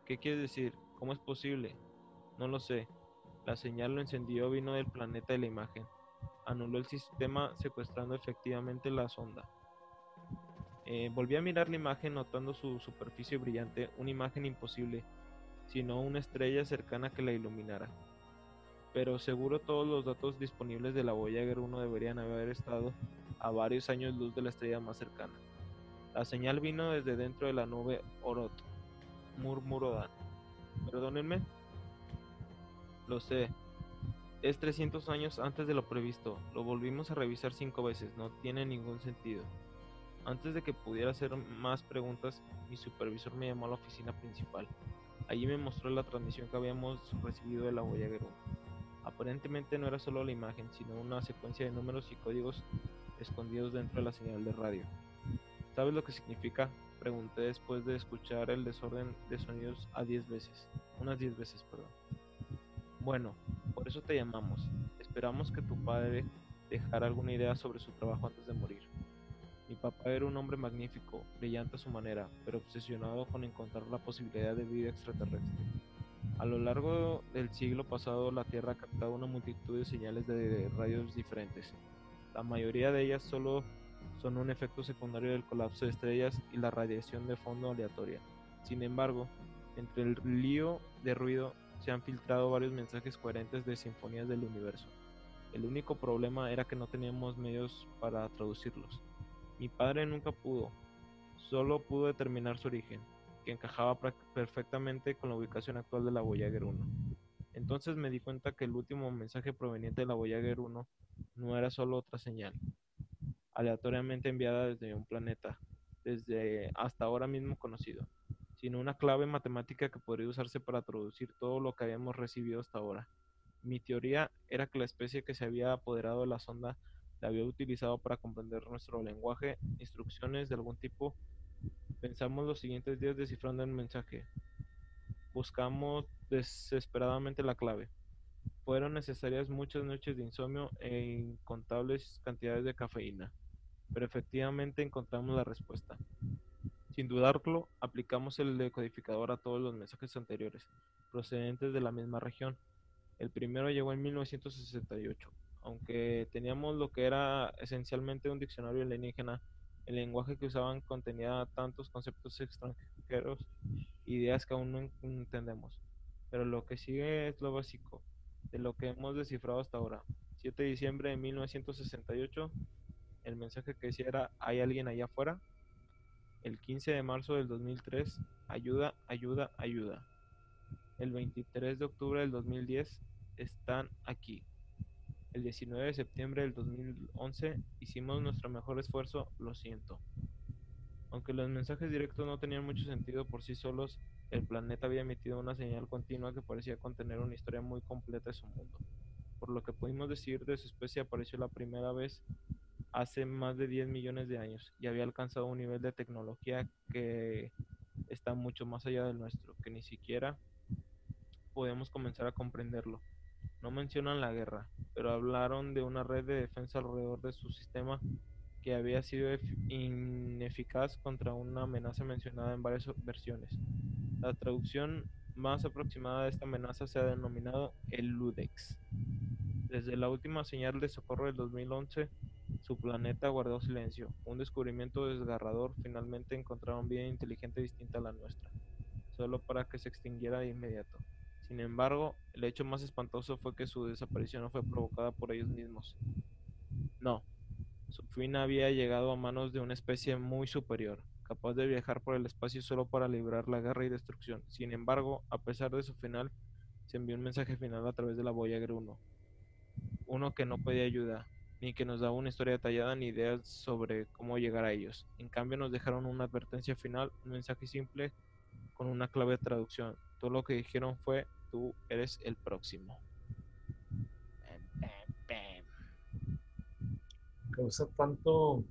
¿Qué 0.06 0.20
quiere 0.20 0.38
decir? 0.38 0.74
¿Cómo 1.00 1.14
es 1.14 1.20
posible? 1.20 1.76
No 2.38 2.48
lo 2.48 2.60
sé. 2.60 2.88
La 3.46 3.56
señal 3.56 3.96
lo 3.96 4.02
encendió 4.02 4.50
vino 4.50 4.74
del 4.74 4.86
planeta 4.86 5.34
de 5.34 5.40
la 5.40 5.46
imagen. 5.46 5.86
Anuló 6.46 6.78
el 6.78 6.86
sistema 6.86 7.54
secuestrando 7.58 8.16
efectivamente 8.16 8.90
la 8.90 9.08
sonda. 9.08 9.44
Eh, 10.86 11.10
volví 11.14 11.36
a 11.36 11.42
mirar 11.42 11.70
la 11.70 11.78
imagen 11.78 12.14
notando 12.14 12.54
su 12.54 12.80
superficie 12.80 13.38
brillante, 13.38 13.90
una 13.98 14.12
imagen 14.12 14.46
imposible, 14.46 15.04
sino 15.66 16.00
una 16.02 16.20
estrella 16.20 16.64
cercana 16.66 17.12
que 17.12 17.24
la 17.24 17.32
iluminara. 17.32 17.90
Pero 18.94 19.18
seguro 19.18 19.60
todos 19.60 19.88
los 19.88 20.06
datos 20.06 20.38
disponibles 20.40 20.94
de 20.94 21.04
la 21.04 21.14
Voyager 21.14 21.60
1 21.60 21.80
deberían 21.80 22.20
haber 22.20 22.50
estado 22.50 22.94
a 23.40 23.52
varios 23.52 23.90
años 23.90 24.16
luz 24.16 24.34
de 24.36 24.42
la 24.42 24.50
estrella 24.50 24.80
más 24.80 24.98
cercana. 24.98 25.34
La 26.14 26.24
señal 26.24 26.60
vino 26.60 26.92
desde 26.92 27.16
dentro 27.16 27.48
de 27.48 27.54
la 27.54 27.66
nube 27.66 28.02
Orot, 28.22 28.54
murmuró 29.38 29.92
Dan. 29.92 30.10
Perdónenme. 30.90 31.42
Lo 33.08 33.20
sé. 33.20 33.50
Es 34.42 34.58
300 34.58 35.10
años 35.10 35.40
antes 35.40 35.68
de 35.68 35.74
lo 35.74 35.88
previsto. 35.88 36.38
Lo 36.54 36.64
volvimos 36.64 37.12
a 37.12 37.16
revisar 37.16 37.54
cinco 37.54 37.84
veces. 37.84 38.16
No 38.18 38.30
tiene 38.42 38.66
ningún 38.66 39.00
sentido. 39.00 39.44
Antes 40.26 40.56
de 40.56 40.64
que 40.64 40.74
pudiera 40.74 41.12
hacer 41.12 41.36
más 41.36 41.84
preguntas, 41.84 42.42
mi 42.70 42.78
supervisor 42.78 43.34
me 43.36 43.48
llamó 43.48 43.66
a 43.66 43.70
la 43.70 43.76
oficina 43.76 44.12
principal. 44.20 44.68
Allí 45.28 45.46
me 45.46 45.58
mostró 45.58 45.90
la 45.90 46.04
transmisión 46.04 46.48
que 46.48 46.58
habíamos 46.58 47.00
recibido 47.24 47.66
de 47.66 47.72
la 47.72 47.82
Voyager 47.82 48.22
1. 48.22 48.30
Aparentemente 49.06 49.78
no 49.78 49.88
era 49.88 50.00
solo 50.00 50.24
la 50.24 50.32
imagen, 50.32 50.68
sino 50.72 51.00
una 51.00 51.22
secuencia 51.22 51.66
de 51.66 51.72
números 51.72 52.12
y 52.12 52.16
códigos 52.16 52.64
escondidos 53.20 53.74
dentro 53.74 53.98
de 53.98 54.06
la 54.06 54.12
señal 54.12 54.44
de 54.44 54.52
radio. 54.52 54.84
¿Sabes 55.76 55.94
lo 55.94 56.04
que 56.04 56.12
significa? 56.12 56.70
Pregunté 57.00 57.42
después 57.42 57.86
de 57.86 57.96
escuchar 57.96 58.50
el 58.50 58.64
desorden 58.64 59.16
de 59.30 59.38
sonidos 59.38 59.88
a 59.94 60.04
10 60.04 60.28
veces. 60.28 60.68
Unas 61.00 61.20
10 61.20 61.38
veces, 61.38 61.64
perdón. 61.70 61.90
Bueno, 63.06 63.36
por 63.76 63.88
eso 63.88 64.02
te 64.02 64.16
llamamos. 64.16 64.68
Esperamos 65.00 65.52
que 65.52 65.62
tu 65.62 65.76
padre 65.86 66.26
dejara 66.72 67.06
alguna 67.06 67.34
idea 67.34 67.56
sobre 67.56 67.80
su 67.80 67.92
trabajo 67.92 68.26
antes 68.26 68.48
de 68.48 68.54
morir. 68.54 68.82
Mi 69.70 69.76
papá 69.76 70.10
era 70.10 70.26
un 70.26 70.36
hombre 70.36 70.58
magnífico, 70.58 71.22
brillante 71.38 71.76
a 71.76 71.80
su 71.80 71.92
manera, 71.92 72.28
pero 72.46 72.58
obsesionado 72.58 73.28
con 73.28 73.44
encontrar 73.44 73.86
la 73.92 74.00
posibilidad 74.00 74.56
de 74.56 74.64
vida 74.64 74.90
extraterrestre. 74.90 75.40
A 76.40 76.46
lo 76.46 76.58
largo 76.58 77.24
del 77.32 77.54
siglo 77.54 77.84
pasado, 77.84 78.32
la 78.32 78.44
Tierra 78.44 78.72
ha 78.72 78.76
captado 78.76 79.14
una 79.14 79.28
multitud 79.28 79.78
de 79.78 79.86
señales 79.86 80.26
de 80.26 80.68
radios 80.76 81.14
diferentes, 81.14 81.76
la 82.34 82.42
mayoría 82.42 82.92
de 82.92 83.04
ellas 83.04 83.22
solo 83.22 83.64
son 84.20 84.38
un 84.38 84.50
efecto 84.50 84.84
secundario 84.84 85.32
del 85.32 85.44
colapso 85.44 85.86
de 85.86 85.92
estrellas 85.92 86.42
y 86.52 86.58
la 86.58 86.72
radiación 86.72 87.28
de 87.28 87.36
fondo 87.36 87.70
aleatoria. 87.70 88.20
Sin 88.64 88.82
embargo, 88.82 89.28
entre 89.78 90.04
el 90.04 90.18
lío 90.24 90.80
de 91.04 91.14
ruido 91.14 91.54
se 91.80 91.92
han 91.92 92.02
filtrado 92.02 92.50
varios 92.50 92.72
mensajes 92.72 93.18
coherentes 93.18 93.66
de 93.66 93.76
sinfonías 93.76 94.28
del 94.28 94.44
universo. 94.44 94.88
El 95.54 95.66
único 95.66 95.96
problema 95.96 96.52
era 96.52 96.66
que 96.66 96.76
no 96.76 96.88
teníamos 96.88 97.38
medios 97.38 97.88
para 98.00 98.28
traducirlos. 98.30 99.02
Mi 99.60 99.70
padre 99.70 100.06
nunca 100.06 100.32
pudo, 100.32 100.72
solo 101.50 101.82
pudo 101.82 102.08
determinar 102.08 102.58
su 102.58 102.68
origen, 102.68 103.00
que 103.46 103.52
encajaba 103.52 103.98
perfectamente 104.34 105.16
con 105.16 105.30
la 105.30 105.36
ubicación 105.36 105.78
actual 105.78 106.04
de 106.04 106.12
la 106.12 106.22
Voyager 106.22 106.64
1. 106.64 106.86
Entonces 107.54 107.96
me 107.96 108.10
di 108.10 108.20
cuenta 108.20 108.52
que 108.52 108.66
el 108.66 108.76
último 108.76 109.10
mensaje 109.12 109.54
proveniente 109.54 110.02
de 110.02 110.08
la 110.08 110.14
Voyager 110.14 110.60
1 110.60 110.88
no 111.36 111.58
era 111.58 111.70
solo 111.70 111.98
otra 111.98 112.20
señal, 112.20 112.54
aleatoriamente 113.54 114.28
enviada 114.28 114.68
desde 114.68 114.94
un 114.94 115.06
planeta, 115.06 115.58
desde 116.04 116.72
hasta 116.76 117.06
ahora 117.06 117.28
mismo 117.28 117.56
conocido, 117.56 118.06
sino 118.66 118.80
una 118.80 118.96
clave 118.96 119.28
matemática 119.28 119.90
que 119.90 120.00
podría 120.00 120.28
usarse 120.28 120.60
para 120.60 120.82
traducir 120.82 121.36
todo 121.40 121.60
lo 121.60 121.74
que 121.74 121.84
habíamos 121.84 122.16
recibido 122.16 122.62
hasta 122.62 122.80
ahora. 122.80 123.08
Mi 123.62 123.80
teoría 123.80 124.32
era 124.50 124.66
que 124.66 124.80
la 124.80 124.86
especie 124.86 125.22
que 125.22 125.36
se 125.36 125.46
había 125.46 125.72
apoderado 125.72 126.22
de 126.22 126.26
la 126.26 126.40
sonda 126.40 126.76
la 127.22 127.28
había 127.28 127.46
utilizado 127.46 128.00
para 128.00 128.18
comprender 128.18 128.66
nuestro 128.68 129.04
lenguaje, 129.04 129.60
instrucciones 129.78 130.50
de 130.50 130.56
algún 130.56 130.78
tipo. 130.78 131.16
Pensamos 132.02 132.48
los 132.48 132.60
siguientes 132.60 133.00
días 133.00 133.16
descifrando 133.16 133.62
el 133.62 133.70
mensaje. 133.70 134.26
Buscamos 135.32 136.08
desesperadamente 136.32 137.44
la 137.44 137.54
clave. 137.54 137.92
Fueron 138.64 138.96
necesarias 138.96 139.48
muchas 139.48 139.84
noches 139.84 140.18
de 140.18 140.24
insomnio 140.24 140.72
e 140.80 141.04
incontables 141.04 142.20
cantidades 142.24 142.66
de 142.66 142.74
cafeína, 142.74 143.32
pero 143.94 144.08
efectivamente 144.08 144.82
encontramos 144.82 145.36
la 145.36 145.44
respuesta. 145.44 145.96
Sin 146.96 147.10
dudarlo, 147.10 147.68
aplicamos 147.82 148.40
el 148.40 148.58
decodificador 148.58 149.30
a 149.30 149.36
todos 149.36 149.60
los 149.60 149.74
mensajes 149.74 150.16
anteriores, 150.16 150.66
procedentes 151.12 151.74
de 151.74 151.82
la 151.82 151.92
misma 151.92 152.22
región. 152.22 152.58
El 153.20 153.30
primero 153.32 153.70
llegó 153.70 153.92
en 153.92 154.02
1968. 154.02 155.30
Aunque 155.64 156.30
teníamos 156.32 156.78
lo 156.78 156.92
que 156.92 157.04
era 157.04 157.54
esencialmente 157.58 158.30
un 158.30 158.40
diccionario 158.40 158.84
alienígena, 158.84 159.42
el 159.88 159.96
lenguaje 159.96 160.38
que 160.38 160.46
usaban 160.46 160.80
contenía 160.80 161.46
tantos 161.54 161.90
conceptos 161.90 162.40
extranjeros, 162.40 163.40
ideas 164.06 164.46
que 164.46 164.54
aún 164.54 164.72
no 164.72 164.90
entendemos. 165.02 165.78
Pero 166.32 166.46
lo 166.46 166.64
que 166.64 166.78
sigue 166.78 167.28
es 167.28 167.42
lo 167.42 167.52
básico 167.52 168.02
de 168.52 168.60
lo 168.60 168.72
que 168.72 168.88
hemos 168.88 169.18
descifrado 169.18 169.60
hasta 169.60 169.78
ahora. 169.78 170.02
7 170.38 170.64
de 170.64 170.70
diciembre 170.70 171.10
de 171.10 171.18
1968, 171.18 172.52
el 173.26 173.36
mensaje 173.36 173.76
que 173.76 173.88
decía 173.88 174.08
era 174.08 174.32
¿hay 174.40 174.62
alguien 174.62 174.88
allá 174.88 175.06
afuera? 175.06 175.42
El 176.46 176.60
15 176.60 176.92
de 176.92 177.02
marzo 177.02 177.34
del 177.34 177.48
2003, 177.48 178.22
ayuda, 178.50 178.94
ayuda, 179.08 179.50
ayuda. 179.58 180.06
El 181.00 181.10
23 181.10 181.80
de 181.80 181.86
octubre 181.86 182.20
del 182.20 182.30
2010, 182.30 183.02
están 183.38 183.90
aquí. 184.04 184.44
El 185.34 185.42
19 185.42 185.86
de 185.86 185.94
septiembre 185.96 186.44
del 186.44 186.54
2011, 186.54 187.60
hicimos 187.80 188.22
nuestro 188.22 188.52
mejor 188.52 188.80
esfuerzo, 188.80 189.32
lo 189.40 189.56
siento. 189.56 190.00
Aunque 191.10 191.34
los 191.34 191.50
mensajes 191.50 191.90
directos 191.90 192.28
no 192.28 192.38
tenían 192.38 192.64
mucho 192.64 192.84
sentido 192.84 193.26
por 193.26 193.42
sí 193.42 193.56
solos, 193.56 194.00
el 194.30 194.46
planeta 194.46 194.86
había 194.86 195.02
emitido 195.02 195.40
una 195.40 195.56
señal 195.56 195.88
continua 195.88 196.32
que 196.32 196.44
parecía 196.44 196.78
contener 196.78 197.18
una 197.18 197.34
historia 197.34 197.62
muy 197.62 197.82
completa 197.82 198.30
de 198.30 198.36
su 198.36 198.46
mundo. 198.46 198.78
Por 199.40 199.50
lo 199.50 199.64
que 199.64 199.74
pudimos 199.74 200.10
decir 200.10 200.46
de 200.46 200.58
su 200.58 200.68
especie 200.68 201.02
apareció 201.02 201.40
la 201.40 201.48
primera 201.48 201.92
vez 201.92 202.22
hace 202.96 203.26
más 203.26 203.58
de 203.58 203.68
10 203.68 203.90
millones 203.90 204.30
de 204.30 204.38
años 204.38 204.74
y 204.80 204.88
había 204.88 205.04
alcanzado 205.04 205.46
un 205.48 205.58
nivel 205.58 205.82
de 205.82 205.92
tecnología 205.92 206.68
que 206.92 207.52
está 208.08 208.34
mucho 208.34 208.66
más 208.66 208.86
allá 208.86 209.04
del 209.04 209.20
nuestro, 209.20 209.54
que 209.62 209.70
ni 209.70 209.82
siquiera 209.82 210.40
podemos 211.54 211.90
comenzar 211.90 212.26
a 212.26 212.32
comprenderlo. 212.32 213.02
No 213.62 213.70
mencionan 213.70 214.22
la 214.22 214.32
guerra, 214.32 214.68
pero 214.94 215.12
hablaron 215.12 215.74
de 215.74 215.82
una 215.82 216.04
red 216.04 216.24
de 216.24 216.36
defensa 216.36 216.80
alrededor 216.80 217.22
de 217.22 217.34
su 217.34 217.52
sistema 217.52 218.00
que 218.62 218.74
había 218.74 219.04
sido 219.04 219.30
ineficaz 219.68 220.98
contra 220.98 221.34
una 221.34 221.64
amenaza 221.64 222.06
mencionada 222.06 222.54
en 222.54 222.64
varias 222.64 222.88
versiones. 223.04 223.50
La 224.22 224.34
traducción 224.34 225.04
más 225.36 225.66
aproximada 225.66 226.24
de 226.24 226.30
esta 226.30 226.46
amenaza 226.46 226.88
se 226.88 227.00
ha 227.00 227.04
denominado 227.04 227.74
el 227.92 228.08
LUDEX. 228.08 228.78
Desde 229.68 229.98
la 229.98 230.08
última 230.08 230.46
señal 230.46 230.80
de 230.80 230.88
socorro 230.88 231.26
del 231.26 231.36
2011, 231.36 232.10
Su 232.66 232.78
planeta 232.78 233.30
guardó 233.30 233.62
silencio. 233.62 234.10
Un 234.26 234.40
descubrimiento 234.40 235.06
desgarrador. 235.06 235.76
Finalmente 235.84 236.34
encontraron 236.34 236.90
vida 236.90 237.06
inteligente 237.06 237.62
distinta 237.62 238.00
a 238.00 238.02
la 238.02 238.12
nuestra, 238.12 238.50
solo 239.16 239.38
para 239.38 239.66
que 239.66 239.78
se 239.78 239.88
extinguiera 239.88 240.40
de 240.40 240.50
inmediato. 240.50 240.98
Sin 241.48 241.60
embargo, 241.60 242.16
el 242.34 242.44
hecho 242.44 242.66
más 242.66 242.82
espantoso 242.82 243.38
fue 243.38 243.56
que 243.56 243.68
su 243.68 243.86
desaparición 243.86 244.42
no 244.42 244.50
fue 244.50 244.64
provocada 244.64 245.12
por 245.12 245.32
ellos 245.32 245.48
mismos. 245.48 245.96
No, 247.00 247.24
su 247.90 248.02
fin 248.16 248.36
había 248.36 248.72
llegado 248.72 249.12
a 249.12 249.16
manos 249.16 249.54
de 249.54 249.60
una 249.60 249.76
especie 249.76 250.16
muy 250.18 250.48
superior, 250.48 251.04
capaz 251.22 251.54
de 251.54 251.68
viajar 251.68 252.02
por 252.02 252.16
el 252.16 252.26
espacio 252.26 252.64
solo 252.64 252.88
para 252.88 253.08
librar 253.08 253.48
la 253.48 253.62
guerra 253.62 253.86
y 253.86 253.90
destrucción. 253.90 254.42
Sin 254.50 254.74
embargo, 254.74 255.22
a 255.30 255.38
pesar 255.38 255.70
de 255.70 255.84
su 255.84 255.94
final, 255.94 256.32
se 256.88 256.98
envió 256.98 257.16
un 257.16 257.22
mensaje 257.22 257.58
final 257.58 257.86
a 257.86 257.94
través 257.94 258.18
de 258.18 258.24
la 258.24 258.32
Voyager 258.32 258.72
1. 258.72 258.98
Uno 260.08 260.34
que 260.34 260.46
no 260.46 260.58
pedía 260.58 260.86
ayuda, 260.86 261.28
ni 261.66 261.74
que 261.74 261.84
nos 261.84 262.00
daba 262.00 262.14
una 262.14 262.30
historia 262.30 262.54
detallada 262.54 262.96
ni 262.96 263.08
ideas 263.08 263.42
sobre 263.48 264.06
cómo 264.12 264.38
llegar 264.38 264.66
a 264.66 264.72
ellos. 264.72 265.08
En 265.18 265.30
cambio, 265.30 265.58
nos 265.58 265.72
dejaron 265.72 266.06
una 266.06 266.26
advertencia 266.26 266.76
final, 266.76 267.12
un 267.26 267.32
mensaje 267.32 267.66
simple 267.66 268.12
con 268.76 268.86
una 268.86 269.08
clave 269.08 269.32
de 269.32 269.38
traducción. 269.40 269.96
Todo 270.22 270.30
lo 270.30 270.44
que 270.44 270.54
dijeron 270.54 270.96
fue, 271.00 271.26
tú 271.50 271.74
eres 271.90 272.20
el 272.24 272.36
próximo. 272.36 273.00
Causa 277.50 277.88
tanto. 277.98 278.64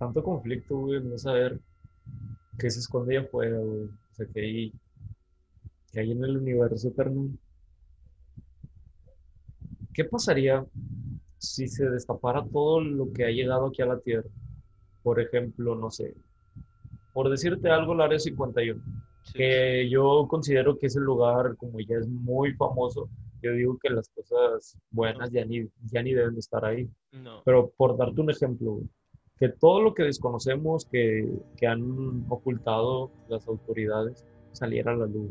Tanto 0.00 0.24
conflicto, 0.24 0.76
güey, 0.78 1.00
no 1.00 1.16
saber 1.16 1.60
qué 2.58 2.68
se 2.68 2.80
esconde 2.80 3.16
allá 3.16 3.26
afuera, 3.28 3.56
güey. 3.56 3.84
O 3.84 4.14
sea, 4.14 4.26
que 4.26 4.40
hay, 4.40 4.72
que 5.92 6.00
hay 6.00 6.10
en 6.10 6.24
el 6.24 6.38
universo, 6.38 6.92
carnal. 6.92 7.38
¿Qué 10.00 10.06
pasaría 10.06 10.64
si 11.36 11.68
se 11.68 11.90
destapara 11.90 12.42
todo 12.50 12.80
lo 12.80 13.12
que 13.12 13.26
ha 13.26 13.30
llegado 13.30 13.66
aquí 13.66 13.82
a 13.82 13.86
la 13.86 14.00
Tierra? 14.00 14.30
Por 15.02 15.20
ejemplo, 15.20 15.74
no 15.74 15.90
sé, 15.90 16.14
por 17.12 17.28
decirte 17.28 17.68
algo, 17.68 17.92
el 17.92 18.00
Área 18.00 18.18
51, 18.18 18.82
Sí, 19.24 19.32
que 19.34 19.90
yo 19.90 20.26
considero 20.26 20.78
que 20.78 20.86
ese 20.86 21.00
lugar, 21.00 21.54
como 21.58 21.80
ya 21.80 21.98
es 21.98 22.08
muy 22.08 22.54
famoso, 22.54 23.10
yo 23.42 23.52
digo 23.52 23.76
que 23.78 23.90
las 23.90 24.08
cosas 24.08 24.78
buenas 24.90 25.30
ya 25.32 25.44
ni, 25.44 25.68
ya 25.92 26.02
ni 26.02 26.14
deben 26.14 26.32
de 26.32 26.40
estar 26.40 26.64
ahí. 26.64 26.88
no. 27.12 27.42
Pero 27.44 27.70
por 27.76 27.98
darte 27.98 28.22
un 28.22 28.30
ejemplo, 28.30 28.80
que 29.38 29.50
todo 29.50 29.82
lo 29.82 29.92
que 29.92 30.04
desconocemos, 30.04 30.86
que, 30.86 31.30
que 31.58 31.66
han 31.66 32.24
ocultado 32.30 33.10
las 33.28 33.46
autoridades, 33.46 34.24
saliera 34.52 34.92
a 34.92 34.96
la 34.96 35.06
luz, 35.06 35.30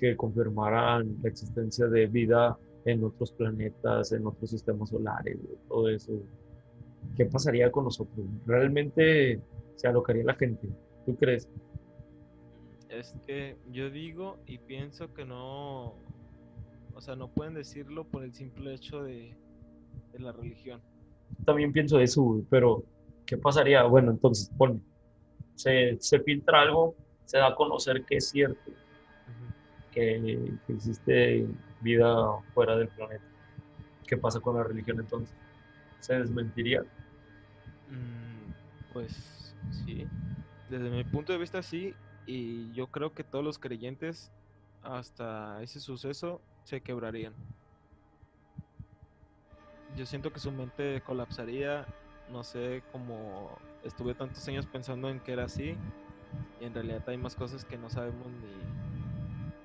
que 0.00 0.16
confirmaran 0.16 1.18
la 1.22 1.28
existencia 1.28 1.86
de 1.86 2.08
vida 2.08 2.58
en 2.86 3.04
otros 3.04 3.32
planetas, 3.32 4.12
en 4.12 4.26
otros 4.26 4.50
sistemas 4.50 4.90
solares, 4.90 5.36
todo 5.68 5.88
eso. 5.88 6.12
¿Qué 7.16 7.26
pasaría 7.26 7.70
con 7.70 7.84
nosotros? 7.84 8.26
¿Realmente 8.46 9.40
se 9.74 9.88
alocaría 9.88 10.24
la 10.24 10.34
gente? 10.34 10.68
¿Tú 11.04 11.16
crees? 11.16 11.48
Es 12.88 13.14
que 13.26 13.56
yo 13.72 13.90
digo 13.90 14.38
y 14.46 14.58
pienso 14.58 15.12
que 15.12 15.24
no, 15.24 15.94
o 16.94 17.00
sea, 17.00 17.16
no 17.16 17.28
pueden 17.28 17.54
decirlo 17.54 18.04
por 18.04 18.22
el 18.22 18.32
simple 18.32 18.74
hecho 18.74 19.02
de, 19.02 19.36
de 20.12 20.18
la 20.20 20.32
religión. 20.32 20.80
También 21.44 21.72
pienso 21.72 21.98
eso, 21.98 22.40
pero 22.48 22.84
¿qué 23.26 23.36
pasaría? 23.36 23.82
Bueno, 23.82 24.12
entonces, 24.12 24.48
pone, 24.56 24.80
se, 25.56 25.96
se 26.00 26.20
filtra 26.20 26.62
algo, 26.62 26.94
se 27.24 27.38
da 27.38 27.48
a 27.48 27.54
conocer 27.56 28.04
que 28.04 28.18
es 28.18 28.28
cierto, 28.28 28.70
que, 29.90 30.52
que 30.66 30.72
existe 30.72 31.48
vida 31.86 32.42
fuera 32.52 32.76
del 32.76 32.88
planeta. 32.88 33.24
¿Qué 34.08 34.16
pasa 34.16 34.40
con 34.40 34.56
la 34.56 34.64
religión 34.64 34.98
entonces? 34.98 35.34
¿Se 36.00 36.14
desmentiría? 36.14 36.82
Mm, 37.88 38.50
pues 38.92 39.54
sí, 39.70 40.04
desde 40.68 40.90
mi 40.90 41.04
punto 41.04 41.32
de 41.32 41.38
vista 41.38 41.62
sí, 41.62 41.94
y 42.26 42.72
yo 42.72 42.88
creo 42.88 43.14
que 43.14 43.22
todos 43.22 43.44
los 43.44 43.58
creyentes 43.58 44.32
hasta 44.82 45.62
ese 45.62 45.78
suceso 45.78 46.40
se 46.64 46.80
quebrarían. 46.80 47.34
Yo 49.96 50.06
siento 50.06 50.32
que 50.32 50.40
su 50.40 50.50
mente 50.50 51.00
colapsaría, 51.02 51.86
no 52.32 52.42
sé, 52.42 52.82
como 52.90 53.56
estuve 53.84 54.14
tantos 54.14 54.46
años 54.48 54.66
pensando 54.66 55.08
en 55.08 55.20
que 55.20 55.32
era 55.32 55.44
así, 55.44 55.76
y 56.60 56.64
en 56.64 56.74
realidad 56.74 57.02
hay 57.06 57.16
más 57.16 57.36
cosas 57.36 57.64
que 57.64 57.78
no 57.78 57.88
sabemos 57.88 58.26
ni, 58.26 58.58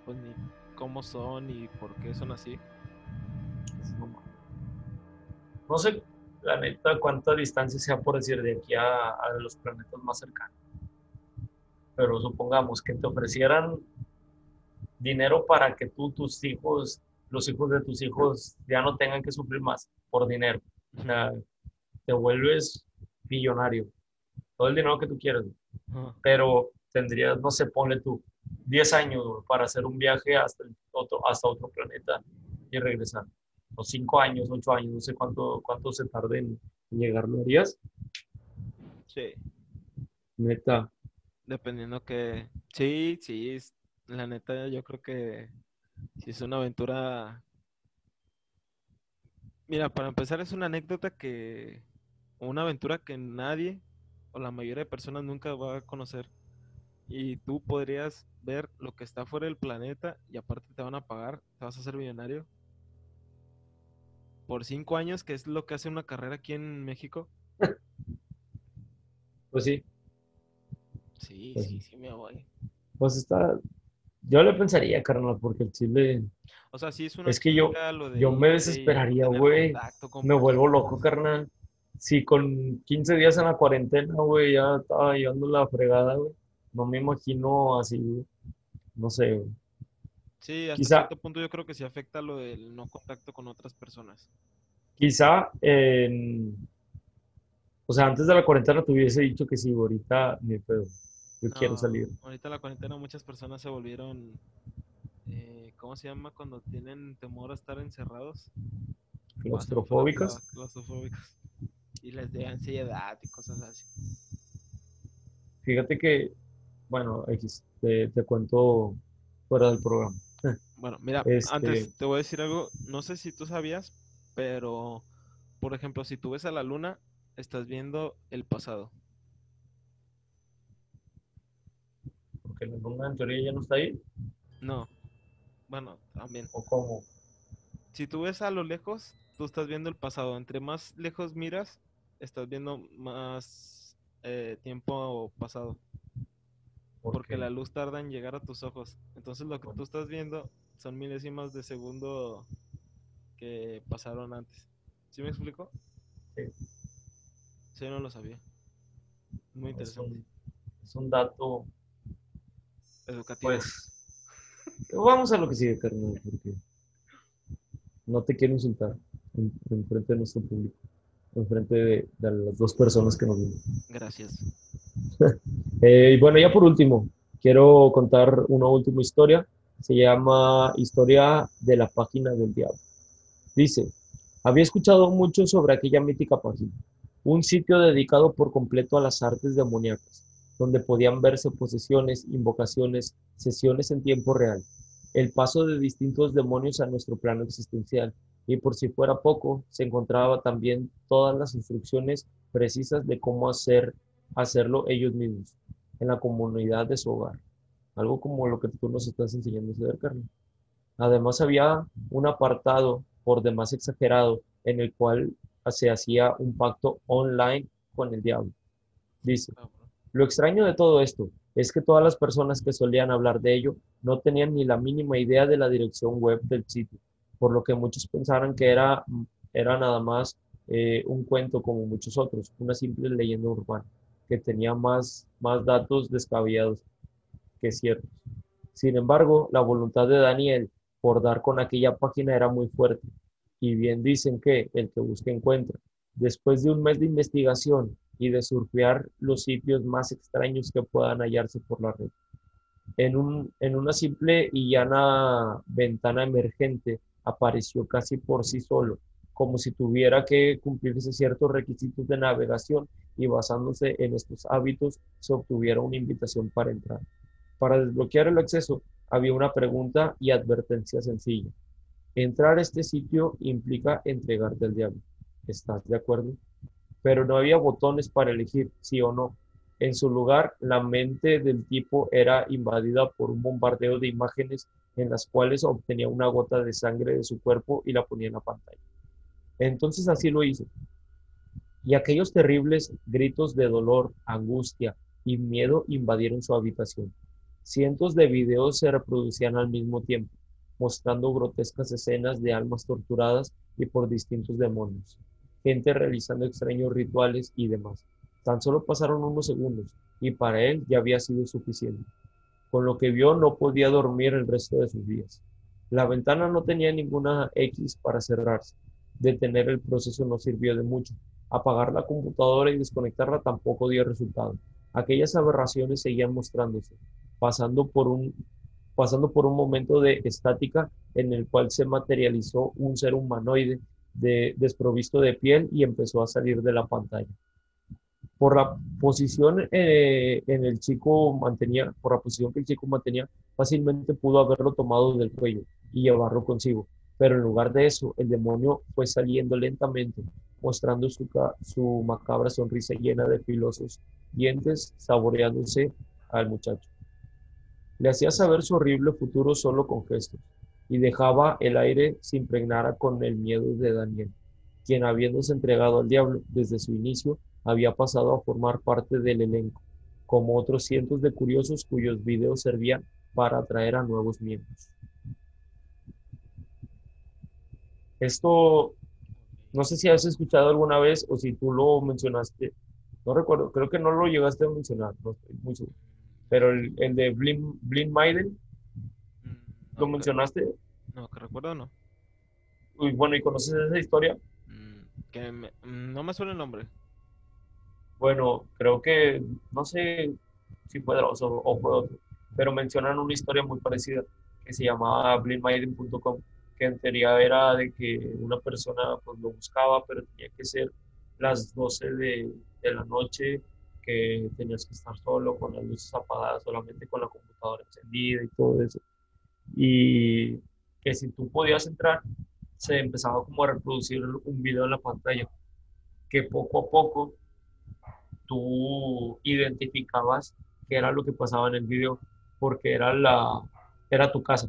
pues, 0.06 0.18
ni 0.18 0.34
cómo 0.82 1.04
son 1.04 1.48
y 1.48 1.68
por 1.80 1.94
qué 1.98 2.12
son 2.12 2.32
así. 2.32 2.58
No 5.70 5.78
sé, 5.78 6.02
la 6.42 6.60
neta, 6.60 7.00
cuánta 7.00 7.36
distancia 7.36 7.80
sea 7.80 8.02
por 8.02 8.16
decir 8.16 8.42
de 8.42 8.54
aquí 8.54 8.74
a, 8.74 9.12
a 9.12 9.34
los 9.40 9.56
planetas 9.58 10.02
más 10.02 10.18
cercanos. 10.18 10.58
Pero 11.96 12.20
supongamos 12.20 12.82
que 12.82 12.96
te 12.96 13.06
ofrecieran 13.06 13.78
dinero 14.98 15.46
para 15.46 15.76
que 15.76 15.88
tú, 15.88 16.12
tus 16.14 16.44
hijos, 16.44 17.00
los 17.30 17.48
hijos 17.48 17.70
de 17.70 17.82
tus 17.82 18.02
hijos 18.02 18.58
ya 18.68 18.82
no 18.82 18.98
tengan 18.98 19.22
que 19.22 19.32
sufrir 19.32 19.62
más 19.62 19.88
por 20.10 20.28
dinero. 20.28 20.60
O 20.98 21.04
sea, 21.04 21.32
te 22.08 22.14
vuelves 22.14 22.84
millonario. 23.30 23.86
Todo 24.58 24.70
el 24.70 24.76
dinero 24.76 24.98
que 24.98 25.06
tú 25.06 25.20
quieras. 25.20 25.46
Pero 26.24 26.72
tendrías, 26.92 27.40
no 27.40 27.52
sé, 27.52 27.68
ponle 27.68 28.02
tú, 28.02 28.20
10 28.66 28.94
años 28.94 29.24
para 29.48 29.66
hacer 29.66 29.86
un 29.86 29.98
viaje 29.98 30.36
hasta, 30.36 30.64
el 30.64 30.76
otro, 30.92 31.20
hasta 31.28 31.48
otro 31.48 31.70
planeta 31.70 32.22
y 32.72 32.80
regresar. 32.80 33.26
O 33.76 33.84
5 33.84 34.20
años, 34.20 34.50
8 34.50 34.74
años, 34.74 34.94
no 34.94 35.02
sé 35.02 35.14
cuánto, 35.14 35.62
cuánto 35.64 35.92
se 35.92 36.06
tarde 36.08 36.40
en 36.40 36.60
llegar, 36.90 37.28
¿lo 37.28 37.42
harías? 37.42 37.80
Sí. 39.06 39.34
Neta, 40.38 40.90
Dependiendo 41.46 42.04
que... 42.04 42.50
Sí, 42.74 43.18
sí, 43.22 43.50
es- 43.52 43.76
la 44.08 44.28
neta 44.28 44.68
yo 44.68 44.84
creo 44.84 45.02
que 45.02 45.50
si 46.18 46.32
es 46.32 46.42
una 46.42 46.58
aventura... 46.58 47.44
Mira, 49.68 49.90
para 49.90 50.10
empezar 50.10 50.42
es 50.42 50.52
una 50.52 50.66
anécdota 50.68 51.10
que... 51.12 51.84
Una 52.40 52.64
aventura 52.64 52.98
que 52.98 53.18
nadie 53.18 53.82
o 54.32 54.40
la 54.40 54.52
mayoría 54.52 54.84
de 54.84 54.90
personas 54.90 55.24
nunca 55.24 55.54
va 55.54 55.78
a 55.78 55.82
conocer. 55.82 56.30
Y 57.14 57.36
tú 57.38 57.62
podrías 57.62 58.26
ver 58.42 58.70
lo 58.80 58.94
que 58.96 59.04
está 59.04 59.26
fuera 59.26 59.46
del 59.46 59.58
planeta 59.58 60.18
y 60.30 60.38
aparte 60.38 60.74
te 60.74 60.82
van 60.82 60.96
a 60.96 61.06
pagar, 61.06 61.42
te 61.60 61.66
vas 61.66 61.78
a 61.78 61.82
hacer 61.82 61.96
millonario. 61.98 62.46
Por 64.48 64.66
cinco 64.66 64.98
años, 64.98 65.24
que 65.24 65.34
es 65.34 65.46
lo 65.48 65.66
que 65.66 65.74
hace 65.76 65.90
una 65.90 66.04
carrera 66.04 66.36
aquí 66.36 66.54
en 66.54 66.84
México. 66.86 67.28
pues 69.52 69.64
sí, 69.66 69.84
Sí, 71.18 71.52
Pues 71.54 71.68
sí, 71.68 71.80
sí. 71.82 71.98
me 71.98 72.12
voy. 72.14 72.46
pues 72.98 73.16
está, 73.18 73.60
yo 74.24 74.44
le 74.44 74.54
pensaría, 74.54 75.04
carnal, 75.04 75.38
porque 75.40 75.64
el 75.64 75.72
chile, 75.72 76.24
O 76.72 76.78
sea, 76.78 76.92
sí 76.92 77.06
es 77.06 77.16
una 77.18 77.30
Es 77.30 77.40
que 77.40 77.54
yo- 77.54 77.68
chinga 77.68 77.92
lo 77.92 78.10
de 78.10 78.20
yo 78.20 78.32
me 78.32 78.50
desesperaría, 78.50 79.28
güey. 79.28 79.74
me 80.24 80.34
vuelvo 80.36 80.68
loco, 80.68 80.98
carnal. 81.00 81.50
Si 81.98 82.24
con 82.24 82.82
15 82.86 83.16
días 83.16 83.38
en 83.38 83.46
la 83.46 83.56
cuarentena, 83.58 84.14
güey, 84.16 84.54
ya 84.54 84.78
estaba 84.82 85.14
llevando 85.16 85.48
la 85.48 85.68
fregada, 85.68 86.16
güey, 86.16 86.32
no 86.74 86.86
me 86.86 87.00
imagino 87.00 87.80
así, 87.80 88.26
no 88.96 89.10
sé. 89.10 89.46
Sí, 90.40 90.70
hasta 90.70 90.76
Quizá- 90.78 90.98
cierto 91.08 91.18
punto 91.18 91.40
yo 91.40 91.50
creo 91.50 91.66
que 91.66 91.74
sí 91.74 91.84
afecta 91.84 92.22
lo 92.22 92.38
del 92.38 92.76
no 92.76 92.88
contacto 92.88 93.32
con 93.34 93.48
otras 93.48 93.74
personas. 93.74 94.30
Quizá, 94.96 95.50
en- 95.62 96.56
o 97.86 97.94
sea, 97.94 98.08
antes 98.08 98.26
de 98.28 98.34
la 98.36 98.46
cuarentena 98.46 98.84
te 98.84 98.92
hubiese 98.92 99.22
dicho 99.22 99.46
que 99.46 99.58
sí, 99.58 99.72
ahorita 99.74 100.38
ni 100.42 100.58
pedo. 100.60 100.86
Yo 101.42 101.50
quiero 101.52 101.76
salir. 101.76 102.08
Ahorita 102.22 102.48
en 102.48 102.52
la 102.52 102.60
cuarentena 102.60 102.98
muchas 102.98 103.24
personas 103.24 103.62
se 103.62 103.70
volvieron, 103.70 104.32
eh, 105.28 105.74
¿cómo 105.78 105.96
se 105.96 106.08
llama? 106.08 106.32
Cuando 106.32 106.62
tienen 106.62 107.16
temor 107.18 107.52
a 107.52 107.56
estar 107.56 107.80
encerrados. 107.80 108.40
Se 108.44 108.54
me 108.56 108.62
fue 108.62 109.50
la 109.50 109.50
Claustrofóbicas. 109.50 110.34
palabra, 110.36 110.52
claustrofóbicas. 110.54 111.36
Y 112.04 112.12
les 112.12 112.32
da 112.32 112.50
ansiedad 112.52 113.18
y 113.22 113.28
cosas 113.28 113.62
así. 113.62 113.84
Fíjate 115.64 115.98
que, 115.98 116.32
bueno, 116.92 117.24
X, 117.30 117.64
te, 117.80 118.10
te 118.10 118.24
cuento 118.24 118.94
fuera 119.48 119.70
del 119.72 119.82
programa. 119.82 120.20
Bueno, 120.76 120.98
mira, 121.00 121.24
Este- 121.26 121.54
antes 121.54 121.96
te 121.96 122.04
voy 122.04 122.16
a 122.16 122.18
decir 122.18 122.42
algo, 122.42 122.70
no 122.86 123.02
sé 123.02 123.16
si 123.16 123.32
tú 123.32 123.46
sabías, 123.46 123.94
pero, 124.36 125.02
por 125.62 125.74
ejemplo, 125.74 126.04
si 126.04 126.18
tú 126.18 126.32
ves 126.32 126.44
a 126.44 126.52
la 126.52 126.64
luna, 126.64 127.00
estás 127.38 127.66
viendo 127.66 128.18
el 128.30 128.44
pasado. 128.44 128.92
Porque 132.46 132.66
la 132.66 132.76
luna 132.78 133.08
en 133.08 133.18
teoría 133.18 133.46
ya 133.46 133.52
no 133.54 133.62
está 133.62 133.76
ahí. 133.76 134.02
No, 134.60 134.90
bueno, 135.70 135.98
también. 136.14 136.50
¿O 136.52 136.66
cómo? 136.66 137.04
Si 137.94 138.06
tú 138.06 138.24
ves 138.24 138.42
a 138.42 138.52
lo 138.52 138.64
lejos, 138.64 139.16
tú 139.38 139.46
estás 139.46 139.68
viendo 139.68 139.90
el 139.90 139.96
pasado. 139.96 140.36
Entre 140.36 140.60
más 140.60 140.94
lejos 140.98 141.36
miras, 141.36 141.80
estás 142.20 142.50
viendo 142.50 142.80
más 142.98 143.96
eh, 144.24 144.58
tiempo 144.62 145.32
pasado. 145.38 145.78
Porque 147.10 147.38
la 147.38 147.50
luz 147.50 147.72
tarda 147.72 148.00
en 148.00 148.12
llegar 148.12 148.36
a 148.36 148.40
tus 148.44 148.64
ojos. 148.64 148.98
Entonces 149.16 149.48
lo 149.48 149.60
que 149.60 149.70
tú 149.70 149.84
estás 149.84 150.08
viendo 150.08 150.50
son 150.78 150.98
milésimas 150.98 151.54
de 151.54 151.64
segundo 151.64 152.46
que 153.38 153.84
pasaron 153.90 154.34
antes. 154.34 154.68
¿Sí 155.10 155.22
me 155.22 155.30
explico? 155.30 155.72
Sí. 156.36 156.52
Sí, 157.74 157.86
no 157.90 158.00
lo 158.00 158.10
sabía. 158.10 158.40
Muy 159.54 159.72
Es 159.74 159.74
interesante. 159.74 159.98
un, 159.98 160.26
es 160.84 160.96
un 160.96 161.10
dato, 161.10 161.66
Educativo. 163.08 163.54
pues, 163.54 163.92
vamos 164.94 165.32
a 165.32 165.38
lo 165.38 165.48
que 165.50 165.56
sigue, 165.56 165.80
carnal, 165.80 166.20
porque 166.24 166.52
no 168.06 168.22
te 168.24 168.36
quiero 168.36 168.54
insultar 168.54 168.96
en, 169.34 169.52
en 169.72 169.88
frente 169.88 170.14
de 170.14 170.20
nuestro 170.20 170.42
público, 170.44 170.78
en 171.36 171.48
frente 171.48 171.76
de, 171.76 172.10
de 172.18 172.32
las 172.32 172.58
dos 172.58 172.74
personas 172.74 173.18
que 173.18 173.26
nos 173.26 173.40
ven. 173.40 173.54
Gracias. 173.90 174.40
Eh, 175.84 176.14
y 176.16 176.20
bueno, 176.20 176.38
ya 176.38 176.54
por 176.54 176.64
último, 176.64 177.10
quiero 177.42 177.92
contar 177.92 178.44
una 178.50 178.68
última 178.68 179.02
historia. 179.02 179.48
Se 179.82 179.96
llama 179.96 180.74
Historia 180.78 181.50
de 181.60 181.76
la 181.76 181.88
página 181.88 182.32
del 182.32 182.54
diablo. 182.54 182.78
Dice, 183.56 183.88
había 184.44 184.64
escuchado 184.64 185.10
mucho 185.10 185.48
sobre 185.48 185.74
aquella 185.74 186.02
mítica 186.02 186.40
página, 186.40 186.72
un 187.24 187.44
sitio 187.44 187.80
dedicado 187.80 188.34
por 188.34 188.52
completo 188.52 188.98
a 188.98 189.02
las 189.02 189.22
artes 189.24 189.56
demoníacas, 189.56 190.24
donde 190.60 190.80
podían 190.80 191.22
verse 191.22 191.50
posesiones, 191.52 192.26
invocaciones, 192.30 193.16
sesiones 193.38 193.92
en 193.92 194.04
tiempo 194.04 194.34
real, 194.34 194.64
el 195.14 195.32
paso 195.32 195.66
de 195.66 195.80
distintos 195.80 196.34
demonios 196.34 196.80
a 196.80 196.86
nuestro 196.86 197.16
plano 197.16 197.44
existencial, 197.44 198.14
y 198.52 198.58
por 198.58 198.76
si 198.76 198.90
fuera 198.90 199.22
poco, 199.22 199.64
se 199.70 199.84
encontraba 199.84 200.42
también 200.42 200.92
todas 201.08 201.38
las 201.38 201.56
instrucciones 201.56 202.28
precisas 202.52 203.08
de 203.08 203.18
cómo 203.18 203.50
hacer, 203.50 203.94
hacerlo 204.36 204.84
ellos 204.90 205.14
mismos 205.14 205.54
en 206.02 206.10
la 206.10 206.20
comunidad 206.20 206.86
de 206.86 206.98
su 206.98 207.12
hogar. 207.12 207.40
Algo 207.96 208.20
como 208.20 208.48
lo 208.48 208.60
que 208.60 208.68
tú 208.68 208.90
nos 208.90 209.08
estás 209.08 209.34
enseñando 209.34 209.72
hacer, 209.72 209.98
Carmen. 210.00 210.30
Además, 210.98 211.40
había 211.40 211.86
un 212.10 212.28
apartado 212.28 213.06
por 213.24 213.42
demás 213.42 213.72
exagerado 213.72 214.42
en 214.66 214.82
el 214.82 214.94
cual 214.96 215.34
se 215.70 215.90
hacía 215.90 216.36
un 216.38 216.58
pacto 216.58 217.00
online 217.08 217.68
con 217.96 218.14
el 218.14 218.22
diablo. 218.22 218.52
Dice, 219.22 219.54
Cabrón. 219.54 219.72
lo 220.12 220.26
extraño 220.26 220.66
de 220.66 220.74
todo 220.74 221.00
esto 221.00 221.30
es 221.56 221.72
que 221.72 221.82
todas 221.82 222.04
las 222.04 222.18
personas 222.18 222.62
que 222.62 222.74
solían 222.74 223.12
hablar 223.12 223.40
de 223.40 223.56
ello 223.56 223.76
no 224.02 224.20
tenían 224.20 224.54
ni 224.54 224.66
la 224.66 224.76
mínima 224.76 225.18
idea 225.18 225.48
de 225.48 225.58
la 225.58 225.70
dirección 225.70 226.20
web 226.20 226.42
del 226.42 226.66
sitio, 226.68 227.00
por 227.42 227.54
lo 227.54 227.64
que 227.64 227.74
muchos 227.74 228.06
pensaron 228.06 228.56
que 228.56 228.68
era, 228.68 229.04
era 229.52 229.76
nada 229.80 230.00
más 230.00 230.38
eh, 230.68 231.04
un 231.08 231.24
cuento 231.24 231.64
como 231.64 231.88
muchos 231.88 232.16
otros, 232.16 232.54
una 232.60 232.76
simple 232.76 233.10
leyenda 233.10 233.50
urbana, 233.50 233.84
que 234.30 234.38
tenía 234.38 234.76
más, 234.76 235.28
más 235.40 235.66
datos 235.66 236.08
descabellados 236.12 236.84
que 237.60 237.72
ciertos. 237.72 238.12
Sin 238.74 238.96
embargo, 238.96 239.50
la 239.52 239.62
voluntad 239.62 240.08
de 240.08 240.20
Daniel 240.20 240.70
por 241.02 241.24
dar 241.24 241.42
con 241.42 241.60
aquella 241.60 241.98
página 241.98 242.36
era 242.36 242.48
muy 242.48 242.68
fuerte, 242.68 243.08
y 243.60 243.74
bien 243.74 244.04
dicen 244.04 244.40
que 244.40 244.70
el 244.76 244.92
que 244.92 245.00
busca 245.00 245.32
encuentra. 245.32 245.80
Después 246.14 246.62
de 246.62 246.70
un 246.70 246.84
mes 246.84 247.00
de 247.00 247.08
investigación 247.08 247.98
y 248.20 248.30
de 248.30 248.44
surfear 248.44 249.10
los 249.20 249.46
sitios 249.46 249.84
más 249.84 250.12
extraños 250.12 250.70
que 250.72 250.84
puedan 250.84 251.22
hallarse 251.22 251.60
por 251.62 251.82
la 251.82 251.92
red, 251.94 252.10
en, 252.98 253.16
un, 253.16 253.52
en 253.60 253.76
una 253.76 253.94
simple 253.94 254.48
y 254.54 254.70
llana 254.70 255.60
ventana 255.66 256.22
emergente 256.22 257.00
apareció 257.24 257.86
casi 257.86 258.18
por 258.18 258.46
sí 258.46 258.62
solo, 258.62 259.00
como 259.34 259.58
si 259.58 259.72
tuviera 259.72 260.26
que 260.26 260.60
cumplirse 260.62 261.12
ciertos 261.14 261.52
requisitos 261.52 262.08
de 262.08 262.18
navegación 262.18 262.88
y 263.18 263.28
basándose 263.28 263.96
en 263.98 264.16
estos 264.16 264.46
hábitos 264.46 265.00
se 265.20 265.34
obtuviera 265.34 265.82
una 265.82 265.98
invitación 265.98 266.50
para 266.50 266.72
entrar. 266.72 267.00
Para 267.58 267.80
desbloquear 267.80 268.28
el 268.28 268.38
acceso 268.38 268.82
había 269.10 269.34
una 269.34 269.54
pregunta 269.54 270.16
y 270.20 270.32
advertencia 270.32 271.02
sencilla. 271.02 271.50
Entrar 272.16 272.58
a 272.58 272.62
este 272.62 272.84
sitio 272.84 273.38
implica 273.40 274.02
entregarte 274.06 274.66
al 274.66 274.76
diablo. 274.76 275.00
¿Estás 275.48 275.84
de 275.86 275.96
acuerdo? 275.96 276.34
Pero 277.02 277.26
no 277.26 277.38
había 277.38 277.58
botones 277.58 278.10
para 278.10 278.32
elegir 278.32 278.72
sí 278.82 279.02
o 279.02 279.12
no. 279.12 279.36
En 279.82 279.96
su 279.96 280.12
lugar, 280.12 280.54
la 280.60 280.80
mente 280.80 281.40
del 281.40 281.66
tipo 281.66 282.08
era 282.12 282.46
invadida 282.50 283.10
por 283.10 283.32
un 283.32 283.42
bombardeo 283.42 283.98
de 283.98 284.10
imágenes 284.10 284.68
en 284.96 285.10
las 285.10 285.26
cuales 285.26 285.64
obtenía 285.64 286.08
una 286.08 286.28
gota 286.28 286.62
de 286.64 286.72
sangre 286.72 287.18
de 287.18 287.24
su 287.24 287.42
cuerpo 287.42 287.82
y 287.84 287.92
la 287.92 288.06
ponía 288.06 288.28
en 288.28 288.34
la 288.34 288.42
pantalla. 288.42 288.78
Entonces 289.58 290.08
así 290.08 290.30
lo 290.30 290.44
hizo. 290.44 290.66
Y 291.84 291.96
aquellos 291.96 292.32
terribles 292.32 292.94
gritos 293.08 293.56
de 293.56 293.70
dolor, 293.70 294.14
angustia 294.24 294.96
y 295.26 295.40
miedo 295.40 295.84
invadieron 295.88 296.44
su 296.44 296.54
habitación. 296.54 297.12
Cientos 297.64 298.14
de 298.14 298.28
videos 298.28 298.78
se 298.78 298.92
reproducían 298.92 299.58
al 299.58 299.70
mismo 299.70 300.02
tiempo, 300.02 300.32
mostrando 300.78 301.34
grotescas 301.34 301.92
escenas 301.92 302.40
de 302.40 302.54
almas 302.54 302.86
torturadas 302.86 303.52
y 303.80 303.88
por 303.88 304.08
distintos 304.08 304.60
demonios, 304.60 305.18
gente 305.64 305.92
realizando 305.92 306.46
extraños 306.46 306.94
rituales 306.94 307.52
y 307.56 307.68
demás. 307.68 308.06
Tan 308.44 308.62
solo 308.62 308.84
pasaron 308.84 309.24
unos 309.24 309.48
segundos 309.48 309.88
y 310.20 310.32
para 310.32 310.64
él 310.64 310.84
ya 310.88 311.00
había 311.00 311.20
sido 311.20 311.46
suficiente. 311.46 312.04
Con 312.70 312.86
lo 312.86 312.98
que 312.98 313.12
vio 313.12 313.36
no 313.36 313.56
podía 313.56 313.90
dormir 313.90 314.34
el 314.34 314.48
resto 314.48 314.78
de 314.78 314.90
sus 314.90 315.06
días. 315.06 315.42
La 315.90 316.06
ventana 316.08 316.48
no 316.48 316.64
tenía 316.64 316.92
ninguna 316.94 317.52
X 317.54 317.98
para 318.02 318.22
cerrarse. 318.22 318.76
Detener 319.20 319.70
el 319.70 319.80
proceso 319.80 320.26
no 320.26 320.40
sirvió 320.40 320.76
de 320.76 320.84
mucho. 320.84 321.14
Apagar 321.50 321.92
la 321.92 322.06
computadora 322.06 322.72
y 322.72 322.78
desconectarla 322.78 323.42
tampoco 323.42 323.90
dio 323.90 324.06
resultado. 324.06 324.56
Aquellas 324.94 325.36
aberraciones 325.36 326.02
seguían 326.02 326.34
mostrándose, 326.34 326.96
pasando 327.40 327.88
por 327.88 328.08
un, 328.08 328.34
pasando 328.96 329.32
por 329.32 329.46
un 329.46 329.56
momento 329.56 330.00
de 330.00 330.22
estática 330.24 330.90
en 331.14 331.34
el 331.34 331.48
cual 331.48 331.72
se 331.72 331.86
materializó 331.86 332.72
un 332.78 332.96
ser 332.98 333.14
humanoide 333.14 333.80
de, 334.14 334.54
desprovisto 334.58 335.20
de 335.20 335.34
piel 335.34 335.70
y 335.72 335.84
empezó 335.84 336.22
a 336.22 336.28
salir 336.28 336.62
de 336.62 336.74
la 336.74 336.88
pantalla. 336.88 337.30
Por 338.42 338.56
la 338.56 338.76
posición 339.00 339.70
eh, 339.72 340.42
en 340.48 340.66
el 340.66 340.80
chico 340.80 341.32
mantenía, 341.38 341.94
por 342.02 342.14
la 342.14 342.20
posición 342.20 342.52
que 342.52 342.62
el 342.62 342.66
chico 342.66 342.88
mantenía, 342.88 343.30
fácilmente 343.56 344.16
pudo 344.16 344.40
haberlo 344.40 344.74
tomado 344.74 345.16
del 345.16 345.32
cuello 345.32 345.62
y 345.94 346.02
llevarlo 346.02 346.44
consigo. 346.44 346.88
Pero 347.20 347.36
en 347.36 347.42
lugar 347.42 347.72
de 347.72 347.86
eso, 347.86 348.16
el 348.18 348.30
demonio 348.30 348.82
fue 348.96 349.06
saliendo 349.06 349.56
lentamente, 349.56 350.24
mostrando 350.60 351.08
su, 351.08 351.30
su 351.62 352.04
macabra 352.04 352.50
sonrisa 352.50 352.96
llena 352.96 353.26
de 353.26 353.38
filosos 353.42 354.00
dientes, 354.32 354.96
saboreándose 354.98 355.92
al 356.30 356.50
muchacho. 356.50 356.90
Le 358.00 358.10
hacía 358.10 358.32
saber 358.32 358.64
su 358.64 358.74
horrible 358.74 359.12
futuro 359.12 359.54
solo 359.54 359.86
con 359.86 360.04
gestos 360.08 360.40
y 360.90 360.98
dejaba 360.98 361.58
el 361.60 361.78
aire 361.78 362.18
se 362.22 362.38
impregnara 362.38 362.96
con 362.96 363.24
el 363.24 363.36
miedo 363.36 363.76
de 363.76 363.94
Daniel, 363.94 364.32
quien 364.84 365.04
habiéndose 365.04 365.54
entregado 365.54 366.00
al 366.00 366.08
diablo 366.08 366.42
desde 366.50 366.80
su 366.80 366.92
inicio, 366.92 367.38
había 367.64 367.94
pasado 367.96 368.34
a 368.36 368.42
formar 368.42 368.80
parte 368.82 369.20
del 369.20 369.42
elenco, 369.42 369.82
como 370.26 370.58
otros 370.58 370.86
cientos 370.86 371.22
de 371.22 371.34
curiosos 371.34 371.86
cuyos 371.90 372.24
videos 372.24 372.62
servían 372.62 373.06
para 373.34 373.60
atraer 373.60 373.96
a 373.96 374.04
nuevos 374.04 374.42
miembros. 374.42 374.92
Esto, 378.20 378.94
no 379.74 379.84
sé 379.86 379.98
si 379.98 380.10
has 380.10 380.26
escuchado 380.26 380.70
alguna 380.70 381.00
vez 381.00 381.26
o 381.30 381.38
si 381.38 381.54
tú 381.54 381.72
lo 381.74 382.02
mencionaste, 382.02 382.74
no 383.26 383.34
recuerdo, 383.36 383.72
creo 383.72 383.90
que 383.90 384.00
no 384.00 384.12
lo 384.12 384.28
llegaste 384.28 384.66
a 384.66 384.70
mencionar, 384.70 385.16
no 385.24 385.32
estoy 385.34 385.56
muy 385.64 385.76
seguro, 385.76 385.96
pero 386.50 386.72
el, 386.72 386.94
el 387.00 387.16
de 387.16 387.32
Blind, 387.32 387.76
Blind 387.82 388.12
Maiden, 388.14 388.60
Mm, 389.44 389.98
¿lo 389.98 390.08
no, 390.08 390.08
mencionaste? 390.08 390.68
No, 391.14 391.28
que 391.30 391.40
recuerdo 391.40 391.76
no. 391.76 391.92
Uy, 392.96 393.12
bueno, 393.14 393.36
¿y 393.36 393.42
conoces 393.42 393.74
esa 393.74 394.00
historia? 394.00 394.38
Mm, 394.68 395.02
que 395.32 395.52
me- 395.52 395.74
no 395.84 396.24
me 396.24 396.34
suena 396.34 396.52
el 396.54 396.58
nombre. 396.58 396.88
Bueno, 398.22 398.68
creo 398.78 399.02
que, 399.02 399.42
no 399.72 399.84
sé 399.84 400.32
si 400.88 401.00
fue 401.00 401.16
Dross 401.16 401.42
o, 401.42 401.48
o 401.48 401.90
otro, 401.92 402.16
pero 402.56 402.72
mencionan 402.72 403.18
una 403.18 403.34
historia 403.34 403.64
muy 403.64 403.80
parecida 403.80 404.22
que 404.64 404.74
se 404.74 404.84
llamaba 404.84 405.38
blindmaiden.com, 405.38 406.40
que 406.78 406.86
en 406.86 407.00
teoría 407.00 407.42
era 407.42 407.74
de 407.74 407.92
que 407.92 408.36
una 408.38 408.60
persona 408.60 409.18
pues 409.26 409.40
lo 409.40 409.50
buscaba, 409.50 410.06
pero 410.06 410.22
tenía 410.22 410.52
que 410.56 410.64
ser 410.64 410.92
las 411.40 411.74
12 411.74 412.12
de, 412.12 412.54
de 412.84 412.94
la 412.94 413.04
noche, 413.06 413.64
que 414.04 414.52
tenías 414.56 414.86
que 414.86 414.94
estar 414.94 415.18
solo, 415.18 415.58
con 415.58 415.74
las 415.74 415.84
luces 415.84 416.14
apagadas, 416.14 416.62
solamente 416.62 417.08
con 417.08 417.22
la 417.22 417.28
computadora 417.28 417.84
encendida 417.88 418.44
y 418.44 418.48
todo 418.50 418.84
eso. 418.84 419.00
Y 419.76 420.58
que 421.02 421.16
si 421.16 421.32
tú 421.32 421.50
podías 421.50 421.88
entrar, 421.88 422.22
se 422.78 423.00
empezaba 423.00 423.44
como 423.44 423.64
a 423.64 423.74
reproducir 423.74 424.24
un 424.24 424.62
video 424.62 424.84
en 424.86 424.92
la 424.92 425.00
pantalla, 425.00 425.50
que 426.30 426.44
poco 426.44 426.86
a 426.86 426.92
poco 426.92 427.41
tú 428.52 429.40
identificabas 429.44 430.54
qué 430.90 430.98
era 430.98 431.14
lo 431.14 431.24
que 431.24 431.32
pasaba 431.32 431.70
en 431.70 431.76
el 431.76 431.86
video, 431.88 432.20
porque 432.60 432.94
era, 432.94 433.14
la, 433.14 433.62
era 434.10 434.30
tu 434.30 434.44
casa. 434.44 434.68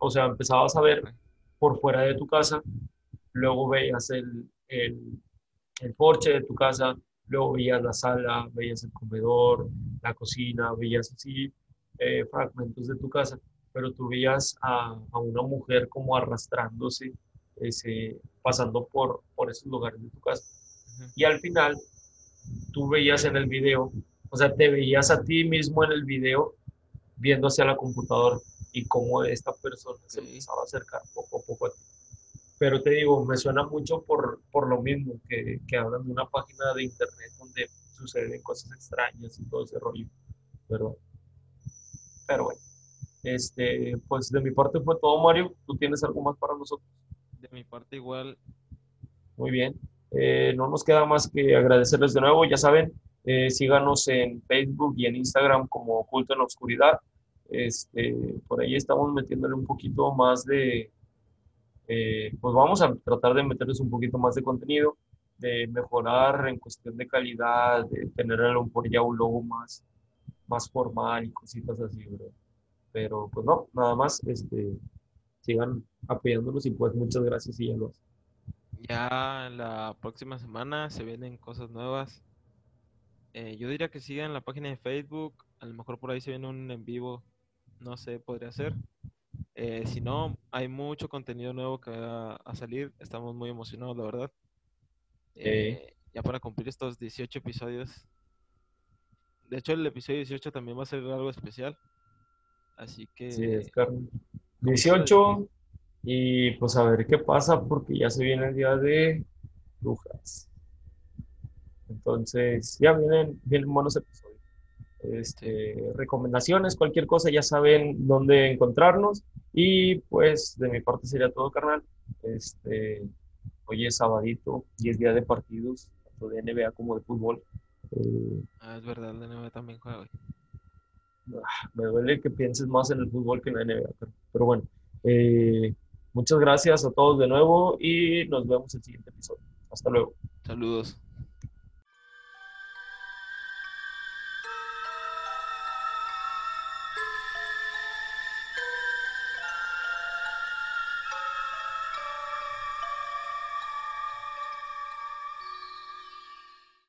O 0.00 0.10
sea, 0.10 0.24
empezabas 0.24 0.74
a 0.74 0.80
ver 0.80 1.04
por 1.60 1.78
fuera 1.78 2.00
de 2.00 2.16
tu 2.16 2.26
casa, 2.26 2.60
luego 3.32 3.68
veías 3.68 4.10
el, 4.10 4.50
el, 4.66 5.22
el 5.82 5.94
porche 5.94 6.32
de 6.32 6.42
tu 6.42 6.56
casa, 6.56 6.96
luego 7.28 7.52
veías 7.52 7.80
la 7.80 7.92
sala, 7.92 8.48
veías 8.52 8.82
el 8.82 8.92
comedor, 8.92 9.68
la 10.02 10.14
cocina, 10.14 10.72
veías 10.76 11.12
así 11.12 11.52
eh, 11.98 12.24
fragmentos 12.28 12.88
de 12.88 12.96
tu 12.96 13.08
casa, 13.08 13.38
pero 13.72 13.92
tú 13.92 14.08
veías 14.08 14.56
a, 14.62 14.98
a 15.12 15.18
una 15.20 15.42
mujer 15.42 15.88
como 15.88 16.16
arrastrándose 16.16 17.12
ese, 17.54 18.20
pasando 18.42 18.84
por, 18.86 19.22
por 19.36 19.48
esos 19.48 19.66
lugares 19.66 20.02
de 20.02 20.10
tu 20.10 20.18
casa. 20.18 20.42
Y 21.14 21.22
al 21.22 21.38
final, 21.38 21.76
tú 22.72 22.88
veías 22.88 23.24
en 23.24 23.36
el 23.36 23.46
video, 23.46 23.92
o 24.30 24.36
sea, 24.36 24.54
te 24.54 24.68
veías 24.68 25.10
a 25.10 25.22
ti 25.22 25.44
mismo 25.44 25.84
en 25.84 25.92
el 25.92 26.04
video 26.04 26.54
viendo 27.16 27.48
hacia 27.48 27.64
la 27.64 27.76
computadora 27.76 28.38
y 28.72 28.86
cómo 28.86 29.24
esta 29.24 29.52
persona 29.52 29.98
se 30.06 30.20
empezaba 30.20 30.62
a 30.62 30.64
acercar 30.64 31.02
poco 31.14 31.38
a 31.38 31.42
poco 31.42 31.66
a 31.66 31.70
ti. 31.70 31.80
Pero 32.58 32.82
te 32.82 32.90
digo, 32.90 33.24
me 33.24 33.36
suena 33.36 33.64
mucho 33.64 34.02
por, 34.02 34.40
por 34.50 34.68
lo 34.68 34.80
mismo, 34.80 35.14
que, 35.28 35.60
que 35.66 35.76
hablan 35.76 36.04
de 36.04 36.12
una 36.12 36.26
página 36.26 36.72
de 36.74 36.84
internet 36.84 37.32
donde 37.38 37.68
suceden 37.96 38.40
cosas 38.42 38.72
extrañas 38.72 39.38
y 39.38 39.44
todo 39.44 39.64
ese 39.64 39.78
rollo, 39.78 40.06
¿verdad? 40.68 40.92
Pero 42.26 42.44
bueno, 42.44 42.60
este, 43.22 43.96
pues 44.08 44.30
de 44.30 44.40
mi 44.40 44.50
parte 44.50 44.80
fue 44.80 44.96
todo, 45.00 45.22
Mario. 45.22 45.54
¿Tú 45.66 45.76
tienes 45.76 46.02
algo 46.02 46.22
más 46.22 46.36
para 46.38 46.54
nosotros? 46.54 46.88
De 47.40 47.48
mi 47.50 47.64
parte 47.64 47.96
igual. 47.96 48.36
Muy 49.36 49.50
bien. 49.50 49.78
Eh, 50.14 50.54
no 50.56 50.68
nos 50.68 50.84
queda 50.84 51.04
más 51.06 51.30
que 51.30 51.56
agradecerles 51.56 52.14
de 52.14 52.20
nuevo. 52.20 52.44
Ya 52.44 52.56
saben, 52.56 52.92
eh, 53.24 53.50
síganos 53.50 54.06
en 54.08 54.42
Facebook 54.42 54.94
y 54.96 55.06
en 55.06 55.16
Instagram 55.16 55.68
como 55.68 56.00
Oculto 56.00 56.32
en 56.32 56.40
la 56.40 56.44
Oscuridad. 56.44 56.98
Este, 57.48 58.14
por 58.46 58.60
ahí 58.60 58.76
estamos 58.76 59.12
metiéndole 59.12 59.54
un 59.54 59.66
poquito 59.66 60.12
más 60.14 60.44
de, 60.44 60.90
eh, 61.88 62.34
pues 62.40 62.54
vamos 62.54 62.80
a 62.82 62.94
tratar 63.04 63.34
de 63.34 63.42
meterles 63.42 63.80
un 63.80 63.90
poquito 63.90 64.18
más 64.18 64.34
de 64.34 64.42
contenido, 64.42 64.96
de 65.38 65.66
mejorar 65.68 66.48
en 66.48 66.58
cuestión 66.58 66.96
de 66.96 67.06
calidad, 67.06 67.84
de 67.86 68.06
tener 68.16 68.38
por 68.72 68.88
ya 68.88 69.02
un 69.02 69.16
logo 69.16 69.42
más, 69.42 69.84
más 70.46 70.70
formal 70.70 71.24
y 71.24 71.30
cositas 71.30 71.78
así, 71.80 72.06
Pero 72.92 73.28
pues 73.32 73.44
no, 73.44 73.68
nada 73.74 73.94
más, 73.96 74.22
este, 74.24 74.78
sigan 75.40 75.84
apoyándonos 76.08 76.64
y 76.66 76.70
pues 76.70 76.94
muchas 76.94 77.22
gracias 77.22 77.58
y 77.60 77.68
ya 77.68 77.76
lo 77.76 77.92
Ya 78.88 79.48
la 79.52 79.96
próxima 80.00 80.38
semana 80.38 80.90
se 80.90 81.04
vienen 81.04 81.36
cosas 81.36 81.70
nuevas. 81.70 82.22
Eh, 83.32 83.56
yo 83.56 83.68
diría 83.68 83.90
que 83.90 84.00
sigan 84.00 84.32
la 84.32 84.40
página 84.40 84.68
de 84.68 84.76
Facebook, 84.76 85.44
a 85.60 85.66
lo 85.66 85.74
mejor 85.74 85.98
por 85.98 86.10
ahí 86.10 86.20
se 86.20 86.30
viene 86.30 86.48
un 86.48 86.70
en 86.70 86.84
vivo, 86.84 87.22
no 87.80 87.96
sé, 87.96 88.18
podría 88.18 88.50
ser. 88.50 88.74
Eh, 89.54 89.84
si 89.86 90.00
no, 90.00 90.36
hay 90.50 90.66
mucho 90.66 91.08
contenido 91.08 91.52
nuevo 91.52 91.80
que 91.80 91.90
va 91.90 92.36
a 92.36 92.54
salir. 92.54 92.92
Estamos 92.98 93.34
muy 93.34 93.50
emocionados, 93.50 93.96
la 93.96 94.04
verdad. 94.04 94.32
Eh, 95.36 95.94
ya 96.12 96.22
para 96.22 96.40
cumplir 96.40 96.68
estos 96.68 96.98
18 96.98 97.38
episodios. 97.38 98.06
De 99.48 99.58
hecho, 99.58 99.72
el 99.72 99.86
episodio 99.86 100.18
18 100.18 100.50
también 100.50 100.76
va 100.76 100.82
a 100.82 100.86
ser 100.86 101.00
algo 101.00 101.30
especial. 101.30 101.78
Así 102.76 103.06
que. 103.14 103.30
Sí, 103.30 103.44
es 103.44 103.70
18. 104.60 105.48
Y 106.02 106.52
pues 106.52 106.76
a 106.76 106.84
ver 106.84 107.06
qué 107.06 107.18
pasa, 107.18 107.62
porque 107.62 107.96
ya 107.96 108.10
se 108.10 108.24
viene 108.24 108.48
el 108.48 108.56
día 108.56 108.76
de 108.76 109.24
brujas. 109.80 110.48
Entonces, 111.88 112.78
ya 112.80 112.92
vienen, 112.92 113.40
vienen 113.44 113.72
buenos 113.72 113.96
episodios. 113.96 114.32
Este, 115.02 115.74
recomendaciones, 115.96 116.76
cualquier 116.76 117.06
cosa, 117.06 117.30
ya 117.30 117.42
saben 117.42 118.06
dónde 118.06 118.52
encontrarnos. 118.52 119.24
Y 119.52 119.96
pues 120.00 120.56
de 120.58 120.68
mi 120.68 120.80
parte 120.80 121.06
sería 121.06 121.30
todo, 121.30 121.50
carnal. 121.50 121.82
Este, 122.22 123.02
hoy 123.66 123.86
es 123.86 123.96
sabadito 123.96 124.64
y 124.78 124.90
es 124.90 124.98
día 124.98 125.12
de 125.12 125.22
partidos, 125.22 125.88
tanto 126.04 126.28
de 126.28 126.42
NBA 126.42 126.70
como 126.72 126.96
de 126.96 127.02
fútbol. 127.02 127.42
Eh, 127.90 128.42
ah, 128.60 128.76
es 128.78 128.84
verdad, 128.84 129.14
la 129.14 129.26
NBA 129.26 129.50
también 129.50 129.78
juega 129.78 130.00
hoy. 130.00 130.08
Ah, 131.34 131.70
me 131.74 131.84
duele 131.84 132.20
que 132.20 132.30
pienses 132.30 132.66
más 132.66 132.90
en 132.90 133.00
el 133.00 133.10
fútbol 133.10 133.42
que 133.42 133.50
en 133.50 133.56
la 133.56 133.64
NBA, 133.64 133.90
pero, 134.32 134.44
bueno. 134.44 134.62
Eh, 135.04 135.74
muchas 136.12 136.38
gracias 136.38 136.84
a 136.84 136.90
todos 136.90 137.18
de 137.18 137.28
nuevo 137.28 137.76
y 137.80 138.26
nos 138.28 138.46
vemos 138.46 138.74
en 138.74 138.78
el 138.78 138.84
siguiente 138.84 139.10
episodio. 139.10 139.40
Hasta 139.70 139.90
luego. 139.90 140.14
Saludos. 140.44 140.98